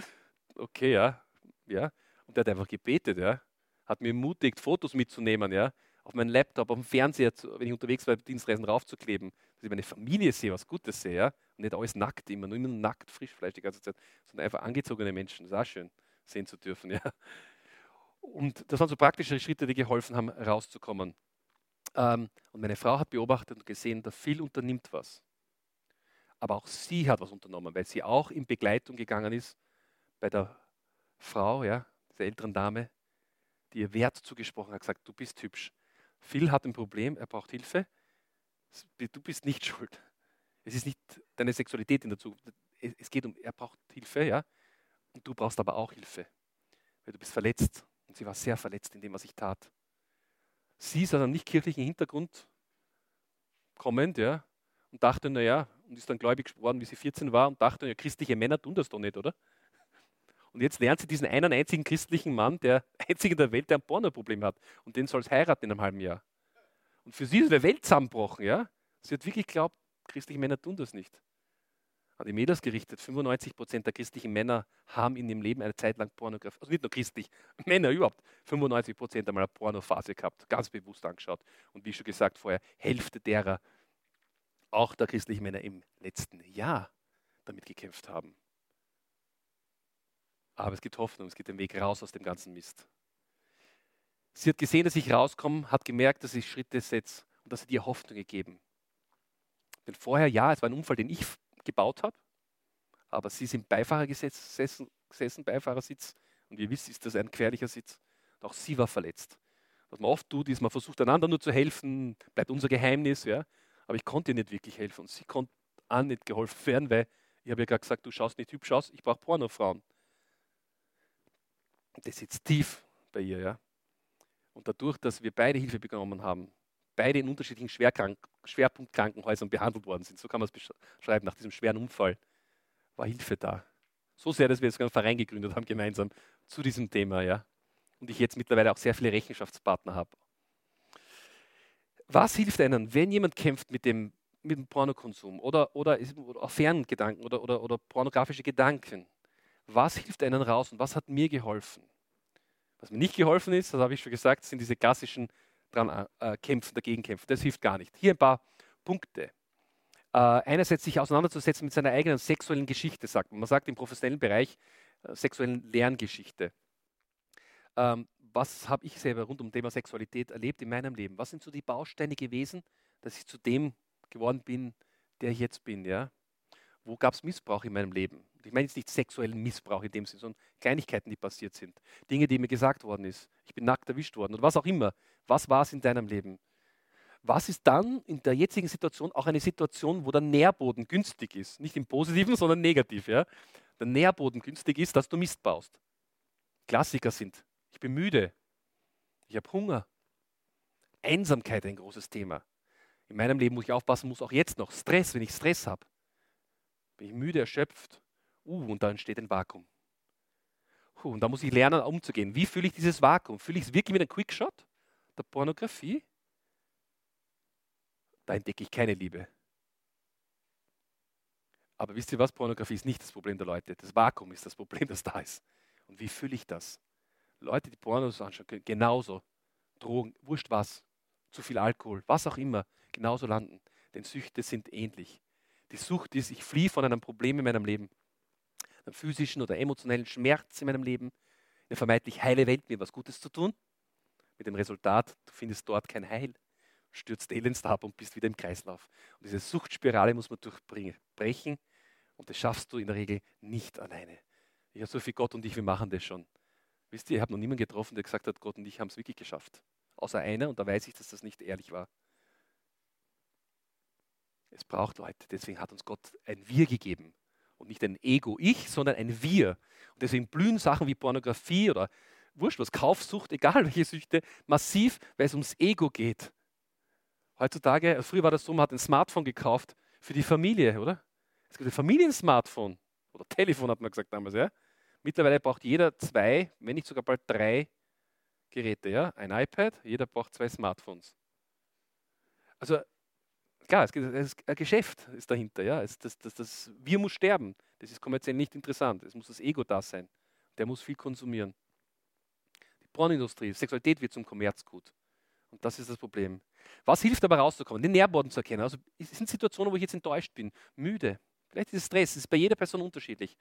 okay, 0.55 0.95
ja, 0.95 1.23
ja. 1.67 1.93
Und 2.27 2.39
der 2.39 2.41
hat 2.41 2.49
einfach 2.49 2.69
gebetet, 2.69 3.19
ja. 3.19 3.43
Hat 3.85 4.01
mir 4.01 4.09
ermutigt, 4.09 4.61
Fotos 4.61 4.95
mitzunehmen, 4.95 5.53
ja 5.53 5.75
auf 6.09 6.15
meinen 6.15 6.31
Laptop, 6.31 6.71
auf 6.71 6.77
dem 6.77 6.85
Fernseher, 6.85 7.33
wenn 7.59 7.67
ich 7.67 7.73
unterwegs 7.73 8.07
war, 8.07 8.17
Dienstreisen 8.17 8.65
raufzukleben, 8.65 9.31
dass 9.31 9.65
ich 9.65 9.69
meine 9.71 9.83
Familie 9.83 10.33
sehe, 10.33 10.51
was 10.51 10.67
Gutes 10.67 11.03
sehe, 11.03 11.27
und 11.27 11.63
nicht 11.63 11.75
alles 11.75 11.95
nackt 11.95 12.31
immer, 12.31 12.47
nur 12.47 12.57
immer 12.57 12.69
nackt, 12.69 13.11
Frischfleisch 13.11 13.55
die 13.55 13.61
ganze 13.61 13.83
Zeit, 13.83 13.95
sondern 14.25 14.47
einfach 14.47 14.63
angezogene 14.63 15.13
Menschen, 15.13 15.45
das 15.45 15.53
ist 15.53 15.59
auch 15.59 15.71
schön 15.71 15.91
sehen 16.25 16.47
zu 16.47 16.57
dürfen. 16.57 16.91
Ja? 16.99 17.01
Und 18.21 18.65
das 18.71 18.81
waren 18.81 18.89
so 18.89 18.97
praktische 18.97 19.39
Schritte, 19.39 19.67
die 19.67 19.75
geholfen 19.75 20.17
haben, 20.17 20.29
rauszukommen. 20.29 21.15
Ähm, 21.95 22.29
und 22.53 22.61
meine 22.61 22.77
Frau 22.77 22.99
hat 22.99 23.11
beobachtet 23.11 23.59
und 23.59 23.67
gesehen, 23.67 24.03
da 24.03 24.11
viel 24.11 24.41
unternimmt 24.41 24.89
was. 24.91 25.23
Aber 26.41 26.57
auch 26.57 26.67
sie 26.67 27.09
hat 27.09 27.21
was 27.21 27.31
unternommen, 27.31 27.75
weil 27.75 27.87
sie 27.87 28.03
auch 28.03 28.31
in 28.31 28.45
Begleitung 28.45 28.97
gegangen 28.97 29.33
ist 29.33 29.57
bei 30.21 30.29
der 30.29 30.55
Frau, 31.19 31.65
ja, 31.65 31.87
der 32.19 32.27
älteren 32.27 32.53
Dame, 32.53 32.91
die 33.73 33.81
ihr 33.81 33.93
Wert 33.93 34.17
zugesprochen 34.17 34.73
hat, 34.73 34.81
gesagt, 34.81 35.07
du 35.07 35.13
bist 35.13 35.43
hübsch, 35.43 35.73
Phil 36.21 36.51
hat 36.51 36.65
ein 36.65 36.73
Problem, 36.73 37.17
er 37.17 37.27
braucht 37.27 37.51
Hilfe. 37.51 37.87
Du 38.99 39.21
bist 39.21 39.45
nicht 39.45 39.65
schuld. 39.67 40.01
Es 40.65 40.75
ist 40.75 40.87
nicht 40.87 40.99
deine 41.37 41.53
Sexualität 41.53 42.05
in 42.05 42.11
der 42.11 42.19
Zukunft. 42.19 42.45
Es 42.79 43.11
geht 43.11 43.25
um, 43.25 43.35
er 43.37 43.53
braucht 43.53 43.79
Hilfe, 43.93 44.25
ja. 44.25 44.45
Und 45.13 45.27
du 45.27 45.35
brauchst 45.35 45.59
aber 45.59 45.75
auch 45.75 45.93
Hilfe. 45.93 46.27
Weil 47.05 47.13
du 47.13 47.19
bist 47.19 47.33
verletzt. 47.33 47.85
Und 48.07 48.17
sie 48.17 48.27
war 48.27 48.35
sehr 48.35 48.57
verletzt 48.57 48.95
in 48.95 49.01
dem, 49.01 49.13
was 49.13 49.25
ich 49.25 49.35
tat. 49.35 49.71
Sie 50.79 51.03
ist 51.03 51.15
aus 51.15 51.21
einem 51.21 51.33
nicht 51.33 51.47
kirchlichen 51.47 51.85
Hintergrund 51.85 52.47
kommend, 53.77 54.19
ja. 54.19 54.45
Und 54.91 55.03
dachte, 55.03 55.29
naja, 55.31 55.69
und 55.89 55.99
ist 55.99 56.09
dann 56.09 56.19
gläubig 56.19 56.55
geworden, 56.55 56.81
wie 56.81 56.85
sie 56.85 56.97
14 56.97 57.33
war 57.33 57.49
und 57.49 57.61
dachte, 57.61 57.87
ja, 57.87 57.95
christliche 57.95 58.37
Männer 58.37 58.61
tun 58.61 58.75
das 58.75 58.89
doch 58.89 58.99
nicht, 58.99 59.17
oder? 59.17 59.35
Und 60.59 60.63
jetzt 60.63 60.81
lernt 60.81 61.01
sie 61.01 61.07
diesen 61.07 61.29
einen 61.29 61.53
einzigen 61.53 61.85
christlichen 61.85 62.35
Mann, 62.35 62.59
der 62.59 62.83
einzige 63.09 63.35
in 63.35 63.39
der 63.39 63.53
Welt, 63.53 63.71
der 63.71 63.79
ein 63.79 63.83
Pornoproblem 63.83 64.43
hat. 64.43 64.57
Und 64.85 64.97
den 64.97 65.07
soll 65.07 65.21
es 65.21 65.31
heiraten 65.31 65.67
in 65.67 65.71
einem 65.71 65.81
halben 65.81 66.01
Jahr. 66.01 66.21
Und 67.05 67.15
für 67.15 67.27
sie 67.27 67.39
ist 67.39 67.53
die 67.53 67.63
Welt 67.63 67.85
zusammengebrochen. 67.85 68.45
Ja? 68.45 68.69
Sie 69.03 69.15
hat 69.15 69.25
wirklich 69.25 69.47
geglaubt, 69.47 69.77
christliche 70.09 70.41
Männer 70.41 70.61
tun 70.61 70.75
das 70.75 70.95
nicht. 70.95 71.17
An 72.17 72.27
die 72.27 72.33
Mädels 72.33 72.61
gerichtet, 72.61 73.01
95 73.01 73.55
Prozent 73.55 73.87
der 73.87 73.93
christlichen 73.93 74.33
Männer 74.33 74.67
haben 74.89 75.15
in 75.15 75.29
ihrem 75.29 75.43
Leben 75.43 75.63
eine 75.63 75.77
Zeit 75.77 75.97
lang 75.97 76.11
Pornografie, 76.17 76.59
also 76.61 76.73
nicht 76.73 76.83
nur 76.83 76.91
christlich, 76.91 77.31
Männer 77.65 77.91
überhaupt, 77.91 78.21
95 78.47 78.97
Prozent 78.97 79.29
einmal 79.29 79.45
eine 79.45 79.49
Pornophase 79.55 80.17
gehabt, 80.17 80.49
ganz 80.49 80.71
bewusst 80.71 81.07
angeschaut. 81.07 81.41
Und 81.73 81.85
wie 81.85 81.93
schon 81.93 82.03
gesagt 82.03 82.37
vorher, 82.37 82.61
Hälfte 82.79 83.21
derer, 83.21 83.61
auch 84.73 84.97
der 84.97 85.07
christlichen 85.07 85.45
Männer 85.45 85.61
im 85.61 85.85
letzten 86.01 86.41
Jahr 86.43 86.91
damit 87.45 87.65
gekämpft 87.65 88.09
haben. 88.09 88.35
Aber 90.59 90.73
es 90.73 90.81
gibt 90.81 90.99
Hoffnung, 90.99 91.29
es 91.29 91.37
gibt 91.37 91.49
den 91.49 91.59
Weg 91.59 91.81
raus 91.81 92.03
aus 92.03 92.11
dem 92.11 92.25
ganzen 92.25 92.53
Mist. 92.53 92.85
Sie 94.35 94.51
hat 94.51 94.59
gesehen, 94.59 94.83
dass 94.83 94.97
ich 94.97 95.13
rauskomme, 95.13 95.71
hat 95.71 95.85
gemerkt, 95.85 96.25
dass 96.25 96.35
ich 96.35 96.51
Schritte 96.51 96.81
setze 96.81 97.23
und 97.45 97.53
dass 97.53 97.61
sie 97.61 97.69
dir 97.69 97.87
Hoffnung 97.87 98.17
gegeben. 98.17 98.59
Denn 99.87 99.95
vorher, 99.95 100.29
ja, 100.29 100.53
es 100.53 100.61
war 100.61 100.69
ein 100.69 100.73
Unfall, 100.73 100.97
den 100.97 101.11
ich 101.11 101.25
gebaut 101.65 102.03
habe, 102.03 102.17
aber 103.09 103.31
sie 103.31 103.47
sind 103.47 103.69
Beifahrer 103.69 104.09
gesessen, 104.09 104.91
gesessen 105.09 105.45
Beifahrersitz, 105.45 106.15
und 106.49 106.59
ihr 106.59 106.69
wisst, 106.71 106.89
ist 106.89 107.07
das 107.07 107.15
ein 107.15 107.31
gefährlicher 107.31 107.69
Sitz. 107.69 108.01
Auch 108.41 108.53
sie 108.53 108.77
war 108.79 108.89
verletzt. 108.89 109.39
Was 109.91 110.01
man 110.01 110.11
oft 110.11 110.29
tut, 110.29 110.49
ist, 110.49 110.61
man 110.61 110.71
versucht 110.73 111.01
einander 111.01 111.29
nur 111.29 111.39
zu 111.39 111.53
helfen, 111.53 112.17
bleibt 112.35 112.51
unser 112.51 112.69
Geheimnis, 112.69 113.25
ja. 113.25 113.45
Aber 113.87 113.95
ich 113.95 114.05
konnte 114.05 114.33
ihr 114.33 114.35
nicht 114.35 114.51
wirklich 114.51 114.79
helfen 114.79 115.03
und 115.03 115.11
sie 115.11 115.25
konnte 115.25 115.53
auch 115.89 116.03
nicht 116.03 116.27
geholfen 116.27 116.67
werden, 116.67 116.91
weil 116.91 117.07
ich 117.45 117.53
habe 117.53 117.63
ja 117.63 117.67
gerade 117.67 117.81
gesagt, 117.81 118.05
du 118.05 118.11
schaust 118.11 118.39
nicht 118.39 118.53
hübsch 118.53 118.73
aus, 118.73 118.91
ich 118.91 119.03
brauche 119.05 119.21
Pornofrauen. 119.21 119.83
Das 122.05 122.17
sitzt 122.17 122.45
tief 122.45 122.85
bei 123.13 123.21
ihr, 123.21 123.39
ja. 123.39 123.59
Und 124.53 124.67
dadurch, 124.67 124.99
dass 124.99 125.23
wir 125.23 125.31
beide 125.31 125.59
Hilfe 125.59 125.79
bekommen 125.79 126.23
haben, 126.23 126.51
beide 126.97 127.21
in 127.21 127.29
unterschiedlichen 127.29 127.69
Schwerkrank 127.69 128.19
Schwerpunktkrankenhäusern 128.45 129.49
behandelt 129.49 129.87
worden 129.87 130.05
sind, 130.05 130.19
so 130.19 130.27
kann 130.27 130.41
man 130.41 130.49
es 130.53 130.73
beschreiben, 130.99 131.27
nach 131.27 131.35
diesem 131.35 131.51
schweren 131.51 131.77
Unfall, 131.77 132.17
war 132.97 133.07
Hilfe 133.07 133.37
da. 133.37 133.65
So 134.17 134.33
sehr, 134.33 134.49
dass 134.49 134.61
wir 134.61 134.69
jetzt 134.69 134.81
einen 134.81 134.91
Verein 134.91 135.17
gegründet 135.17 135.55
haben 135.55 135.65
gemeinsam 135.65 136.11
zu 136.47 136.63
diesem 136.63 136.91
Thema, 136.91 137.23
ja. 137.23 137.45
Und 138.01 138.11
ich 138.11 138.19
jetzt 138.19 138.37
mittlerweile 138.37 138.73
auch 138.73 138.77
sehr 138.77 138.95
viele 138.95 139.13
Rechenschaftspartner 139.13 139.95
habe. 139.95 140.11
Was 142.09 142.37
hilft 142.37 142.61
einem, 142.61 142.93
wenn 142.95 143.13
jemand 143.13 143.37
kämpft 143.37 143.71
mit 143.71 143.85
dem, 143.85 144.13
mit 144.43 144.57
dem 144.57 144.67
Pornokonsum 144.67 145.41
oder, 145.41 145.75
oder, 145.77 145.99
oder 146.17 146.43
Affärengedanken 146.43 147.25
oder, 147.25 147.43
oder, 147.43 147.63
oder 147.63 147.79
pornografische 147.79 148.43
Gedanken? 148.43 149.07
Was 149.69 149.99
hilft 149.99 150.23
einem 150.23 150.43
raus 150.43 150.73
und 150.73 150.79
was 150.79 150.97
hat 150.97 151.09
mir 151.09 151.29
geholfen? 151.29 151.83
Was 152.81 152.91
mir 152.91 152.99
nicht 152.99 153.17
geholfen 153.17 153.53
ist, 153.53 153.75
das 153.75 153.81
habe 153.81 153.95
ich 153.95 154.01
schon 154.01 154.11
gesagt, 154.11 154.45
sind 154.45 154.59
diese 154.61 154.77
klassischen 154.77 155.29
dran 155.71 156.07
äh, 156.21 156.37
kämpfen, 156.39 156.75
dagegen 156.75 157.03
kämpfen. 157.03 157.27
Das 157.29 157.43
hilft 157.43 157.61
gar 157.61 157.77
nicht. 157.77 157.95
Hier 157.97 158.15
ein 158.15 158.17
paar 158.17 158.41
Punkte. 158.85 159.31
Äh, 160.15 160.19
einerseits 160.19 160.85
sich 160.85 160.99
auseinanderzusetzen 160.99 161.67
mit 161.67 161.75
seiner 161.75 161.91
eigenen 161.91 162.17
sexuellen 162.17 162.65
Geschichte, 162.65 163.07
sagt 163.07 163.31
man. 163.31 163.41
Man 163.41 163.47
sagt 163.47 163.69
im 163.69 163.75
professionellen 163.75 164.19
Bereich 164.19 164.59
äh, 165.03 165.15
sexuellen 165.15 165.71
Lerngeschichte. 165.71 166.51
Ähm, 167.77 168.09
was 168.33 168.69
habe 168.69 168.87
ich 168.87 168.99
selber 168.99 169.25
rund 169.25 169.41
um 169.41 169.53
Thema 169.53 169.71
Sexualität 169.71 170.31
erlebt 170.31 170.63
in 170.63 170.71
meinem 170.71 170.95
Leben? 170.95 171.19
Was 171.19 171.31
sind 171.31 171.43
so 171.43 171.51
die 171.51 171.63
Bausteine 171.63 172.15
gewesen, 172.15 172.63
dass 173.03 173.19
ich 173.19 173.27
zu 173.27 173.37
dem 173.37 173.75
geworden 174.09 174.41
bin, 174.41 174.75
der 175.21 175.31
ich 175.31 175.39
jetzt 175.41 175.63
bin? 175.65 175.85
Ja? 175.85 176.11
Wo 176.85 176.97
gab 176.97 177.15
es 177.15 177.23
Missbrauch 177.23 177.65
in 177.65 177.75
meinem 177.75 177.93
Leben? 177.93 178.25
Ich 178.45 178.53
meine 178.53 178.67
jetzt 178.67 178.77
nicht 178.77 178.89
sexuellen 178.89 179.43
Missbrauch 179.43 179.83
in 179.83 179.91
dem 179.91 180.07
Sinne, 180.07 180.21
sondern 180.21 180.41
Kleinigkeiten, 180.61 181.11
die 181.11 181.17
passiert 181.17 181.55
sind. 181.55 181.81
Dinge, 182.11 182.27
die 182.29 182.39
mir 182.39 182.49
gesagt 182.49 182.85
worden 182.85 183.05
ist. 183.05 183.29
Ich 183.47 183.55
bin 183.55 183.65
nackt 183.65 183.89
erwischt 183.89 184.17
worden 184.17 184.35
oder 184.35 184.43
was 184.43 184.57
auch 184.57 184.67
immer. 184.67 184.95
Was 185.27 185.49
war 185.49 185.63
es 185.63 185.73
in 185.73 185.81
deinem 185.81 186.07
Leben? 186.07 186.39
Was 187.23 187.49
ist 187.49 187.67
dann 187.67 188.01
in 188.07 188.23
der 188.23 188.35
jetzigen 188.35 188.69
Situation 188.69 189.13
auch 189.13 189.27
eine 189.27 189.41
Situation, 189.41 190.05
wo 190.07 190.11
der 190.11 190.21
Nährboden 190.21 190.87
günstig 190.87 191.35
ist? 191.35 191.61
Nicht 191.61 191.77
im 191.77 191.85
Positiven, 191.85 192.37
sondern 192.37 192.61
negativ. 192.61 193.09
Ja? 193.09 193.27
Der 193.79 193.87
Nährboden 193.87 194.41
günstig 194.41 194.79
ist, 194.79 194.95
dass 194.97 195.09
du 195.09 195.17
Mist 195.17 195.43
baust. 195.43 195.79
Klassiker 196.67 197.11
sind, 197.11 197.45
ich 197.73 197.81
bin 197.81 197.95
müde, 197.95 198.33
ich 199.29 199.37
habe 199.37 199.51
Hunger, 199.53 199.87
Einsamkeit 201.03 201.65
ein 201.65 201.77
großes 201.77 202.11
Thema. 202.11 202.43
In 203.09 203.17
meinem 203.17 203.39
Leben 203.39 203.55
muss 203.55 203.65
ich 203.65 203.73
aufpassen, 203.73 204.09
muss 204.09 204.21
auch 204.21 204.33
jetzt 204.33 204.59
noch 204.59 204.71
Stress, 204.71 205.15
wenn 205.15 205.23
ich 205.23 205.31
Stress 205.31 205.67
habe. 205.67 205.87
Bin 206.99 207.09
ich 207.09 207.15
müde, 207.15 207.41
erschöpft, 207.41 208.03
uh, 208.49 208.73
und 208.73 208.83
da 208.83 208.91
entsteht 208.91 209.19
ein 209.19 209.31
Vakuum. 209.31 209.67
Uh, 211.03 211.13
und 211.13 211.21
da 211.21 211.29
muss 211.29 211.43
ich 211.43 211.53
lernen, 211.53 211.81
umzugehen. 211.83 212.35
Wie 212.35 212.47
fühle 212.47 212.69
ich 212.69 212.73
dieses 212.73 213.01
Vakuum? 213.01 213.39
Fühle 213.39 213.59
ich 213.59 213.67
es 213.67 213.75
wirklich 213.75 213.93
mit 213.93 214.03
einem 214.03 214.09
Quickshot 214.09 214.67
der 215.17 215.23
Pornografie? 215.25 216.03
Da 218.27 218.35
entdecke 218.35 218.63
ich 218.63 218.71
keine 218.71 218.95
Liebe. 218.95 219.29
Aber 221.77 221.95
wisst 221.95 222.11
ihr 222.13 222.19
was? 222.19 222.33
Pornografie 222.33 222.75
ist 222.75 222.85
nicht 222.85 223.01
das 223.01 223.13
Problem 223.13 223.39
der 223.39 223.47
Leute. 223.47 223.77
Das 223.77 223.95
Vakuum 223.95 224.33
ist 224.33 224.45
das 224.45 224.57
Problem, 224.57 224.89
das 224.89 225.03
da 225.03 225.21
ist. 225.21 225.43
Und 225.87 226.01
wie 226.01 226.09
fühle 226.09 226.35
ich 226.35 226.47
das? 226.47 226.81
Leute, 227.41 227.71
die 227.71 227.77
Pornos 227.77 228.21
anschauen 228.21 228.47
können, 228.47 228.65
genauso. 228.65 229.23
Drogen, 229.79 230.15
wurscht 230.23 230.51
was, 230.51 230.83
zu 231.31 231.41
viel 231.41 231.59
Alkohol, 231.59 232.03
was 232.07 232.27
auch 232.27 232.37
immer, 232.37 232.67
genauso 232.93 233.27
landen. 233.27 233.61
Denn 233.95 234.05
Süchte 234.05 234.43
sind 234.43 234.73
ähnlich. 234.73 235.23
Die 235.71 235.77
Sucht 235.77 236.15
ist, 236.15 236.31
ich 236.31 236.43
fliehe 236.43 236.69
von 236.69 236.85
einem 236.85 237.01
Problem 237.01 237.39
in 237.39 237.45
meinem 237.45 237.65
Leben, 237.65 237.89
physischen 238.93 239.43
oder 239.43 239.59
emotionellen 239.59 240.07
Schmerz 240.07 240.61
in 240.61 240.67
meinem 240.67 240.83
Leben, 240.83 241.11
eine 241.69 241.77
vermeintlich 241.77 242.23
heile 242.23 242.47
Welt, 242.47 242.69
mir 242.69 242.81
was 242.81 242.93
Gutes 242.93 243.21
zu 243.21 243.29
tun, 243.29 243.53
mit 244.39 244.47
dem 244.47 244.55
Resultat, 244.55 245.17
du 245.27 245.33
findest 245.33 245.69
dort 245.69 245.89
kein 245.89 246.09
Heil 246.09 246.35
stürzt 246.93 247.33
elends 247.33 247.65
ab 247.65 247.85
und 247.85 247.97
bist 247.97 248.17
wieder 248.17 248.27
im 248.27 248.37
Kreislauf. 248.37 248.89
Und 249.19 249.27
diese 249.27 249.39
Suchtspirale 249.39 250.15
muss 250.15 250.31
man 250.31 250.39
durchbrechen 250.41 251.59
und 252.17 252.29
das 252.29 252.37
schaffst 252.37 252.73
du 252.73 252.79
in 252.79 252.87
der 252.87 252.97
Regel 252.97 253.21
nicht 253.41 253.79
alleine. 253.79 254.19
Ich 254.73 254.83
habe 254.83 254.91
so 254.91 255.01
viel 255.01 255.13
Gott 255.13 255.35
und 255.35 255.45
ich, 255.45 255.57
wir 255.57 255.63
machen 255.63 255.91
das 255.91 256.05
schon. 256.05 256.27
Wisst 256.91 257.11
ihr, 257.11 257.17
ich 257.17 257.21
habe 257.21 257.33
noch 257.33 257.39
niemanden 257.39 257.59
getroffen, 257.59 257.95
der 257.95 258.05
gesagt 258.05 258.27
hat, 258.27 258.41
Gott 258.41 258.57
und 258.57 258.67
ich 258.67 258.81
haben 258.81 258.89
es 258.89 258.97
wirklich 258.97 259.17
geschafft. 259.17 259.63
Außer 259.97 260.19
einer 260.19 260.49
und 260.49 260.59
da 260.59 260.67
weiß 260.67 260.87
ich, 260.89 260.95
dass 260.95 261.09
das 261.09 261.23
nicht 261.23 261.43
ehrlich 261.43 261.71
war. 261.71 261.89
Es 264.51 264.65
braucht 264.65 264.99
Leute, 264.99 265.27
deswegen 265.31 265.61
hat 265.61 265.73
uns 265.73 265.85
Gott 265.85 266.13
ein 266.25 266.47
Wir 266.49 266.67
gegeben. 266.67 267.15
Und 267.59 267.69
nicht 267.69 267.83
ein 267.85 267.99
Ego-Ich, 268.03 268.71
sondern 268.71 268.97
ein 268.97 269.23
Wir. 269.23 269.59
Und 269.95 270.03
deswegen 270.03 270.29
blühen 270.29 270.59
Sachen 270.59 270.87
wie 270.87 270.95
Pornografie 270.95 271.71
oder 271.71 271.89
wurscht 272.35 272.59
was, 272.59 272.73
Kaufsucht, 272.73 273.33
egal 273.33 273.65
welche 273.65 273.85
Süchte, 273.85 274.21
massiv, 274.47 274.99
weil 275.17 275.27
es 275.27 275.35
ums 275.35 275.55
Ego 275.59 275.91
geht. 275.91 276.33
Heutzutage, 277.39 278.03
früher 278.03 278.23
war 278.23 278.31
das 278.31 278.45
so, 278.45 278.53
man 278.53 278.65
hat 278.65 278.73
ein 278.73 278.79
Smartphone 278.79 279.25
gekauft 279.25 279.77
für 280.01 280.13
die 280.13 280.23
Familie, 280.23 280.81
oder? 280.81 281.03
Es 281.51 281.57
gibt 281.57 281.69
ein 281.69 281.73
Familiensmartphone 281.73 282.79
oder 283.13 283.25
Telefon, 283.29 283.71
hat 283.71 283.81
man 283.81 283.91
gesagt 283.91 284.13
damals, 284.13 284.35
ja. 284.35 284.51
Mittlerweile 285.03 285.41
braucht 285.41 285.65
jeder 285.65 285.97
zwei, 285.99 286.51
wenn 286.59 286.75
nicht 286.75 286.87
sogar 286.87 287.03
bald 287.03 287.21
drei 287.27 287.69
Geräte, 288.51 288.89
ja. 288.89 289.11
Ein 289.11 289.31
iPad, 289.31 289.75
jeder 289.85 290.07
braucht 290.07 290.35
zwei 290.35 290.49
Smartphones. 290.49 291.17
Also, 292.59 292.81
klar, 293.69 293.85
es 293.85 293.93
gibt, 293.93 294.07
ein 294.47 294.57
Geschäft 294.57 295.07
ist 295.09 295.31
dahinter, 295.31 295.63
ja. 295.63 295.83
Es, 295.83 295.99
das, 295.99 296.19
das, 296.19 296.35
das, 296.35 296.71
wir 296.79 296.99
muss 296.99 297.13
sterben. 297.13 297.55
Das 297.79 297.91
ist 297.91 298.01
kommerziell 298.01 298.35
nicht 298.35 298.55
interessant. 298.55 299.05
Es 299.05 299.15
muss 299.15 299.29
das 299.29 299.41
Ego 299.41 299.63
da 299.63 299.81
sein. 299.81 300.09
Der 300.57 300.67
muss 300.67 300.83
viel 300.83 300.97
konsumieren. 300.97 301.55
Die 302.83 302.89
Pornindustrie, 302.93 303.53
Sexualität 303.53 304.01
wird 304.01 304.13
zum 304.13 304.25
Kommerzgut. 304.25 304.93
Und 305.51 305.65
das 305.65 305.79
ist 305.79 305.89
das 305.89 305.97
Problem. 305.97 306.41
Was 306.85 307.03
hilft 307.03 307.25
aber 307.25 307.39
rauszukommen? 307.39 307.83
Den 307.83 307.93
Nährboden 307.93 308.31
zu 308.31 308.41
erkennen. 308.41 308.63
Also 308.63 308.77
es 308.99 309.11
sind 309.11 309.29
Situationen, 309.29 309.73
wo 309.73 309.77
ich 309.77 309.83
jetzt 309.83 309.95
enttäuscht 309.95 310.35
bin, 310.35 310.51
müde. 310.77 311.19
Vielleicht 311.49 311.73
ist 311.73 311.83
es 311.83 311.87
Stress, 311.87 312.11
es 312.11 312.17
ist 312.19 312.27
bei 312.27 312.37
jeder 312.37 312.57
Person 312.57 312.83
unterschiedlich. 312.83 313.37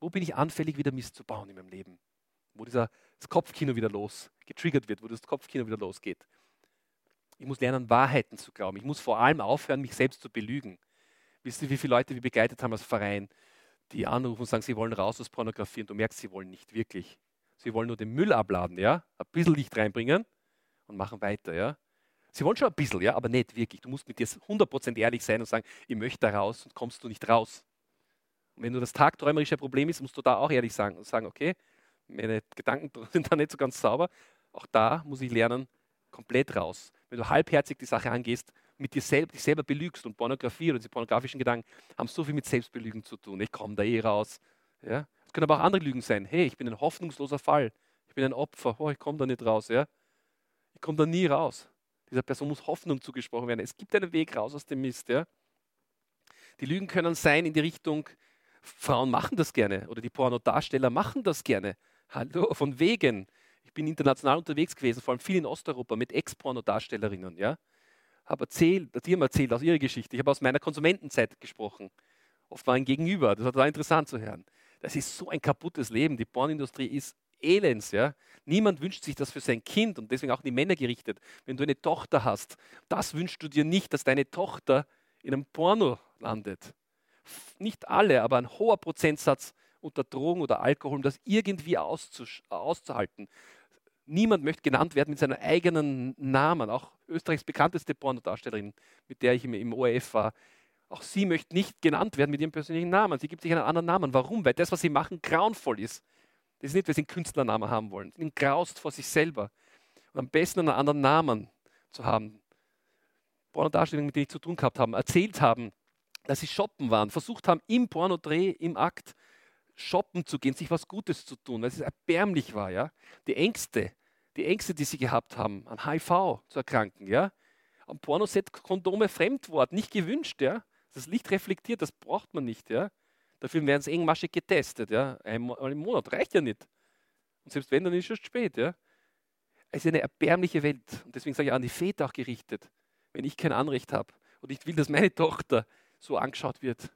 Wo 0.00 0.10
bin 0.10 0.22
ich 0.22 0.34
anfällig, 0.34 0.76
wieder 0.76 0.92
Mist 0.92 1.14
zu 1.14 1.24
bauen 1.24 1.48
in 1.48 1.56
meinem 1.56 1.68
Leben? 1.68 1.98
Wo 2.54 2.64
dieser, 2.64 2.90
das 3.18 3.28
Kopfkino 3.28 3.76
wieder 3.76 3.88
los 3.88 4.30
getriggert 4.46 4.88
wird, 4.88 5.02
wo 5.02 5.08
das 5.08 5.22
Kopfkino 5.22 5.66
wieder 5.66 5.78
losgeht. 5.78 6.26
Ich 7.38 7.46
muss 7.46 7.60
lernen, 7.60 7.90
Wahrheiten 7.90 8.38
zu 8.38 8.52
glauben. 8.52 8.76
Ich 8.76 8.84
muss 8.84 9.00
vor 9.00 9.18
allem 9.18 9.40
aufhören, 9.40 9.80
mich 9.80 9.94
selbst 9.94 10.20
zu 10.22 10.30
belügen. 10.30 10.78
Wisst 11.42 11.62
ihr, 11.62 11.70
wie 11.70 11.76
viele 11.76 11.94
Leute 11.94 12.14
wir 12.14 12.22
begleitet 12.22 12.62
haben 12.62 12.72
als 12.72 12.82
Verein, 12.82 13.28
die 13.92 14.06
anrufen 14.06 14.40
und 14.40 14.46
sagen, 14.46 14.62
sie 14.62 14.76
wollen 14.76 14.92
raus 14.92 15.20
aus 15.20 15.28
Pornografie 15.28 15.82
und 15.82 15.90
du 15.90 15.94
merkst, 15.94 16.18
sie 16.18 16.30
wollen 16.30 16.50
nicht 16.50 16.72
wirklich. 16.74 17.18
Sie 17.56 17.72
wollen 17.72 17.86
nur 17.86 17.96
den 17.96 18.12
Müll 18.12 18.32
abladen, 18.32 18.78
ja? 18.78 19.04
ein 19.18 19.26
bisschen 19.32 19.54
Licht 19.54 19.76
reinbringen 19.76 20.24
und 20.86 20.96
machen 20.96 21.20
weiter. 21.20 21.54
Ja? 21.54 21.76
Sie 22.32 22.44
wollen 22.44 22.56
schon 22.56 22.68
ein 22.68 22.74
bisschen, 22.74 23.00
ja, 23.00 23.14
aber 23.14 23.28
nicht 23.28 23.54
wirklich. 23.54 23.80
Du 23.80 23.88
musst 23.88 24.08
mit 24.08 24.18
dir 24.18 24.26
100% 24.26 24.98
ehrlich 24.98 25.24
sein 25.24 25.40
und 25.40 25.46
sagen, 25.46 25.64
ich 25.86 25.96
möchte 25.96 26.18
da 26.20 26.30
raus 26.30 26.64
und 26.64 26.74
kommst 26.74 27.02
du 27.04 27.08
nicht 27.08 27.26
raus. 27.28 27.64
Und 28.56 28.64
wenn 28.64 28.72
du 28.72 28.80
das 28.80 28.92
tagträumerische 28.92 29.56
Problem 29.56 29.88
ist, 29.88 30.00
musst 30.00 30.16
du 30.16 30.22
da 30.22 30.36
auch 30.36 30.50
ehrlich 30.50 30.72
sagen 30.72 30.96
und 30.96 31.06
sagen, 31.06 31.26
okay, 31.26 31.54
meine 32.08 32.42
Gedanken 32.54 32.90
sind 33.12 33.30
da 33.30 33.36
nicht 33.36 33.52
so 33.52 33.56
ganz 33.56 33.80
sauber. 33.80 34.08
Auch 34.52 34.66
da 34.66 35.02
muss 35.06 35.20
ich 35.20 35.30
lernen, 35.30 35.68
komplett 36.10 36.56
raus. 36.56 36.92
Wenn 37.08 37.18
du 37.18 37.28
halbherzig 37.28 37.78
die 37.78 37.84
Sache 37.84 38.10
angehst, 38.10 38.52
mit 38.78 38.94
dir 38.94 39.02
selber, 39.02 39.32
dich 39.32 39.42
selber 39.42 39.62
belügst 39.62 40.04
und 40.06 40.16
Pornografie 40.16 40.70
oder 40.70 40.78
diese 40.78 40.88
pornografischen 40.88 41.38
Gedanken 41.38 41.68
haben 41.96 42.08
so 42.08 42.24
viel 42.24 42.34
mit 42.34 42.44
Selbstbelügen 42.44 43.02
zu 43.02 43.16
tun. 43.16 43.40
Ich 43.40 43.50
komme 43.50 43.74
da 43.74 43.82
eh 43.82 44.00
raus. 44.00 44.40
Ja? 44.82 45.06
Es 45.26 45.32
können 45.32 45.44
aber 45.44 45.60
auch 45.60 45.64
andere 45.64 45.82
Lügen 45.82 46.02
sein. 46.02 46.24
Hey, 46.24 46.44
ich 46.44 46.56
bin 46.56 46.68
ein 46.68 46.80
hoffnungsloser 46.80 47.38
Fall. 47.38 47.72
Ich 48.08 48.14
bin 48.14 48.24
ein 48.24 48.32
Opfer. 48.32 48.76
Oh, 48.78 48.90
ich 48.90 48.98
komme 48.98 49.18
da 49.18 49.26
nicht 49.26 49.44
raus. 49.44 49.68
Ja? 49.68 49.86
Ich 50.74 50.80
komme 50.80 50.96
da 50.96 51.06
nie 51.06 51.26
raus. 51.26 51.68
Dieser 52.10 52.22
Person 52.22 52.48
muss 52.48 52.66
Hoffnung 52.66 53.00
zugesprochen 53.00 53.48
werden. 53.48 53.60
Es 53.60 53.76
gibt 53.76 53.94
einen 53.94 54.12
Weg 54.12 54.36
raus 54.36 54.54
aus 54.54 54.66
dem 54.66 54.80
Mist. 54.80 55.08
Ja? 55.08 55.26
Die 56.60 56.66
Lügen 56.66 56.86
können 56.86 57.14
sein 57.14 57.46
in 57.46 57.52
die 57.52 57.60
Richtung, 57.60 58.08
Frauen 58.62 59.10
machen 59.10 59.36
das 59.36 59.52
gerne 59.52 59.88
oder 59.88 60.00
die 60.00 60.10
Pornodarsteller 60.10 60.90
machen 60.90 61.22
das 61.22 61.44
gerne. 61.44 61.76
Hallo, 62.08 62.52
von 62.52 62.78
wegen. 62.78 63.26
Ich 63.66 63.74
bin 63.74 63.86
international 63.88 64.38
unterwegs 64.38 64.74
gewesen, 64.74 65.02
vor 65.02 65.12
allem 65.12 65.20
viel 65.20 65.36
in 65.36 65.44
Osteuropa 65.44 65.96
mit 65.96 66.12
Ex-Pornodarstellerinnen. 66.12 67.36
Ja? 67.36 67.58
Habe 68.24 68.44
erzählt, 68.44 68.88
die 69.04 69.12
haben 69.12 69.22
erzählt 69.22 69.52
aus 69.52 69.60
ihrer 69.60 69.78
Geschichte. 69.78 70.16
Ich 70.16 70.20
habe 70.20 70.30
aus 70.30 70.40
meiner 70.40 70.60
Konsumentenzeit 70.60 71.38
gesprochen. 71.40 71.90
Oft 72.48 72.66
war 72.66 72.74
ein 72.74 72.84
Gegenüber. 72.84 73.34
Das 73.34 73.54
war 73.54 73.66
interessant 73.66 74.08
zu 74.08 74.18
hören. 74.18 74.44
Das 74.80 74.94
ist 74.94 75.18
so 75.18 75.28
ein 75.30 75.40
kaputtes 75.40 75.90
Leben. 75.90 76.16
Die 76.16 76.24
Pornindustrie 76.24 76.86
ist 76.86 77.16
elends. 77.40 77.90
Ja? 77.90 78.14
Niemand 78.44 78.80
wünscht 78.80 79.04
sich 79.04 79.16
das 79.16 79.32
für 79.32 79.40
sein 79.40 79.62
Kind 79.64 79.98
und 79.98 80.10
deswegen 80.10 80.32
auch 80.32 80.42
die 80.42 80.52
Männer 80.52 80.76
gerichtet. 80.76 81.18
Wenn 81.44 81.56
du 81.56 81.64
eine 81.64 81.80
Tochter 81.80 82.24
hast, 82.24 82.56
das 82.88 83.14
wünschst 83.14 83.42
du 83.42 83.48
dir 83.48 83.64
nicht, 83.64 83.92
dass 83.92 84.04
deine 84.04 84.30
Tochter 84.30 84.86
in 85.22 85.34
einem 85.34 85.44
Porno 85.44 85.98
landet. 86.20 86.72
Nicht 87.58 87.88
alle, 87.88 88.22
aber 88.22 88.38
ein 88.38 88.48
hoher 88.48 88.76
Prozentsatz 88.76 89.52
unter 89.80 90.04
Drogen 90.04 90.40
oder 90.40 90.60
Alkohol, 90.60 90.96
um 90.96 91.02
das 91.02 91.18
irgendwie 91.24 91.78
auszuhalten. 91.78 93.28
Niemand 94.06 94.44
möchte 94.44 94.62
genannt 94.62 94.94
werden 94.94 95.10
mit 95.10 95.18
seinem 95.18 95.36
eigenen 95.40 96.14
Namen. 96.16 96.70
Auch 96.70 96.92
Österreichs 97.08 97.44
bekannteste 97.44 97.94
Pornodarstellerin, 97.94 98.72
mit 99.08 99.22
der 99.22 99.34
ich 99.34 99.44
im, 99.44 99.72
ORF 99.72 100.14
war, 100.14 100.32
auch 100.88 101.02
sie 101.02 101.26
möchte 101.26 101.54
nicht 101.54 101.82
genannt 101.82 102.16
werden 102.16 102.30
mit 102.30 102.40
ihrem 102.40 102.52
persönlichen 102.52 102.90
Namen. 102.90 103.18
Sie 103.18 103.26
gibt 103.26 103.42
sich 103.42 103.50
einen 103.50 103.62
anderen 103.62 103.86
Namen. 103.86 104.14
Warum? 104.14 104.44
Weil 104.44 104.54
das, 104.54 104.70
was 104.70 104.80
sie 104.80 104.88
machen, 104.88 105.20
grauenvoll 105.20 105.80
ist. 105.80 106.04
Das 106.60 106.70
ist 106.70 106.74
nicht, 106.74 106.86
weil 106.86 106.94
sie 106.94 107.00
einen 107.00 107.08
Künstlernamen 107.08 107.68
haben 107.68 107.90
wollen. 107.90 108.12
Sie 108.16 108.32
graust 108.32 108.78
vor 108.78 108.92
sich 108.92 109.06
selber. 109.06 109.50
Und 110.12 110.20
am 110.20 110.28
besten 110.28 110.60
einen 110.60 110.68
anderen 110.68 111.00
Namen 111.00 111.50
zu 111.90 112.04
haben. 112.04 112.40
Pornodarstellungen, 113.52 114.06
mit 114.06 114.16
denen 114.16 114.22
ich 114.22 114.28
zu 114.28 114.38
tun 114.38 114.54
gehabt 114.54 114.78
habe, 114.78 114.96
erzählt 114.96 115.40
haben, 115.40 115.72
dass 116.24 116.40
sie 116.40 116.46
shoppen 116.46 116.90
waren, 116.90 117.10
versucht 117.10 117.48
haben, 117.48 117.60
im 117.66 117.88
Pornodreh, 117.88 118.50
im 118.50 118.76
Akt, 118.76 119.14
shoppen 119.76 120.26
zu 120.26 120.38
gehen, 120.38 120.54
sich 120.54 120.70
was 120.70 120.88
Gutes 120.88 121.24
zu 121.24 121.36
tun, 121.36 121.62
weil 121.62 121.68
es 121.68 121.80
erbärmlich 121.80 122.54
war. 122.54 122.70
Ja? 122.70 122.90
Die 123.26 123.36
Ängste, 123.36 123.92
die 124.36 124.46
Ängste, 124.46 124.74
die 124.74 124.84
sie 124.84 124.98
gehabt 124.98 125.36
haben, 125.36 125.66
an 125.68 125.84
HIV 125.84 126.40
zu 126.48 126.58
erkranken. 126.58 127.06
Ja? 127.06 127.32
Am 127.86 127.98
Pornoset 127.98 128.52
Kondome 128.52 129.08
Fremdwort, 129.08 129.72
nicht 129.72 129.90
gewünscht. 129.90 130.40
Ja? 130.40 130.64
Das 130.92 131.06
Licht 131.06 131.30
reflektiert, 131.30 131.82
das 131.82 131.92
braucht 131.92 132.32
man 132.34 132.44
nicht. 132.44 132.70
Ja? 132.70 132.90
Dafür 133.38 133.64
werden 133.66 133.82
sie 133.82 133.92
engmaschig 133.92 134.32
getestet. 134.32 134.90
Ja? 134.90 135.18
Einmal 135.24 135.70
im 135.70 135.78
Monat 135.78 136.10
reicht 136.12 136.34
ja 136.34 136.40
nicht. 136.40 136.66
Und 137.44 137.52
selbst 137.52 137.70
wenn, 137.70 137.84
dann 137.84 137.92
ist 137.92 138.10
es 138.10 138.18
spät. 138.18 138.56
Ja? 138.56 138.74
Es 139.70 139.84
ist 139.84 139.88
eine 139.88 140.00
erbärmliche 140.00 140.62
Welt. 140.62 141.02
Und 141.04 141.14
deswegen 141.14 141.34
sage 141.34 141.50
ich 141.50 141.52
an 141.52 141.62
die 141.62 141.68
Väter 141.68 142.06
auch 142.06 142.12
gerichtet, 142.12 142.70
wenn 143.12 143.24
ich 143.24 143.36
kein 143.36 143.52
Anrecht 143.52 143.92
habe 143.92 144.12
und 144.40 144.50
ich 144.50 144.64
will, 144.66 144.74
dass 144.74 144.88
meine 144.88 145.14
Tochter 145.14 145.66
so 145.98 146.16
angeschaut 146.16 146.62
wird, 146.62 146.90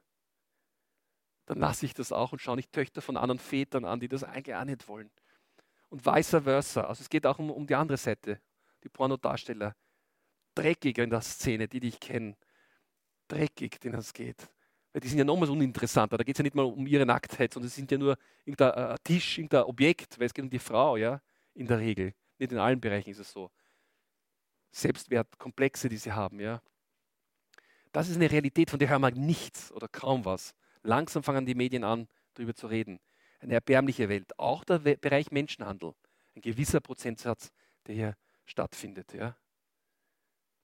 dann 1.45 1.59
lasse 1.59 1.85
ich 1.85 1.93
das 1.93 2.11
auch 2.11 2.31
und 2.31 2.39
schaue 2.39 2.55
nicht 2.55 2.71
Töchter 2.71 3.01
von 3.01 3.17
anderen 3.17 3.39
Vätern 3.39 3.85
an, 3.85 3.99
die 3.99 4.07
das 4.07 4.23
eigentlich 4.23 4.55
auch 4.55 4.63
nicht 4.63 4.87
wollen. 4.87 5.09
Und 5.89 6.05
vice 6.05 6.41
versa. 6.43 6.83
Also 6.83 7.01
es 7.01 7.09
geht 7.09 7.25
auch 7.25 7.39
um, 7.39 7.51
um 7.51 7.67
die 7.67 7.75
andere 7.75 7.97
Seite, 7.97 8.39
die 8.83 8.89
Pornodarsteller. 8.89 9.75
Dreckig 10.55 10.97
in 10.97 11.09
der 11.09 11.21
Szene, 11.21 11.67
die 11.67 11.79
dich 11.79 11.99
kennen. 11.99 12.35
Dreckig, 13.27 13.79
denen 13.79 13.99
es 13.99 14.13
geht. 14.13 14.49
Weil 14.93 15.01
die 15.01 15.07
sind 15.07 15.19
ja 15.19 15.23
nochmals 15.23 15.49
uninteressanter. 15.49 16.17
Da 16.17 16.23
geht 16.23 16.35
es 16.35 16.39
ja 16.39 16.43
nicht 16.43 16.55
mal 16.55 16.65
um 16.65 16.85
ihre 16.85 17.05
Nacktheit, 17.05 17.53
sondern 17.53 17.67
es 17.67 17.75
sind 17.75 17.89
ja 17.91 17.97
nur 17.97 18.17
irgendein 18.45 18.73
äh, 18.73 18.97
Tisch, 19.03 19.37
irgendein 19.37 19.63
Objekt, 19.63 20.19
weil 20.19 20.27
es 20.27 20.33
geht 20.33 20.43
um 20.43 20.49
die 20.49 20.59
Frau, 20.59 20.97
ja, 20.97 21.21
in 21.53 21.67
der 21.67 21.79
Regel. 21.79 22.13
Nicht 22.37 22.51
in 22.51 22.57
allen 22.57 22.81
Bereichen 22.81 23.09
ist 23.09 23.19
es 23.19 23.31
so. 23.31 23.51
Selbstwertkomplexe, 24.71 25.89
die 25.89 25.97
sie 25.97 26.11
haben, 26.11 26.39
ja. 26.39 26.61
Das 27.91 28.09
ist 28.09 28.15
eine 28.15 28.31
Realität, 28.31 28.69
von 28.69 28.79
der 28.79 28.89
hören 28.89 29.01
wir 29.01 29.11
nichts 29.11 29.71
oder 29.71 29.87
kaum 29.87 30.23
was. 30.25 30.53
Langsam 30.83 31.23
fangen 31.23 31.45
die 31.45 31.55
Medien 31.55 31.83
an, 31.83 32.07
darüber 32.33 32.55
zu 32.55 32.67
reden. 32.67 32.99
Eine 33.39 33.55
erbärmliche 33.55 34.09
Welt. 34.09 34.37
Auch 34.37 34.63
der 34.63 34.79
Bereich 34.79 35.31
Menschenhandel. 35.31 35.93
Ein 36.35 36.41
gewisser 36.41 36.79
Prozentsatz, 36.79 37.51
der 37.87 37.95
hier 37.95 38.17
stattfindet. 38.45 39.13
Ja. 39.13 39.35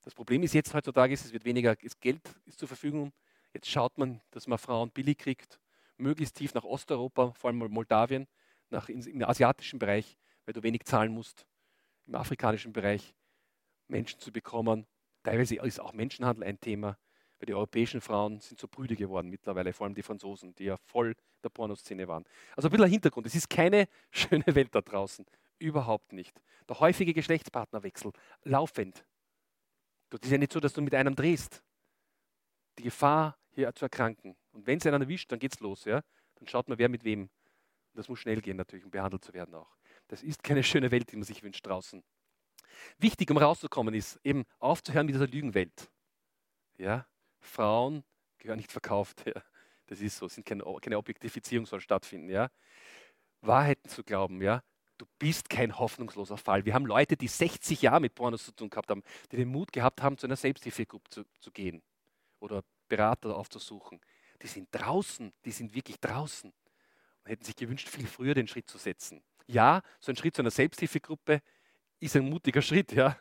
Das 0.03 0.15
Problem 0.15 0.43
ist 0.43 0.53
jetzt 0.53 0.73
heutzutage, 0.73 1.13
es 1.13 1.33
wird 1.33 1.45
weniger 1.45 1.75
Geld 1.75 2.21
ist 2.45 2.59
zur 2.59 2.67
Verfügung. 2.67 3.11
Jetzt 3.53 3.69
schaut 3.69 3.97
man, 3.97 4.21
dass 4.31 4.47
man 4.47 4.57
Frauen 4.57 4.91
billig 4.91 5.17
kriegt, 5.17 5.59
möglichst 5.97 6.35
tief 6.35 6.53
nach 6.53 6.63
Osteuropa, 6.63 7.31
vor 7.31 7.49
allem 7.49 7.57
Moldawien, 7.57 8.27
nach, 8.69 8.89
im 8.89 9.23
asiatischen 9.23 9.79
Bereich, 9.79 10.17
weil 10.45 10.53
du 10.53 10.63
wenig 10.63 10.85
zahlen 10.85 11.11
musst, 11.11 11.45
im 12.05 12.15
afrikanischen 12.15 12.73
Bereich 12.73 13.15
Menschen 13.87 14.19
zu 14.19 14.31
bekommen. 14.31 14.85
Teilweise 15.23 15.55
ist 15.55 15.79
auch 15.79 15.93
Menschenhandel 15.93 16.43
ein 16.43 16.59
Thema. 16.59 16.97
Weil 17.39 17.45
die 17.45 17.53
europäischen 17.53 18.01
Frauen 18.01 18.39
sind 18.39 18.59
so 18.59 18.67
brüde 18.67 18.95
geworden 18.95 19.29
mittlerweile, 19.29 19.73
vor 19.73 19.85
allem 19.85 19.95
die 19.95 20.03
Franzosen, 20.03 20.55
die 20.55 20.65
ja 20.65 20.77
voll 20.77 21.15
der 21.43 21.49
Pornoszene 21.49 22.07
waren. 22.07 22.25
Also 22.55 22.67
ein 22.67 22.71
bisschen 22.71 22.89
Hintergrund. 22.89 23.27
Es 23.27 23.35
ist 23.35 23.49
keine 23.49 23.87
schöne 24.11 24.45
Welt 24.47 24.73
da 24.73 24.81
draußen. 24.81 25.25
Überhaupt 25.59 26.13
nicht. 26.13 26.41
Der 26.67 26.79
häufige 26.79 27.13
Geschlechtspartnerwechsel, 27.13 28.11
laufend. 28.43 29.05
Das 30.09 30.21
ist 30.23 30.31
ja 30.31 30.37
nicht 30.37 30.53
so, 30.53 30.59
dass 30.59 30.73
du 30.73 30.81
mit 30.81 30.95
einem 30.95 31.15
drehst. 31.15 31.63
Die 32.77 32.83
Gefahr, 32.83 33.37
hier 33.51 33.73
zu 33.73 33.85
erkranken. 33.85 34.35
Und 34.51 34.67
wenn 34.67 34.77
es 34.77 34.85
einen 34.85 35.01
erwischt, 35.01 35.31
dann 35.31 35.39
geht 35.39 35.53
es 35.53 35.59
los. 35.59 35.85
Ja? 35.85 36.01
Dann 36.35 36.47
schaut 36.47 36.67
man, 36.69 36.77
wer 36.77 36.89
mit 36.89 37.03
wem. 37.03 37.21
Und 37.23 37.29
das 37.95 38.07
muss 38.07 38.19
schnell 38.19 38.41
gehen 38.41 38.57
natürlich, 38.57 38.85
um 38.85 38.91
behandelt 38.91 39.23
zu 39.23 39.33
werden 39.33 39.55
auch. 39.55 39.75
Das 40.07 40.23
ist 40.23 40.43
keine 40.43 40.63
schöne 40.63 40.91
Welt, 40.91 41.11
die 41.11 41.15
man 41.15 41.23
sich 41.23 41.43
wünscht 41.43 41.65
draußen. 41.65 42.03
Wichtig, 42.99 43.31
um 43.31 43.37
rauszukommen, 43.37 43.93
ist 43.93 44.19
eben 44.23 44.45
aufzuhören 44.59 45.05
mit 45.07 45.15
dieser 45.15 45.27
Lügenwelt. 45.27 45.89
Ja? 46.77 47.07
Frauen 47.39 48.03
gehören 48.37 48.57
nicht 48.57 48.71
verkauft. 48.71 49.23
Ja. 49.25 49.41
Das 49.87 50.01
ist 50.01 50.17
so, 50.17 50.27
sind 50.27 50.45
keine, 50.45 50.63
keine 50.81 50.97
Objektifizierung 50.97 51.65
soll 51.65 51.81
stattfinden. 51.81 52.29
Ja. 52.29 52.49
Wahrheiten 53.41 53.89
zu 53.89 54.03
glauben, 54.03 54.41
ja. 54.41 54.63
Du 54.97 55.05
bist 55.19 55.49
kein 55.49 55.77
hoffnungsloser 55.77 56.37
Fall. 56.37 56.65
Wir 56.65 56.73
haben 56.73 56.85
Leute, 56.85 57.15
die 57.15 57.27
60 57.27 57.83
Jahre 57.83 58.01
mit 58.01 58.15
Pornos 58.15 58.45
zu 58.45 58.51
tun 58.51 58.69
gehabt 58.69 58.89
haben, 58.89 59.03
die 59.31 59.37
den 59.37 59.49
Mut 59.49 59.71
gehabt 59.71 60.01
haben, 60.01 60.17
zu 60.17 60.25
einer 60.25 60.35
Selbsthilfegruppe 60.35 61.09
zu, 61.09 61.23
zu 61.39 61.51
gehen 61.51 61.83
oder 62.39 62.63
Berater 62.87 63.35
aufzusuchen. 63.35 64.01
Die 64.41 64.47
sind 64.47 64.69
draußen, 64.71 65.33
die 65.45 65.51
sind 65.51 65.75
wirklich 65.75 65.99
draußen 65.99 66.51
und 66.51 67.31
hätten 67.31 67.45
sich 67.45 67.55
gewünscht, 67.55 67.89
viel 67.89 68.07
früher 68.07 68.33
den 68.33 68.47
Schritt 68.47 68.69
zu 68.69 68.77
setzen. 68.77 69.23
Ja, 69.45 69.81
so 69.99 70.11
ein 70.11 70.15
Schritt 70.15 70.35
zu 70.35 70.41
einer 70.41 70.51
Selbsthilfegruppe 70.51 71.41
ist 71.99 72.15
ein 72.15 72.29
mutiger 72.29 72.61
Schritt, 72.61 72.91
ja. 72.91 73.17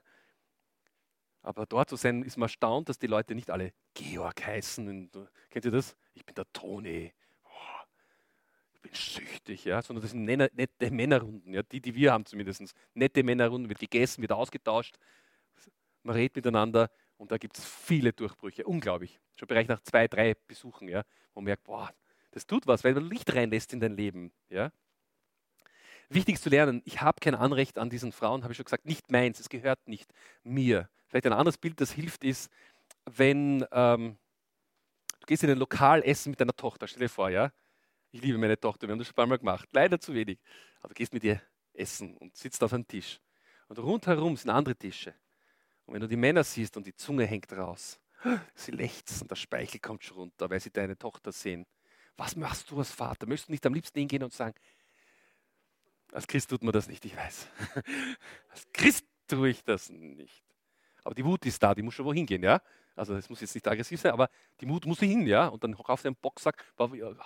Aber 1.47 1.65
dort 1.65 1.89
zu 1.89 1.95
sein, 1.95 2.25
ist 2.25 2.37
man 2.37 2.49
erstaunt, 2.49 2.89
dass 2.89 2.99
die 2.99 3.07
Leute 3.07 3.37
nicht 3.37 3.53
alle 3.53 3.73
Georg 3.95 4.45
heißen. 4.45 4.89
Und, 4.89 5.15
uh, 5.15 5.29
kennt 5.49 5.65
ihr 5.65 5.71
das? 5.71 5.97
Ich 6.15 6.27
bin 6.27 6.35
der 6.35 6.45
Toni. 6.53 7.13
Oh, 7.45 7.85
ich 8.75 8.81
bin 8.81 8.93
süchtig, 8.93 9.65
ja. 9.65 9.81
Sondern 9.81 10.03
das 10.03 10.11
sind 10.11 10.25
nette 10.25 10.91
Männerrunden, 10.91 11.55
ja. 11.55 11.63
Die, 11.63 11.81
die 11.81 11.95
wir 11.95 12.13
haben 12.13 12.27
zumindest. 12.27 12.75
Nette 12.95 13.23
Männerrunden, 13.23 13.69
wird 13.69 13.79
gegessen, 13.79 14.23
wird 14.23 14.33
ausgetauscht. 14.33 14.99
Man 16.03 16.17
redet 16.17 16.35
miteinander 16.35 16.91
und 17.17 17.31
da 17.31 17.39
gibt 17.39 17.57
es 17.59 17.65
viele 17.65 18.13
Durchbrüche. 18.13 18.65
Unglaublich. 18.65 19.21
Schon 19.37 19.47
bereits 19.47 19.69
nach 19.69 19.81
zwei, 19.83 20.09
drei 20.09 20.35
Besuchen, 20.49 20.89
ja. 20.89 21.05
Wo 21.33 21.41
man 21.41 21.45
merkt, 21.45 21.63
boah, 21.63 21.95
das 22.33 22.49
tut 22.49 22.67
was, 22.67 22.83
weil 22.83 22.95
man 22.95 23.09
Licht 23.09 23.33
reinlässt 23.33 23.73
in 23.73 23.79
dein 23.79 23.97
Leben, 23.97 24.33
ja. 24.49 24.73
Wichtig 26.09 26.41
zu 26.41 26.51
lernen, 26.51 26.83
ich 26.85 27.03
habe 27.03 27.21
kein 27.21 27.37
Anrecht 27.37 27.79
an 27.79 27.89
diesen 27.89 28.11
Frauen, 28.11 28.43
habe 28.43 28.53
ich 28.53 28.57
schon 28.57 28.65
gesagt, 28.65 28.85
nicht 28.85 29.13
meins, 29.13 29.39
es 29.39 29.49
gehört 29.49 29.87
nicht 29.87 30.13
mir. 30.43 30.89
Vielleicht 31.09 31.27
ein 31.27 31.33
anderes 31.33 31.59
Bild, 31.59 31.81
das 31.81 31.93
hilft, 31.93 32.25
ist, 32.25 32.51
wenn 33.05 33.65
ähm, 33.73 34.19
du 35.21 35.27
gehst 35.27 35.45
in 35.45 35.51
ein 35.51 35.59
Lokal 35.59 36.03
essen 36.03 36.31
mit 36.31 36.41
deiner 36.41 36.57
Tochter, 36.57 36.87
stell 36.87 37.01
dir 37.01 37.09
vor, 37.09 37.31
ja, 37.31 37.53
ich 38.11 38.23
liebe 38.23 38.39
meine 38.39 38.59
Tochter, 38.59 38.87
wir 38.87 38.93
haben 38.93 38.99
das 38.99 39.09
schon 39.09 39.15
ein 39.15 39.17
paar 39.17 39.27
Mal 39.27 39.39
gemacht, 39.39 39.69
leider 39.73 40.01
zu 40.01 40.15
wenig, 40.15 40.39
aber 40.79 40.89
du 40.89 40.95
gehst 40.95 41.13
mit 41.13 41.25
ihr 41.25 41.41
essen 41.75 42.17
und 42.17 42.37
sitzt 42.37 42.63
auf 42.63 42.73
einem 42.73 42.87
Tisch. 42.87 43.21
Und 43.69 43.79
rundherum 43.79 44.37
sind 44.37 44.51
andere 44.51 44.77
Tische. 44.77 45.15
Und 45.85 45.95
wenn 45.95 46.01
du 46.01 46.09
die 46.09 46.17
Männer 46.17 46.45
siehst 46.45 46.77
und 46.77 46.87
die 46.87 46.95
Zunge 46.95 47.27
hängt 47.27 47.53
raus, 47.53 48.01
sie 48.55 48.73
lechzen 48.73 49.29
der 49.29 49.37
Speichel 49.37 49.81
kommt 49.81 50.05
schon 50.05 50.17
runter, 50.17 50.51
weil 50.51 50.61
sie 50.61 50.71
deine 50.71 50.97
Tochter 50.97 51.33
sehen. 51.33 51.67
Was 52.17 52.35
machst 52.35 52.71
du 52.71 52.79
als 52.79 52.91
Vater? 52.91 53.27
Möchtest 53.27 53.49
du 53.49 53.53
nicht 53.53 53.67
am 53.67 53.75
liebsten 53.75 53.99
hingehen 53.99 54.23
und 54.23 54.33
sagen, 54.33 54.55
als 56.13 56.27
Christ 56.27 56.51
tut 56.51 56.63
man 56.63 56.73
das 56.73 56.89
nicht, 56.89 57.05
ich 57.05 57.17
weiß. 57.17 57.49
Als 58.49 58.67
Christ 58.73 59.05
tue 59.27 59.51
ich 59.51 59.65
das 59.65 59.91
nicht. 59.91 60.46
Aber 61.07 61.15
die 61.15 61.25
Wut 61.25 61.47
ist 61.47 61.63
da, 61.63 61.73
die 61.73 61.83
muss 61.83 61.95
schon 61.95 62.05
wohin 62.05 62.27
gehen, 62.27 62.43
ja? 62.43 62.61
Also 62.97 63.15
es 63.15 63.31
muss 63.31 63.41
jetzt 63.41 63.55
nicht 63.55 63.69
aggressiv 63.69 64.01
sein, 64.01 64.11
aber 64.11 64.29
die 64.61 64.69
Wut 64.69 64.87
muss 64.87 64.99
hin, 64.99 65.25
ja? 65.25 65.47
Und 65.47 65.63
dann 65.63 65.73
auf 65.77 66.03
den 66.03 66.17
Boxsack, 66.17 66.65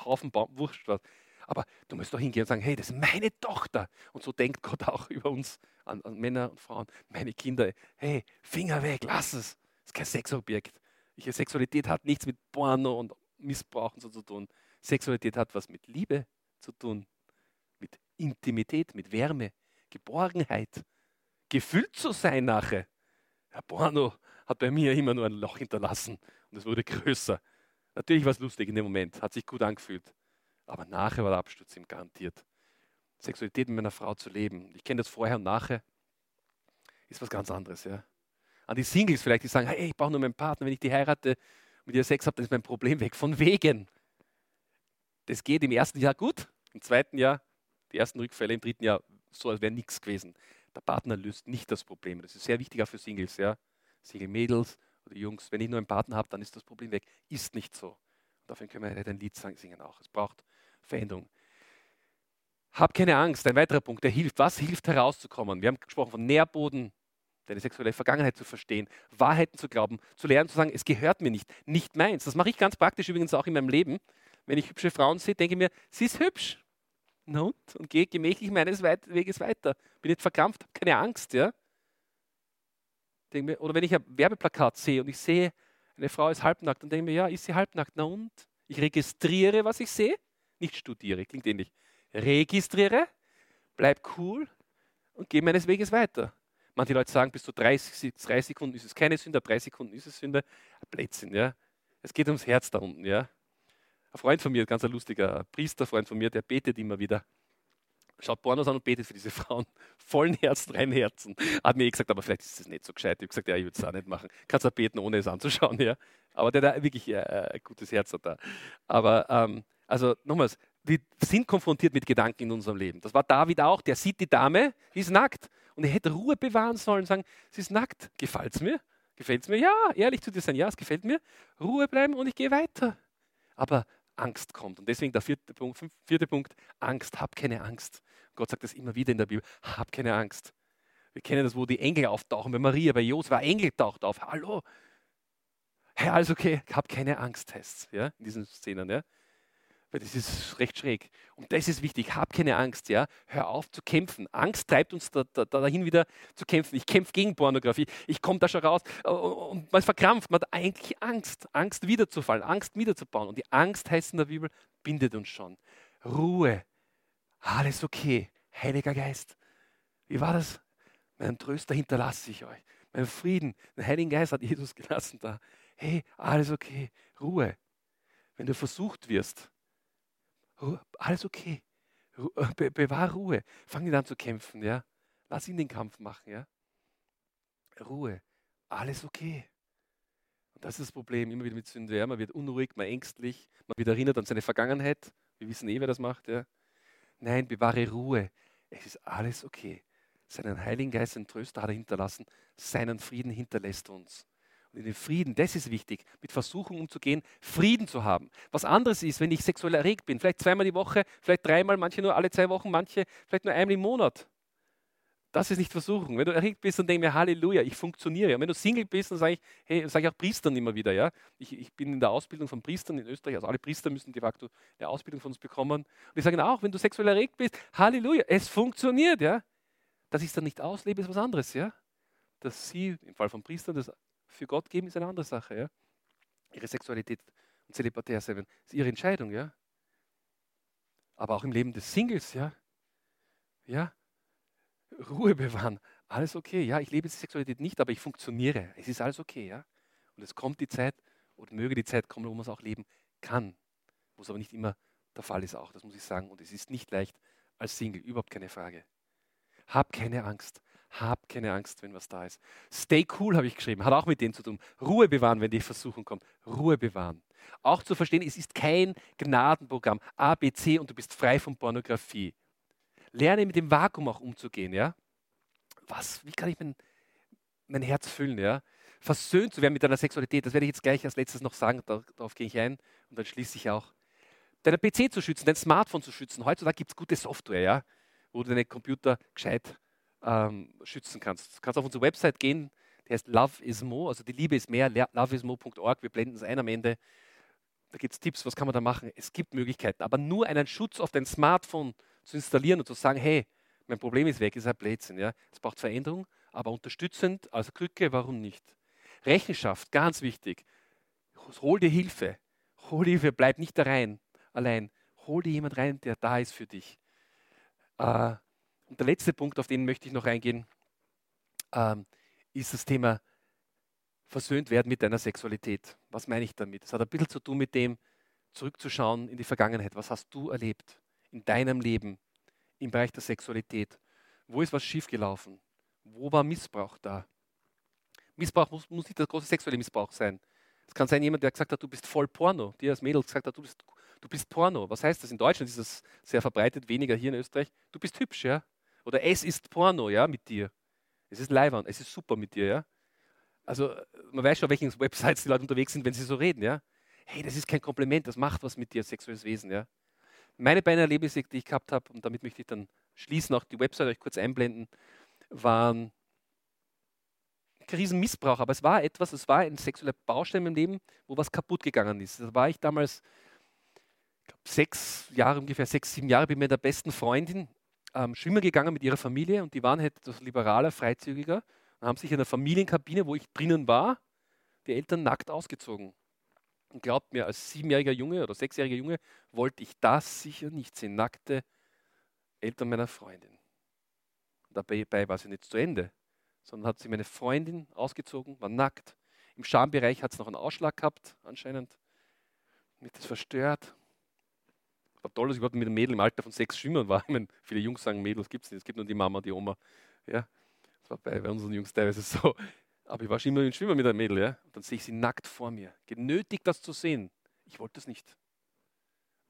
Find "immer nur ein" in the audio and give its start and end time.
24.93-25.33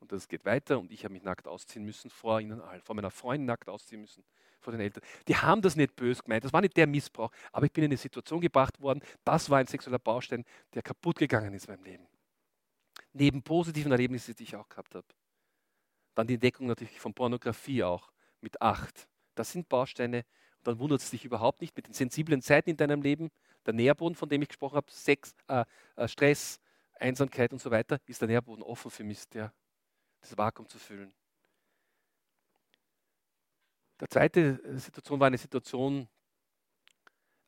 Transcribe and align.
Und 0.00 0.12
das 0.12 0.28
geht 0.28 0.44
weiter 0.46 0.78
und 0.78 0.90
ich 0.90 1.04
habe 1.04 1.12
mich 1.12 1.22
nackt 1.22 1.46
ausziehen 1.46 1.84
müssen 1.84 2.10
vor 2.10 2.40
ihnen 2.40 2.60
allen, 2.60 2.80
vor 2.80 2.96
meiner 2.96 3.10
Freundin 3.10 3.46
nackt 3.46 3.68
ausziehen 3.68 4.00
müssen, 4.00 4.24
vor 4.58 4.72
den 4.72 4.80
Eltern. 4.80 5.02
Die 5.28 5.36
haben 5.36 5.60
das 5.60 5.76
nicht 5.76 5.94
böse 5.94 6.22
gemeint, 6.22 6.42
das 6.42 6.52
war 6.54 6.62
nicht 6.62 6.76
der 6.76 6.86
Missbrauch, 6.86 7.30
aber 7.52 7.66
ich 7.66 7.72
bin 7.72 7.84
in 7.84 7.90
eine 7.90 7.98
Situation 7.98 8.40
gebracht 8.40 8.80
worden, 8.80 9.00
das 9.24 9.50
war 9.50 9.58
ein 9.58 9.66
sexueller 9.66 9.98
Baustein, 9.98 10.44
der 10.72 10.82
kaputt 10.82 11.18
gegangen 11.18 11.52
ist 11.52 11.68
in 11.68 11.74
meinem 11.74 11.84
Leben. 11.84 12.06
Neben 13.12 13.42
positiven 13.42 13.92
Erlebnissen, 13.92 14.34
die 14.34 14.44
ich 14.44 14.56
auch 14.56 14.68
gehabt 14.68 14.94
habe. 14.94 15.06
Dann 16.14 16.26
die 16.26 16.34
Entdeckung 16.34 16.66
natürlich 16.66 17.00
von 17.00 17.14
Pornografie 17.14 17.84
auch 17.84 18.12
mit 18.40 18.60
acht. 18.60 19.08
Das 19.34 19.52
sind 19.52 19.68
Bausteine 19.68 20.24
und 20.58 20.66
dann 20.66 20.78
wundert 20.78 21.00
es 21.00 21.10
dich 21.10 21.24
überhaupt 21.24 21.60
nicht 21.60 21.76
mit 21.76 21.86
den 21.86 21.94
sensiblen 21.94 22.42
Zeiten 22.42 22.70
in 22.70 22.76
deinem 22.76 23.02
Leben, 23.02 23.30
der 23.66 23.74
Nährboden, 23.74 24.14
von 24.14 24.28
dem 24.28 24.42
ich 24.42 24.48
gesprochen 24.48 24.76
habe, 24.76 24.90
Sex, 24.90 25.34
äh, 25.48 25.64
äh 25.96 26.08
Stress, 26.08 26.60
Einsamkeit 26.98 27.52
und 27.52 27.60
so 27.60 27.70
weiter, 27.70 27.98
ist 28.06 28.20
der 28.20 28.28
Nährboden 28.28 28.62
offen 28.62 28.90
für 28.90 29.04
Mist. 29.04 29.34
Ja 29.34 29.52
das 30.20 30.36
Vakuum 30.36 30.68
zu 30.68 30.78
füllen. 30.78 31.12
Die 34.00 34.08
zweite 34.08 34.40
äh, 34.64 34.78
Situation 34.78 35.20
war 35.20 35.26
eine 35.26 35.38
Situation, 35.38 36.08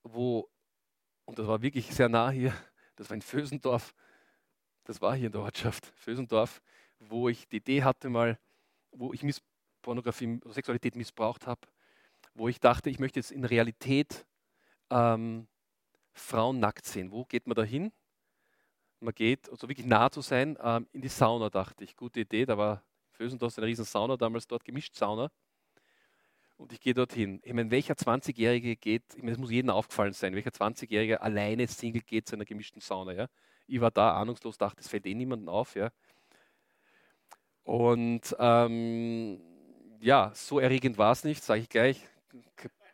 wo, 0.03 0.51
und 1.25 1.39
das 1.39 1.47
war 1.47 1.63
wirklich 1.63 1.95
sehr 1.95 2.09
nah 2.09 2.31
hier, 2.31 2.53
das 2.97 3.09
war 3.09 3.15
in 3.15 3.23
Vösendorf, 3.23 3.95
das 4.85 5.01
war 5.01 5.15
hier 5.15 5.27
in 5.27 5.33
der 5.33 5.43
Ortschaft, 5.43 5.87
Vösendorf, 5.97 6.61
wo 6.99 7.29
ich 7.29 7.49
die 7.49 7.57
Idee 7.57 7.83
hatte 7.83 8.09
mal, 8.09 8.39
wo 8.93 9.13
ich 9.13 9.23
Miss 9.23 9.43
Pornografie, 9.83 10.41
Sexualität 10.47 10.95
missbraucht 10.95 11.47
habe, 11.47 11.61
wo 12.35 12.49
ich 12.49 12.61
dachte, 12.61 12.89
ich 12.89 12.99
möchte 12.99 13.19
jetzt 13.19 13.33
in 13.33 13.45
Realität 13.45 14.27
ähm, 14.91 15.49
Frauen 16.13 16.61
nackt 16.61 16.87
sehen. 16.87 17.11
Wo 17.11 17.25
geht 17.25 17.47
man 17.47 17.57
da 17.57 17.65
hin? 17.65 17.93
man 19.03 19.15
geht, 19.15 19.51
also 19.51 19.69
wirklich 19.69 19.87
nah 19.87 20.11
zu 20.11 20.21
sein, 20.21 20.57
ähm, 20.63 20.87
in 20.93 21.03
die 21.03 21.09
Sauna, 21.09 21.51
dachte 21.51 21.85
ich. 21.85 21.97
Gute 21.97 22.21
Idee, 22.21 22.47
da 22.47 22.57
war 22.57 22.83
Fösendorf 23.11 23.59
eine 23.59 23.67
riesen 23.67 23.85
Sauna, 23.85 24.17
damals 24.17 24.47
dort 24.47 24.65
gemischt 24.65 24.95
Sauna. 24.95 25.31
Und 26.57 26.73
ich 26.73 26.81
gehe 26.81 26.95
dorthin. 26.95 27.41
Ich 27.43 27.53
meine, 27.53 27.71
welcher 27.71 27.95
20-Jährige 27.95 28.77
geht, 28.77 29.03
ich 29.15 29.23
meine, 29.23 29.33
es 29.33 29.39
muss 29.39 29.51
jedem 29.51 29.71
aufgefallen 29.71 30.13
sein, 30.13 30.35
welcher 30.35 30.51
20-Jährige 30.51 31.21
alleine 31.21 31.67
Single 31.67 32.03
geht 32.03 32.29
zu 32.29 32.37
einer 32.37 32.45
gemischten 32.45 32.81
Sauna. 32.81 33.13
Ja? 33.13 33.27
Ich 33.67 33.81
war 33.81 33.91
da 33.91 34.15
ahnungslos, 34.15 34.59
dachte, 34.59 34.81
es 34.81 34.89
fällt 34.89 35.07
eh 35.07 35.15
niemandem 35.15 35.49
auf. 35.49 35.75
Ja? 35.75 35.91
Und 37.65 38.35
ähm, 38.39 39.41
ja, 40.01 40.33
so 40.35 40.59
erregend 40.59 40.99
war 40.99 41.13
es 41.13 41.25
nicht, 41.25 41.43
sage 41.43 41.61
ich 41.61 41.69
gleich. 41.69 42.07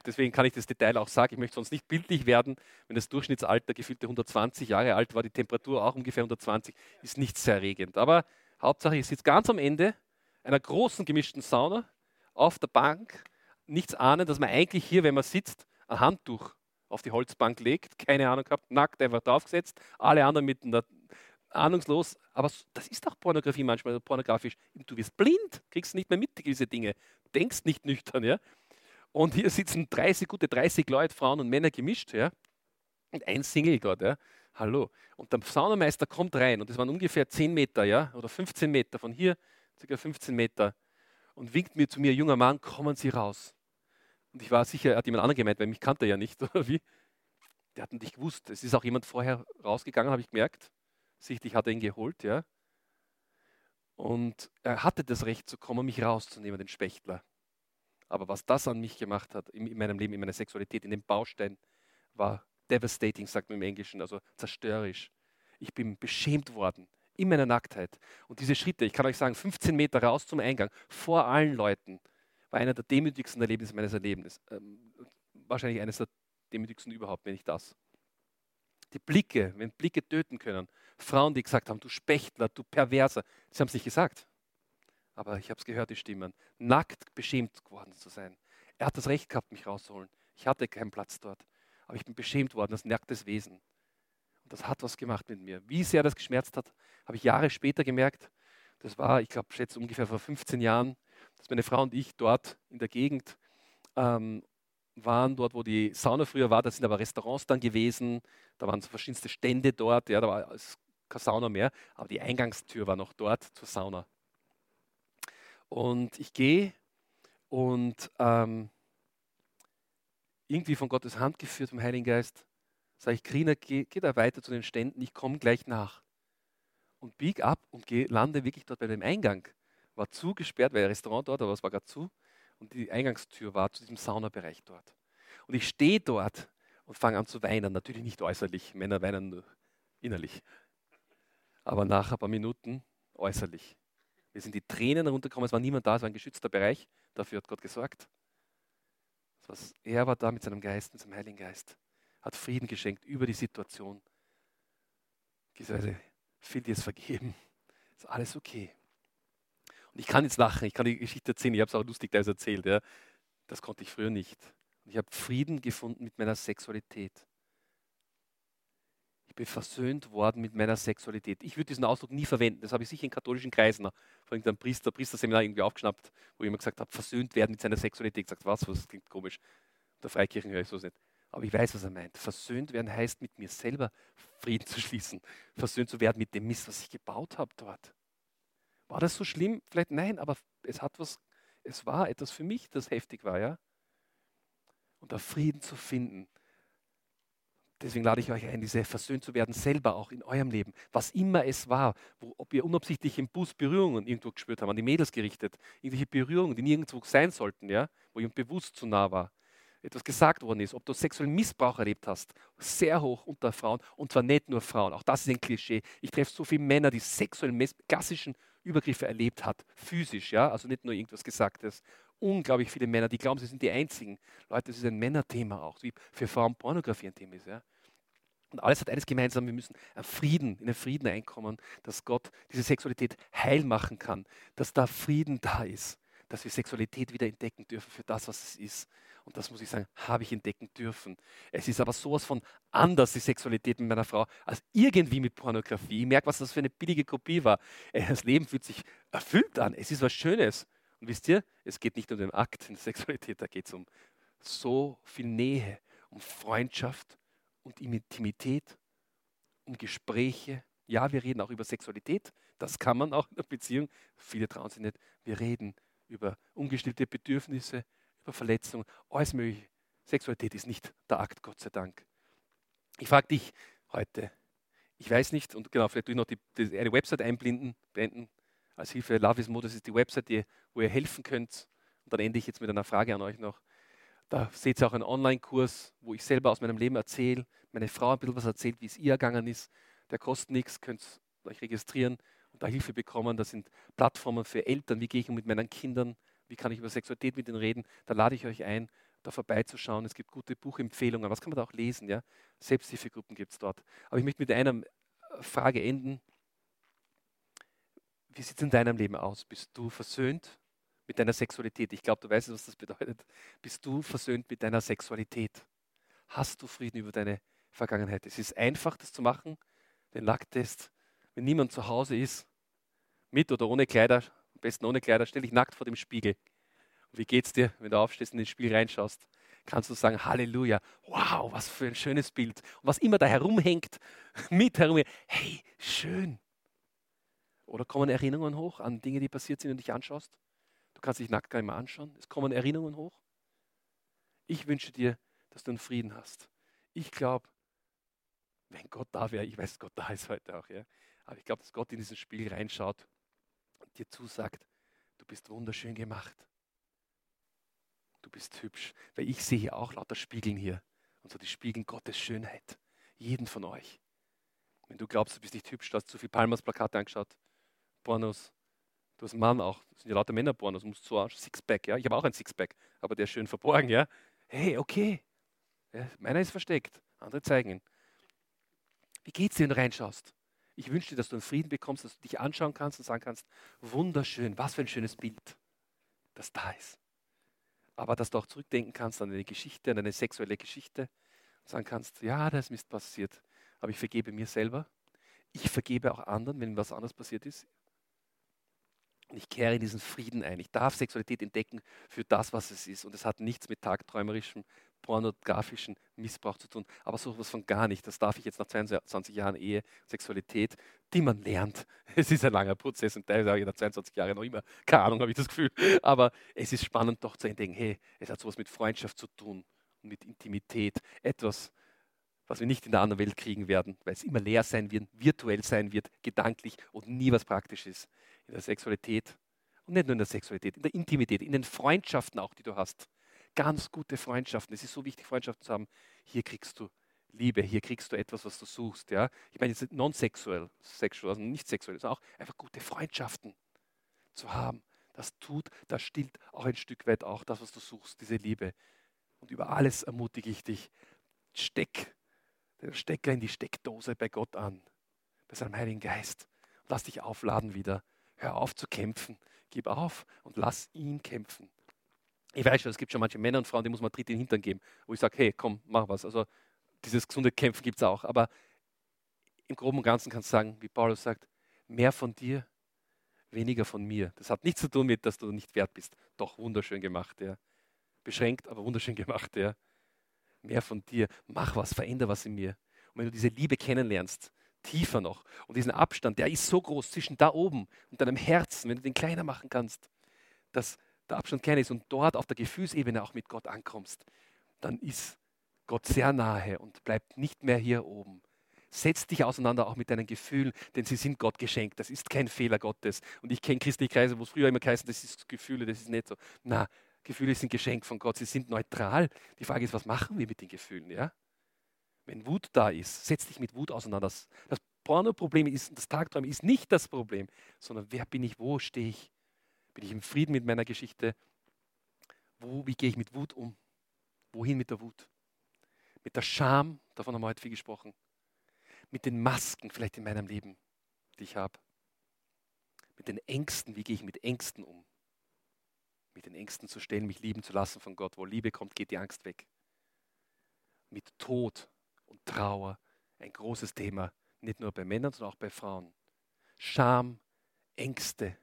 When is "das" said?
0.53-0.67, 2.95-3.09, 22.75-22.89, 36.69-36.77, 55.03-55.27, 58.47-58.69, 77.49-77.75, 88.97-89.09, 92.71-92.85, 94.53-94.69, 96.05-96.15, 98.79-98.97, 163.49-163.61, 172.61-172.73, 189.01-189.15, 192.71-192.91, 215.05-215.21, 224.71-224.79, 238.05-238.29, 239.37-239.51, 246.39-246.53, 248.07-248.25, 262.57-262.79, 279.63-279.75, 293.37-293.51, 312.67-312.77, 318.97-319.13, 369.91-370.05, 386.35-386.53, 402.25-402.53, 408.07-408.19, 415.37-415.47, 445.13-445.37, 445.89-446.03, 447.45-447.61, 474.37-474.51, 502.01-502.09, 505.07-505.25, 505.85-506.01, 514.29-514.49, 515.97-516.07, 516.93-517.09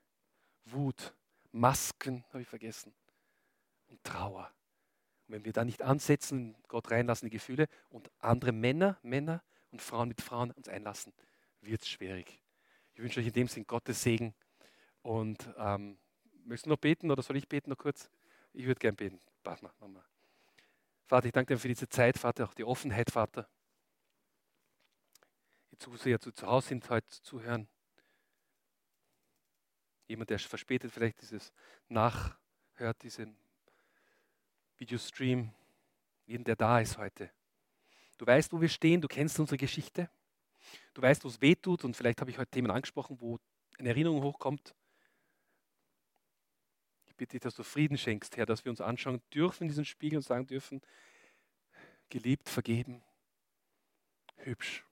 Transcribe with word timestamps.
Wut, 0.66 1.14
Masken, 1.52 2.24
habe 2.30 2.42
ich 2.42 2.48
vergessen, 2.48 2.94
und 3.88 4.04
Trauer. 4.04 4.52
Und 5.28 5.36
wenn 5.36 5.46
wir 5.46 5.54
da 5.54 5.66
nicht 5.66 5.82
ansetzen, 5.82 6.56
Gott 6.68 6.92
reinlassen, 6.92 7.28
die 7.28 7.36
Gefühle, 7.36 7.68
und 7.90 8.12
andere 8.20 8.52
Männer, 8.52 9.00
Männer 9.02 9.44
und 9.72 9.82
Frauen 9.82 10.08
mit 10.08 10.22
Frauen 10.22 10.52
uns 10.52 10.68
einlassen, 10.68 11.14
wird 11.62 11.82
es 11.82 11.90
schwierig. 11.90 12.42
Ich 12.94 13.02
wünsche 13.02 13.20
euch 13.20 13.28
in 13.28 13.34
dem 13.34 13.48
Sinn 13.48 13.66
Gottes 13.66 14.02
Segen. 14.02 14.34
Und 15.02 15.50
ähm, 15.58 15.98
möchtest 16.46 16.66
du 16.66 16.70
noch 16.70 16.78
beten 16.78 17.12
oder 17.12 17.22
soll 17.22 17.38
ich 17.38 17.48
beten 17.48 17.70
noch 17.70 17.78
kurz? 17.78 18.10
Ich 18.54 18.66
würde 18.66 18.80
gern 18.80 18.96
beten. 18.96 19.20
Mama. 19.80 20.04
Vater, 21.06 21.28
ich 21.28 21.34
danke 21.34 21.54
dir 21.54 21.60
für 21.60 21.68
diese 21.68 21.88
Zeit, 21.88 22.18
Vater, 22.18 22.46
auch 22.46 22.54
die 22.54 22.64
Offenheit, 22.64 23.12
Vater. 23.12 23.48
Die 25.76 25.80
Zuseher, 25.80 26.22
zu 26.22 26.32
Hause 26.48 26.70
sind, 26.70 26.90
heute 26.90 27.06
zuhören. 27.22 27.68
Jemand, 30.08 30.30
der 30.30 30.40
verspätet 30.40 30.90
vielleicht 30.90 31.22
dieses 31.22 31.52
nachhört, 31.90 33.04
diesen 33.04 33.36
Videostream, 34.78 35.52
jeden, 36.28 36.46
der 36.46 36.56
da 36.56 36.80
ist 36.80 36.98
heute. 36.98 37.30
Du 38.18 38.26
weißt, 38.26 38.54
wo 38.54 38.62
wir 38.62 38.70
stehen, 38.70 39.02
du 39.02 39.10
kennst 39.10 39.38
unsere 39.38 39.58
Geschichte. 39.58 40.10
Du 40.94 41.02
weißt, 41.02 41.26
wo 41.26 41.28
es 41.28 41.42
weh 41.42 41.56
tut 41.56 41.84
und 41.84 41.98
vielleicht 41.98 42.22
habe 42.22 42.32
ich 42.32 42.38
heute 42.38 42.52
Themen 42.52 42.72
angesprochen, 42.72 43.20
wo 43.20 43.38
eine 43.78 43.90
Erinnerung 43.90 44.24
hochkommt. 44.24 44.74
Ich 47.06 47.16
bitte 47.18 47.32
dich, 47.32 47.42
dass 47.42 47.56
du 47.56 47.64
Frieden 47.64 47.98
schenkst, 47.98 48.38
Herr, 48.38 48.46
dass 48.46 48.64
wir 48.64 48.70
uns 48.70 48.80
anschauen 48.80 49.22
dürfen 49.34 49.64
in 49.64 49.68
diesen 49.68 49.84
Spiegel 49.84 50.20
und 50.20 50.24
sagen 50.24 50.48
dürfen, 50.48 50.82
geliebt, 52.08 52.48
vergeben, 52.48 53.04
hübsch, 54.38 54.85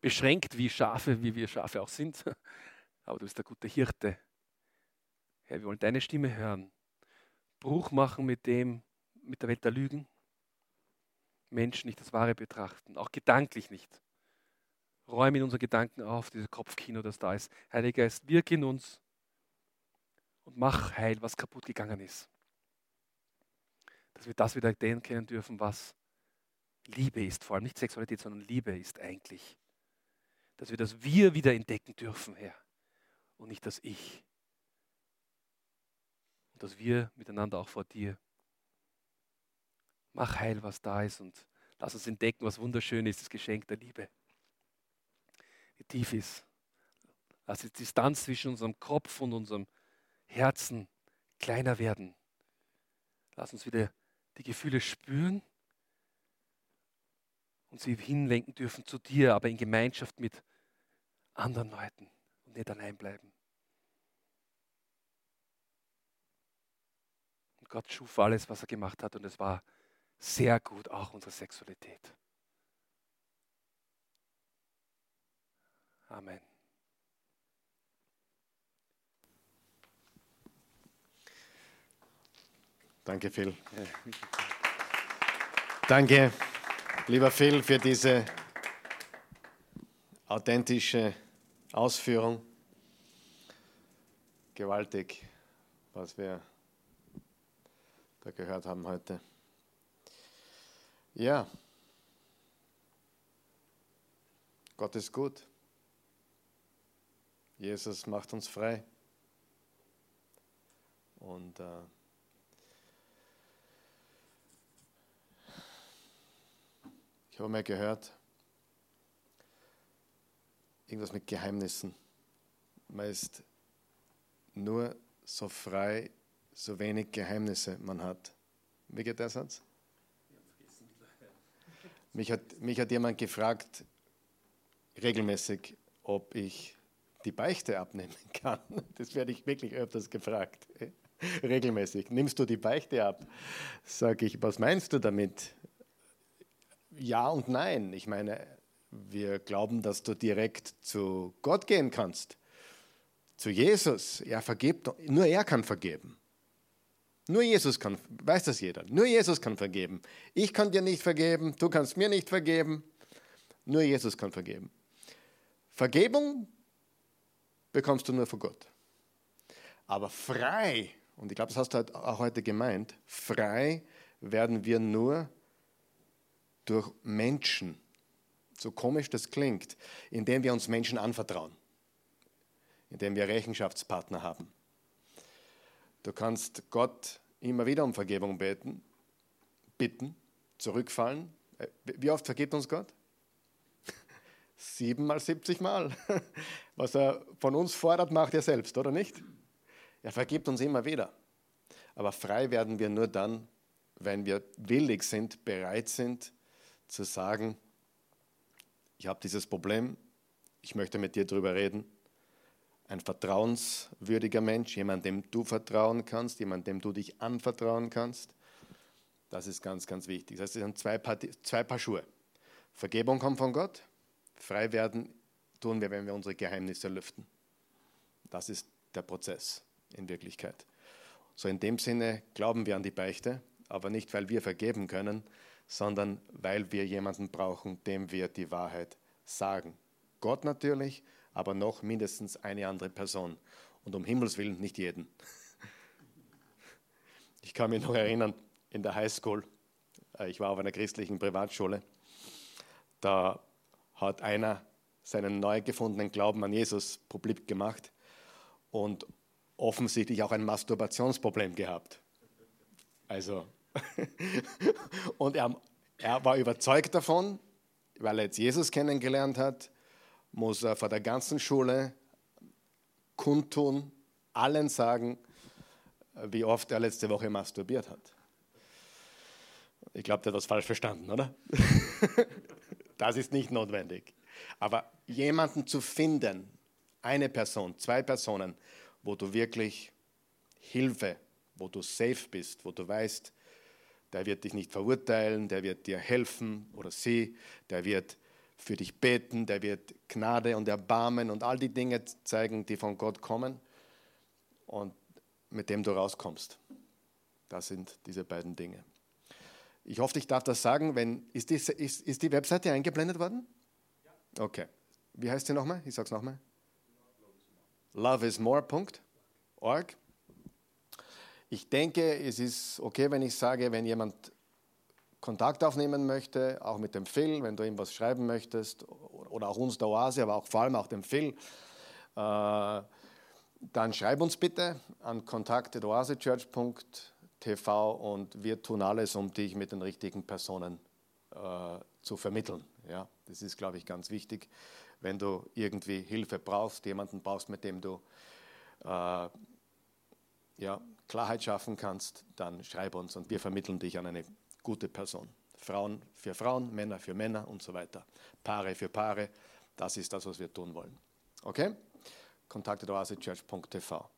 beschränkt 0.00 0.56
wie 0.56 0.70
Schafe, 0.70 1.22
wie 1.22 1.34
wir 1.34 1.48
Schafe 1.48 1.82
auch 1.82 1.88
sind, 1.88 2.24
aber 3.04 3.18
du 3.18 3.24
bist 3.24 3.38
der 3.38 3.44
gute 3.44 3.68
Hirte. 3.68 4.18
Herr, 5.44 5.60
wir 5.60 5.66
wollen 5.66 5.78
deine 5.78 6.00
Stimme 6.00 6.34
hören. 6.36 6.70
Bruch 7.60 7.90
machen 7.90 8.26
mit 8.26 8.46
dem, 8.46 8.82
mit 9.14 9.42
der 9.42 9.48
Welt 9.48 9.64
der 9.64 9.72
Lügen. 9.72 10.06
Menschen 11.50 11.86
nicht 11.86 12.00
das 12.00 12.12
Wahre 12.12 12.34
betrachten, 12.34 12.96
auch 12.96 13.10
gedanklich 13.10 13.70
nicht. 13.70 14.02
Räume 15.08 15.38
in 15.38 15.44
unsere 15.44 15.58
Gedanken 15.58 16.02
auf, 16.02 16.30
dieses 16.30 16.50
Kopfkino, 16.50 17.00
das 17.00 17.18
da 17.18 17.32
ist. 17.32 17.50
Heiliger 17.72 18.02
Geist, 18.02 18.28
wirke 18.28 18.54
in 18.54 18.64
uns 18.64 19.00
und 20.44 20.58
mach 20.58 20.96
heil, 20.98 21.20
was 21.22 21.36
kaputt 21.36 21.64
gegangen 21.64 22.00
ist. 22.00 22.28
Dass 24.12 24.26
wir 24.26 24.34
das 24.34 24.54
wieder 24.54 24.74
kennen 24.74 25.26
dürfen, 25.26 25.58
was 25.58 25.94
Liebe 26.86 27.24
ist, 27.24 27.44
vor 27.44 27.56
allem 27.56 27.64
nicht 27.64 27.78
Sexualität, 27.78 28.20
sondern 28.20 28.40
Liebe 28.42 28.76
ist 28.76 29.00
eigentlich. 29.00 29.56
Dass 30.58 30.70
wir 30.70 30.76
das 30.76 31.02
Wir 31.02 31.34
wieder 31.34 31.54
entdecken 31.54 31.96
dürfen, 31.96 32.36
Herr, 32.36 32.54
und 33.38 33.48
nicht 33.48 33.64
das 33.64 33.80
Ich. 33.82 34.22
Und 36.52 36.62
dass 36.62 36.78
wir 36.78 37.10
miteinander 37.16 37.58
auch 37.58 37.68
vor 37.68 37.84
dir 37.84 38.18
Mach 40.18 40.40
heil, 40.40 40.60
was 40.64 40.80
da 40.80 41.04
ist 41.04 41.20
und 41.20 41.46
lass 41.78 41.94
uns 41.94 42.08
entdecken, 42.08 42.44
was 42.44 42.58
wunderschön 42.58 43.06
ist, 43.06 43.20
das 43.20 43.30
Geschenk 43.30 43.68
der 43.68 43.76
Liebe. 43.76 44.08
Wie 45.76 45.84
tief 45.84 46.12
ist. 46.12 46.44
Lass 47.46 47.60
die 47.60 47.70
Distanz 47.70 48.24
zwischen 48.24 48.50
unserem 48.50 48.78
Kopf 48.80 49.20
und 49.20 49.32
unserem 49.32 49.68
Herzen 50.26 50.88
kleiner 51.38 51.78
werden. 51.78 52.16
Lass 53.36 53.52
uns 53.52 53.64
wieder 53.64 53.92
die 54.38 54.42
Gefühle 54.42 54.80
spüren 54.80 55.40
und 57.70 57.80
sie 57.80 57.94
hinlenken 57.94 58.54
dürfen 58.54 58.84
zu 58.84 58.98
dir, 58.98 59.34
aber 59.34 59.48
in 59.48 59.56
Gemeinschaft 59.56 60.18
mit 60.20 60.42
anderen 61.34 61.70
Leuten 61.70 62.10
und 62.46 62.56
nicht 62.56 62.70
allein 62.70 62.96
bleiben. 62.96 63.32
Und 67.60 67.68
Gott 67.68 67.90
schuf 67.92 68.18
alles, 68.18 68.48
was 68.48 68.62
er 68.62 68.66
gemacht 68.66 69.02
hat 69.02 69.16
und 69.16 69.24
es 69.24 69.38
war 69.38 69.62
sehr 70.18 70.58
gut 70.60 70.90
auch 70.90 71.14
unsere 71.14 71.30
Sexualität. 71.30 72.14
Amen. 76.08 76.40
Danke, 83.04 83.30
Phil. 83.30 83.56
Danke, 85.88 86.30
lieber 87.08 87.30
Phil, 87.30 87.62
für 87.62 87.78
diese 87.78 88.26
authentische 90.26 91.14
Ausführung. 91.72 92.44
Gewaltig, 94.54 95.26
was 95.94 96.18
wir 96.18 96.42
da 98.20 98.30
gehört 98.30 98.66
haben 98.66 98.86
heute. 98.86 99.20
Ja, 101.14 101.46
Gott 104.76 104.94
ist 104.94 105.10
gut. 105.10 105.46
Jesus 107.56 108.06
macht 108.06 108.34
uns 108.34 108.46
frei. 108.46 108.84
Und 111.16 111.58
äh, 111.58 111.80
ich 117.38 117.40
habe 117.40 117.52
mal 117.52 117.62
gehört, 117.62 118.12
irgendwas 120.88 121.12
mit 121.12 121.24
Geheimnissen. 121.24 121.94
Man 122.88 123.06
ist 123.06 123.44
nur 124.54 124.96
so 125.24 125.48
frei, 125.48 126.10
so 126.52 126.76
wenig 126.80 127.12
Geheimnisse 127.12 127.78
man 127.80 128.02
hat. 128.02 128.34
Wie 128.88 129.04
geht 129.04 129.20
der 129.20 129.28
Satz? 129.28 129.62
Mich 132.12 132.32
hat, 132.32 132.58
mich 132.58 132.80
hat 132.80 132.90
jemand 132.90 133.16
gefragt, 133.18 133.84
regelmäßig, 135.00 135.76
ob 136.02 136.34
ich 136.34 136.76
die 137.24 137.30
Beichte 137.30 137.78
abnehmen 137.78 138.16
kann. 138.32 138.58
Das 138.96 139.14
werde 139.14 139.30
ich 139.30 139.46
wirklich 139.46 139.74
öfters 139.74 140.10
gefragt. 140.10 140.66
Regelmäßig. 141.44 142.10
Nimmst 142.10 142.36
du 142.40 142.44
die 142.44 142.56
Beichte 142.56 143.04
ab? 143.04 143.24
Sage 143.84 144.26
ich, 144.26 144.42
was 144.42 144.58
meinst 144.58 144.92
du 144.92 144.98
damit? 144.98 145.54
Ja 146.98 147.28
und 147.28 147.48
nein. 147.48 147.92
Ich 147.92 148.06
meine, 148.06 148.46
wir 148.90 149.38
glauben, 149.38 149.82
dass 149.82 150.02
du 150.02 150.14
direkt 150.14 150.74
zu 150.80 151.34
Gott 151.42 151.66
gehen 151.66 151.90
kannst. 151.90 152.36
Zu 153.36 153.50
Jesus. 153.50 154.20
Er 154.20 154.42
vergibt, 154.42 154.90
nur 155.08 155.26
er 155.26 155.44
kann 155.44 155.64
vergeben. 155.64 156.18
Nur 157.30 157.42
Jesus 157.42 157.78
kann, 157.78 157.98
weiß 158.24 158.44
das 158.44 158.60
jeder, 158.60 158.84
nur 158.88 159.04
Jesus 159.04 159.38
kann 159.40 159.58
vergeben. 159.58 160.00
Ich 160.32 160.54
kann 160.54 160.72
dir 160.72 160.80
nicht 160.80 161.02
vergeben, 161.02 161.54
du 161.58 161.68
kannst 161.68 161.98
mir 161.98 162.08
nicht 162.08 162.26
vergeben, 162.26 162.82
nur 163.66 163.82
Jesus 163.82 164.16
kann 164.16 164.32
vergeben. 164.32 164.70
Vergebung 165.70 166.48
bekommst 167.70 168.08
du 168.08 168.14
nur 168.14 168.26
von 168.26 168.38
Gott. 168.38 168.66
Aber 169.86 170.08
frei, 170.08 170.90
und 171.16 171.30
ich 171.30 171.36
glaube, 171.36 171.52
das 171.52 171.58
hast 171.58 171.74
du 171.74 171.94
auch 171.94 172.18
heute 172.18 172.42
gemeint, 172.42 172.94
frei 173.04 173.82
werden 174.22 174.64
wir 174.64 174.80
nur 174.80 175.28
durch 176.68 176.92
Menschen, 177.02 177.80
so 178.58 178.70
komisch 178.70 179.08
das 179.08 179.30
klingt, 179.30 179.76
indem 180.10 180.42
wir 180.42 180.52
uns 180.52 180.68
Menschen 180.68 180.98
anvertrauen, 180.98 181.56
indem 182.90 183.14
wir 183.16 183.26
Rechenschaftspartner 183.26 184.22
haben. 184.22 184.52
Du 186.02 186.12
kannst 186.12 186.68
Gott 186.70 187.20
immer 187.40 187.64
wieder 187.64 187.84
um 187.84 187.94
Vergebung 187.94 188.36
beten, 188.36 188.82
bitten, 189.78 190.14
zurückfallen. 190.58 191.32
Äh, 191.58 191.68
wie 191.84 192.10
oft 192.10 192.26
vergibt 192.26 192.52
uns 192.52 192.68
Gott? 192.68 192.92
Sieben 194.56 195.06
mal 195.06 195.20
70 195.20 195.60
Mal. 195.60 195.96
Was 196.76 196.94
er 196.94 197.24
von 197.40 197.54
uns 197.54 197.74
fordert, 197.74 198.10
macht 198.10 198.34
er 198.34 198.42
selbst, 198.42 198.76
oder 198.76 198.90
nicht? 198.90 199.22
Er 200.02 200.12
vergibt 200.12 200.48
uns 200.48 200.60
immer 200.60 200.84
wieder. 200.84 201.12
Aber 201.94 202.12
frei 202.12 202.50
werden 202.50 202.78
wir 202.78 202.88
nur 202.88 203.08
dann, 203.08 203.48
wenn 203.96 204.26
wir 204.26 204.42
willig 204.56 205.02
sind, 205.02 205.44
bereit 205.44 205.88
sind 205.88 206.32
zu 206.88 207.04
sagen, 207.04 207.56
ich 208.98 209.06
habe 209.06 209.20
dieses 209.22 209.46
Problem, 209.46 209.96
ich 210.62 210.74
möchte 210.74 210.98
mit 210.98 211.14
dir 211.14 211.24
darüber 211.24 211.54
reden 211.54 211.84
ein 212.88 213.00
vertrauenswürdiger 213.00 214.40
Mensch, 214.40 214.76
jemand, 214.76 215.04
dem 215.04 215.30
du 215.30 215.44
vertrauen 215.44 216.04
kannst, 216.04 216.40
jemand, 216.40 216.66
dem 216.66 216.80
du 216.80 216.92
dich 216.92 217.20
anvertrauen 217.20 217.90
kannst. 217.90 218.34
Das 219.30 219.46
ist 219.46 219.62
ganz, 219.62 219.86
ganz 219.86 220.08
wichtig. 220.08 220.38
Das 220.38 220.54
sind 220.54 220.78
zwei 220.78 220.96
Paar, 220.96 221.18
zwei 221.42 221.62
Paar 221.62 221.78
Schuhe. 221.78 222.02
Vergebung 222.72 223.18
kommt 223.18 223.38
von 223.38 223.52
Gott, 223.52 223.82
frei 224.36 224.72
werden 224.72 225.12
tun 225.60 225.80
wir, 225.80 225.90
wenn 225.90 226.06
wir 226.06 226.14
unsere 226.14 226.34
Geheimnisse 226.34 226.88
lüften. 226.88 227.26
Das 228.30 228.48
ist 228.48 228.66
der 228.94 229.02
Prozess 229.02 229.62
in 229.94 230.08
Wirklichkeit. 230.08 230.66
So 231.36 231.48
in 231.48 231.60
dem 231.60 231.78
Sinne 231.78 232.22
glauben 232.34 232.64
wir 232.64 232.74
an 232.74 232.82
die 232.82 232.90
Beichte, 232.90 233.42
aber 233.68 233.90
nicht, 233.90 234.14
weil 234.14 234.28
wir 234.30 234.40
vergeben 234.40 234.86
können, 234.86 235.24
sondern 235.68 236.20
weil 236.32 236.72
wir 236.72 236.86
jemanden 236.86 237.28
brauchen, 237.28 237.82
dem 237.84 238.10
wir 238.10 238.26
die 238.26 238.50
Wahrheit 238.50 238.96
sagen. 239.24 239.76
Gott 240.20 240.44
natürlich, 240.44 241.04
aber 241.34 241.54
noch 241.54 241.82
mindestens 241.82 242.36
eine 242.36 242.66
andere 242.66 242.88
Person. 242.88 243.38
Und 243.84 243.94
um 243.94 244.02
Himmels 244.02 244.38
Willen 244.38 244.58
nicht 244.58 244.78
jeden. 244.78 245.08
Ich 247.40 247.54
kann 247.54 247.70
mich 247.70 247.82
noch 247.82 247.94
erinnern, 247.94 248.34
in 248.68 248.82
der 248.82 248.94
Highschool, 248.94 249.42
äh, 250.18 250.28
ich 250.28 250.38
war 250.38 250.50
auf 250.50 250.58
einer 250.58 250.72
christlichen 250.72 251.18
Privatschule, 251.18 251.82
da 253.00 253.40
hat 253.94 254.20
einer 254.20 254.66
seinen 255.02 255.40
neu 255.40 255.62
gefundenen 255.62 256.12
Glauben 256.12 256.44
an 256.44 256.52
Jesus 256.52 256.98
publik 257.08 257.46
gemacht 257.48 257.90
und 258.70 259.06
offensichtlich 259.56 260.22
auch 260.22 260.32
ein 260.32 260.44
Masturbationsproblem 260.44 261.54
gehabt. 261.54 262.02
Also, 263.06 263.46
und 265.18 265.36
er, 265.36 265.54
er 265.98 266.24
war 266.24 266.36
überzeugt 266.36 266.94
davon, 266.94 267.38
weil 267.98 268.18
er 268.18 268.24
jetzt 268.26 268.38
Jesus 268.38 268.70
kennengelernt 268.70 269.38
hat, 269.38 269.70
muss 270.32 270.62
er 270.62 270.76
vor 270.76 270.88
der 270.88 271.00
ganzen 271.00 271.38
Schule 271.38 271.92
kundtun, 273.16 273.90
allen 274.32 274.68
sagen, 274.68 275.18
wie 276.24 276.44
oft 276.44 276.70
er 276.70 276.80
letzte 276.80 277.08
Woche 277.08 277.30
masturbiert 277.30 277.88
hat. 277.90 278.12
Ich 279.94 280.04
glaube, 280.04 280.22
der 280.22 280.32
hat 280.32 280.36
das 280.36 280.46
falsch 280.46 280.66
verstanden, 280.66 281.10
oder? 281.10 281.34
das 282.98 283.16
ist 283.16 283.32
nicht 283.32 283.50
notwendig. 283.50 284.14
Aber 284.60 284.90
jemanden 285.06 285.66
zu 285.66 285.80
finden, 285.80 286.48
eine 287.02 287.28
Person, 287.28 287.76
zwei 287.78 288.02
Personen, 288.02 288.56
wo 289.02 289.14
du 289.14 289.32
wirklich 289.32 289.92
Hilfe, 290.60 291.16
wo 291.54 291.68
du 291.68 291.82
safe 291.82 292.28
bist, 292.30 292.64
wo 292.64 292.72
du 292.72 292.86
weißt, 292.86 293.32
der 294.12 294.26
wird 294.26 294.44
dich 294.44 294.54
nicht 294.54 294.72
verurteilen, 294.72 295.48
der 295.48 295.62
wird 295.62 295.86
dir 295.86 295.98
helfen 295.98 296.66
oder 296.74 296.90
sie, 296.90 297.36
der 297.70 297.84
wird 297.84 298.16
für 298.56 298.76
dich 298.76 299.00
beten, 299.00 299.46
der 299.46 299.62
wird 299.62 299.94
Gnade 300.08 300.56
und 300.56 300.68
Erbarmen 300.68 301.30
und 301.30 301.42
all 301.42 301.58
die 301.58 301.68
Dinge 301.68 302.04
zeigen, 302.24 302.66
die 302.66 302.76
von 302.76 302.98
Gott 302.98 303.20
kommen 303.20 303.60
und 304.66 304.94
mit 305.50 305.70
dem 305.70 305.82
du 305.82 305.92
rauskommst. 305.92 306.58
Das 307.48 307.68
sind 307.68 307.98
diese 308.06 308.24
beiden 308.24 308.56
Dinge. 308.56 308.84
Ich 309.84 310.00
hoffe, 310.00 310.18
ich 310.18 310.26
darf 310.26 310.42
das 310.42 310.60
sagen. 310.60 310.94
Wenn, 310.94 311.26
ist, 311.32 311.50
die, 311.50 311.54
ist, 311.54 312.02
ist 312.02 312.22
die 312.22 312.30
Webseite 312.30 312.72
eingeblendet 312.72 313.18
worden? 313.18 313.46
Okay. 314.38 314.66
Wie 315.14 315.30
heißt 315.30 315.46
sie 315.46 315.54
nochmal? 315.54 315.80
Ich 315.86 315.94
sage 315.94 316.06
es 316.06 316.10
nochmal. 316.10 316.38
Loveismore.org. 317.94 319.96
Ich 321.50 321.70
denke, 321.70 322.18
es 322.18 322.38
ist 322.38 322.78
okay, 322.80 323.10
wenn 323.10 323.22
ich 323.22 323.34
sage, 323.34 323.72
wenn 323.72 323.86
jemand 323.86 324.32
Kontakt 325.20 325.64
aufnehmen 325.64 326.06
möchte, 326.06 326.64
auch 326.64 326.78
mit 326.78 326.94
dem 326.94 327.04
Phil, 327.06 327.42
wenn 327.42 327.56
du 327.56 327.64
ihm 327.64 327.76
was 327.78 327.92
schreiben 327.92 328.26
möchtest, 328.26 328.86
oder 328.86 329.48
auch 329.48 329.56
uns 329.56 329.76
der 329.78 329.88
Oase, 329.88 330.22
aber 330.22 330.36
auch 330.36 330.46
vor 330.46 330.60
allem 330.62 330.76
auch 330.76 330.86
dem 330.86 331.02
Phil, 331.02 331.34
äh, 332.16 332.82
dann 333.60 333.92
schreib 333.92 334.20
uns 334.20 334.36
bitte 334.36 334.78
an 335.00 335.24
kontakt.oasechurch.tv 335.24 337.90
und 337.92 338.40
wir 338.42 338.62
tun 338.62 338.82
alles, 338.82 339.16
um 339.16 339.32
dich 339.32 339.56
mit 339.56 339.72
den 339.72 339.82
richtigen 339.82 340.24
Personen 340.24 340.78
äh, 341.34 341.78
zu 342.02 342.16
vermitteln. 342.16 342.64
Ja, 342.88 343.08
das 343.26 343.42
ist, 343.42 343.56
glaube 343.56 343.78
ich, 343.78 343.86
ganz 343.86 344.10
wichtig. 344.10 344.48
Wenn 345.00 345.18
du 345.18 345.44
irgendwie 345.54 346.02
Hilfe 346.02 346.38
brauchst, 346.38 346.86
jemanden 346.86 347.20
brauchst, 347.22 347.48
mit 347.48 347.64
dem 347.64 347.80
du 347.80 348.00
äh, 348.84 349.28
ja, 350.58 350.80
Klarheit 351.08 351.42
schaffen 351.42 351.76
kannst, 351.76 352.24
dann 352.36 352.62
schreib 352.62 352.94
uns 352.94 353.16
und 353.16 353.30
wir 353.30 353.40
vermitteln 353.40 353.78
dich 353.78 353.98
an 353.98 354.06
eine 354.06 354.24
gute 354.62 354.88
Person. 354.88 355.28
Frauen 355.56 356.02
für 356.14 356.34
Frauen, 356.34 356.74
Männer 356.74 356.98
für 356.98 357.14
Männer 357.14 357.48
und 357.48 357.62
so 357.62 357.74
weiter. 357.74 358.04
Paare 358.44 358.74
für 358.74 358.88
Paare. 358.88 359.30
Das 359.74 359.96
ist 359.96 360.12
das, 360.12 360.26
was 360.26 360.38
wir 360.38 360.52
tun 360.52 360.74
wollen. 360.74 360.96
Okay? 361.42 361.74
Kontakte 362.48 362.90
oasechurch.tv. 362.90 364.10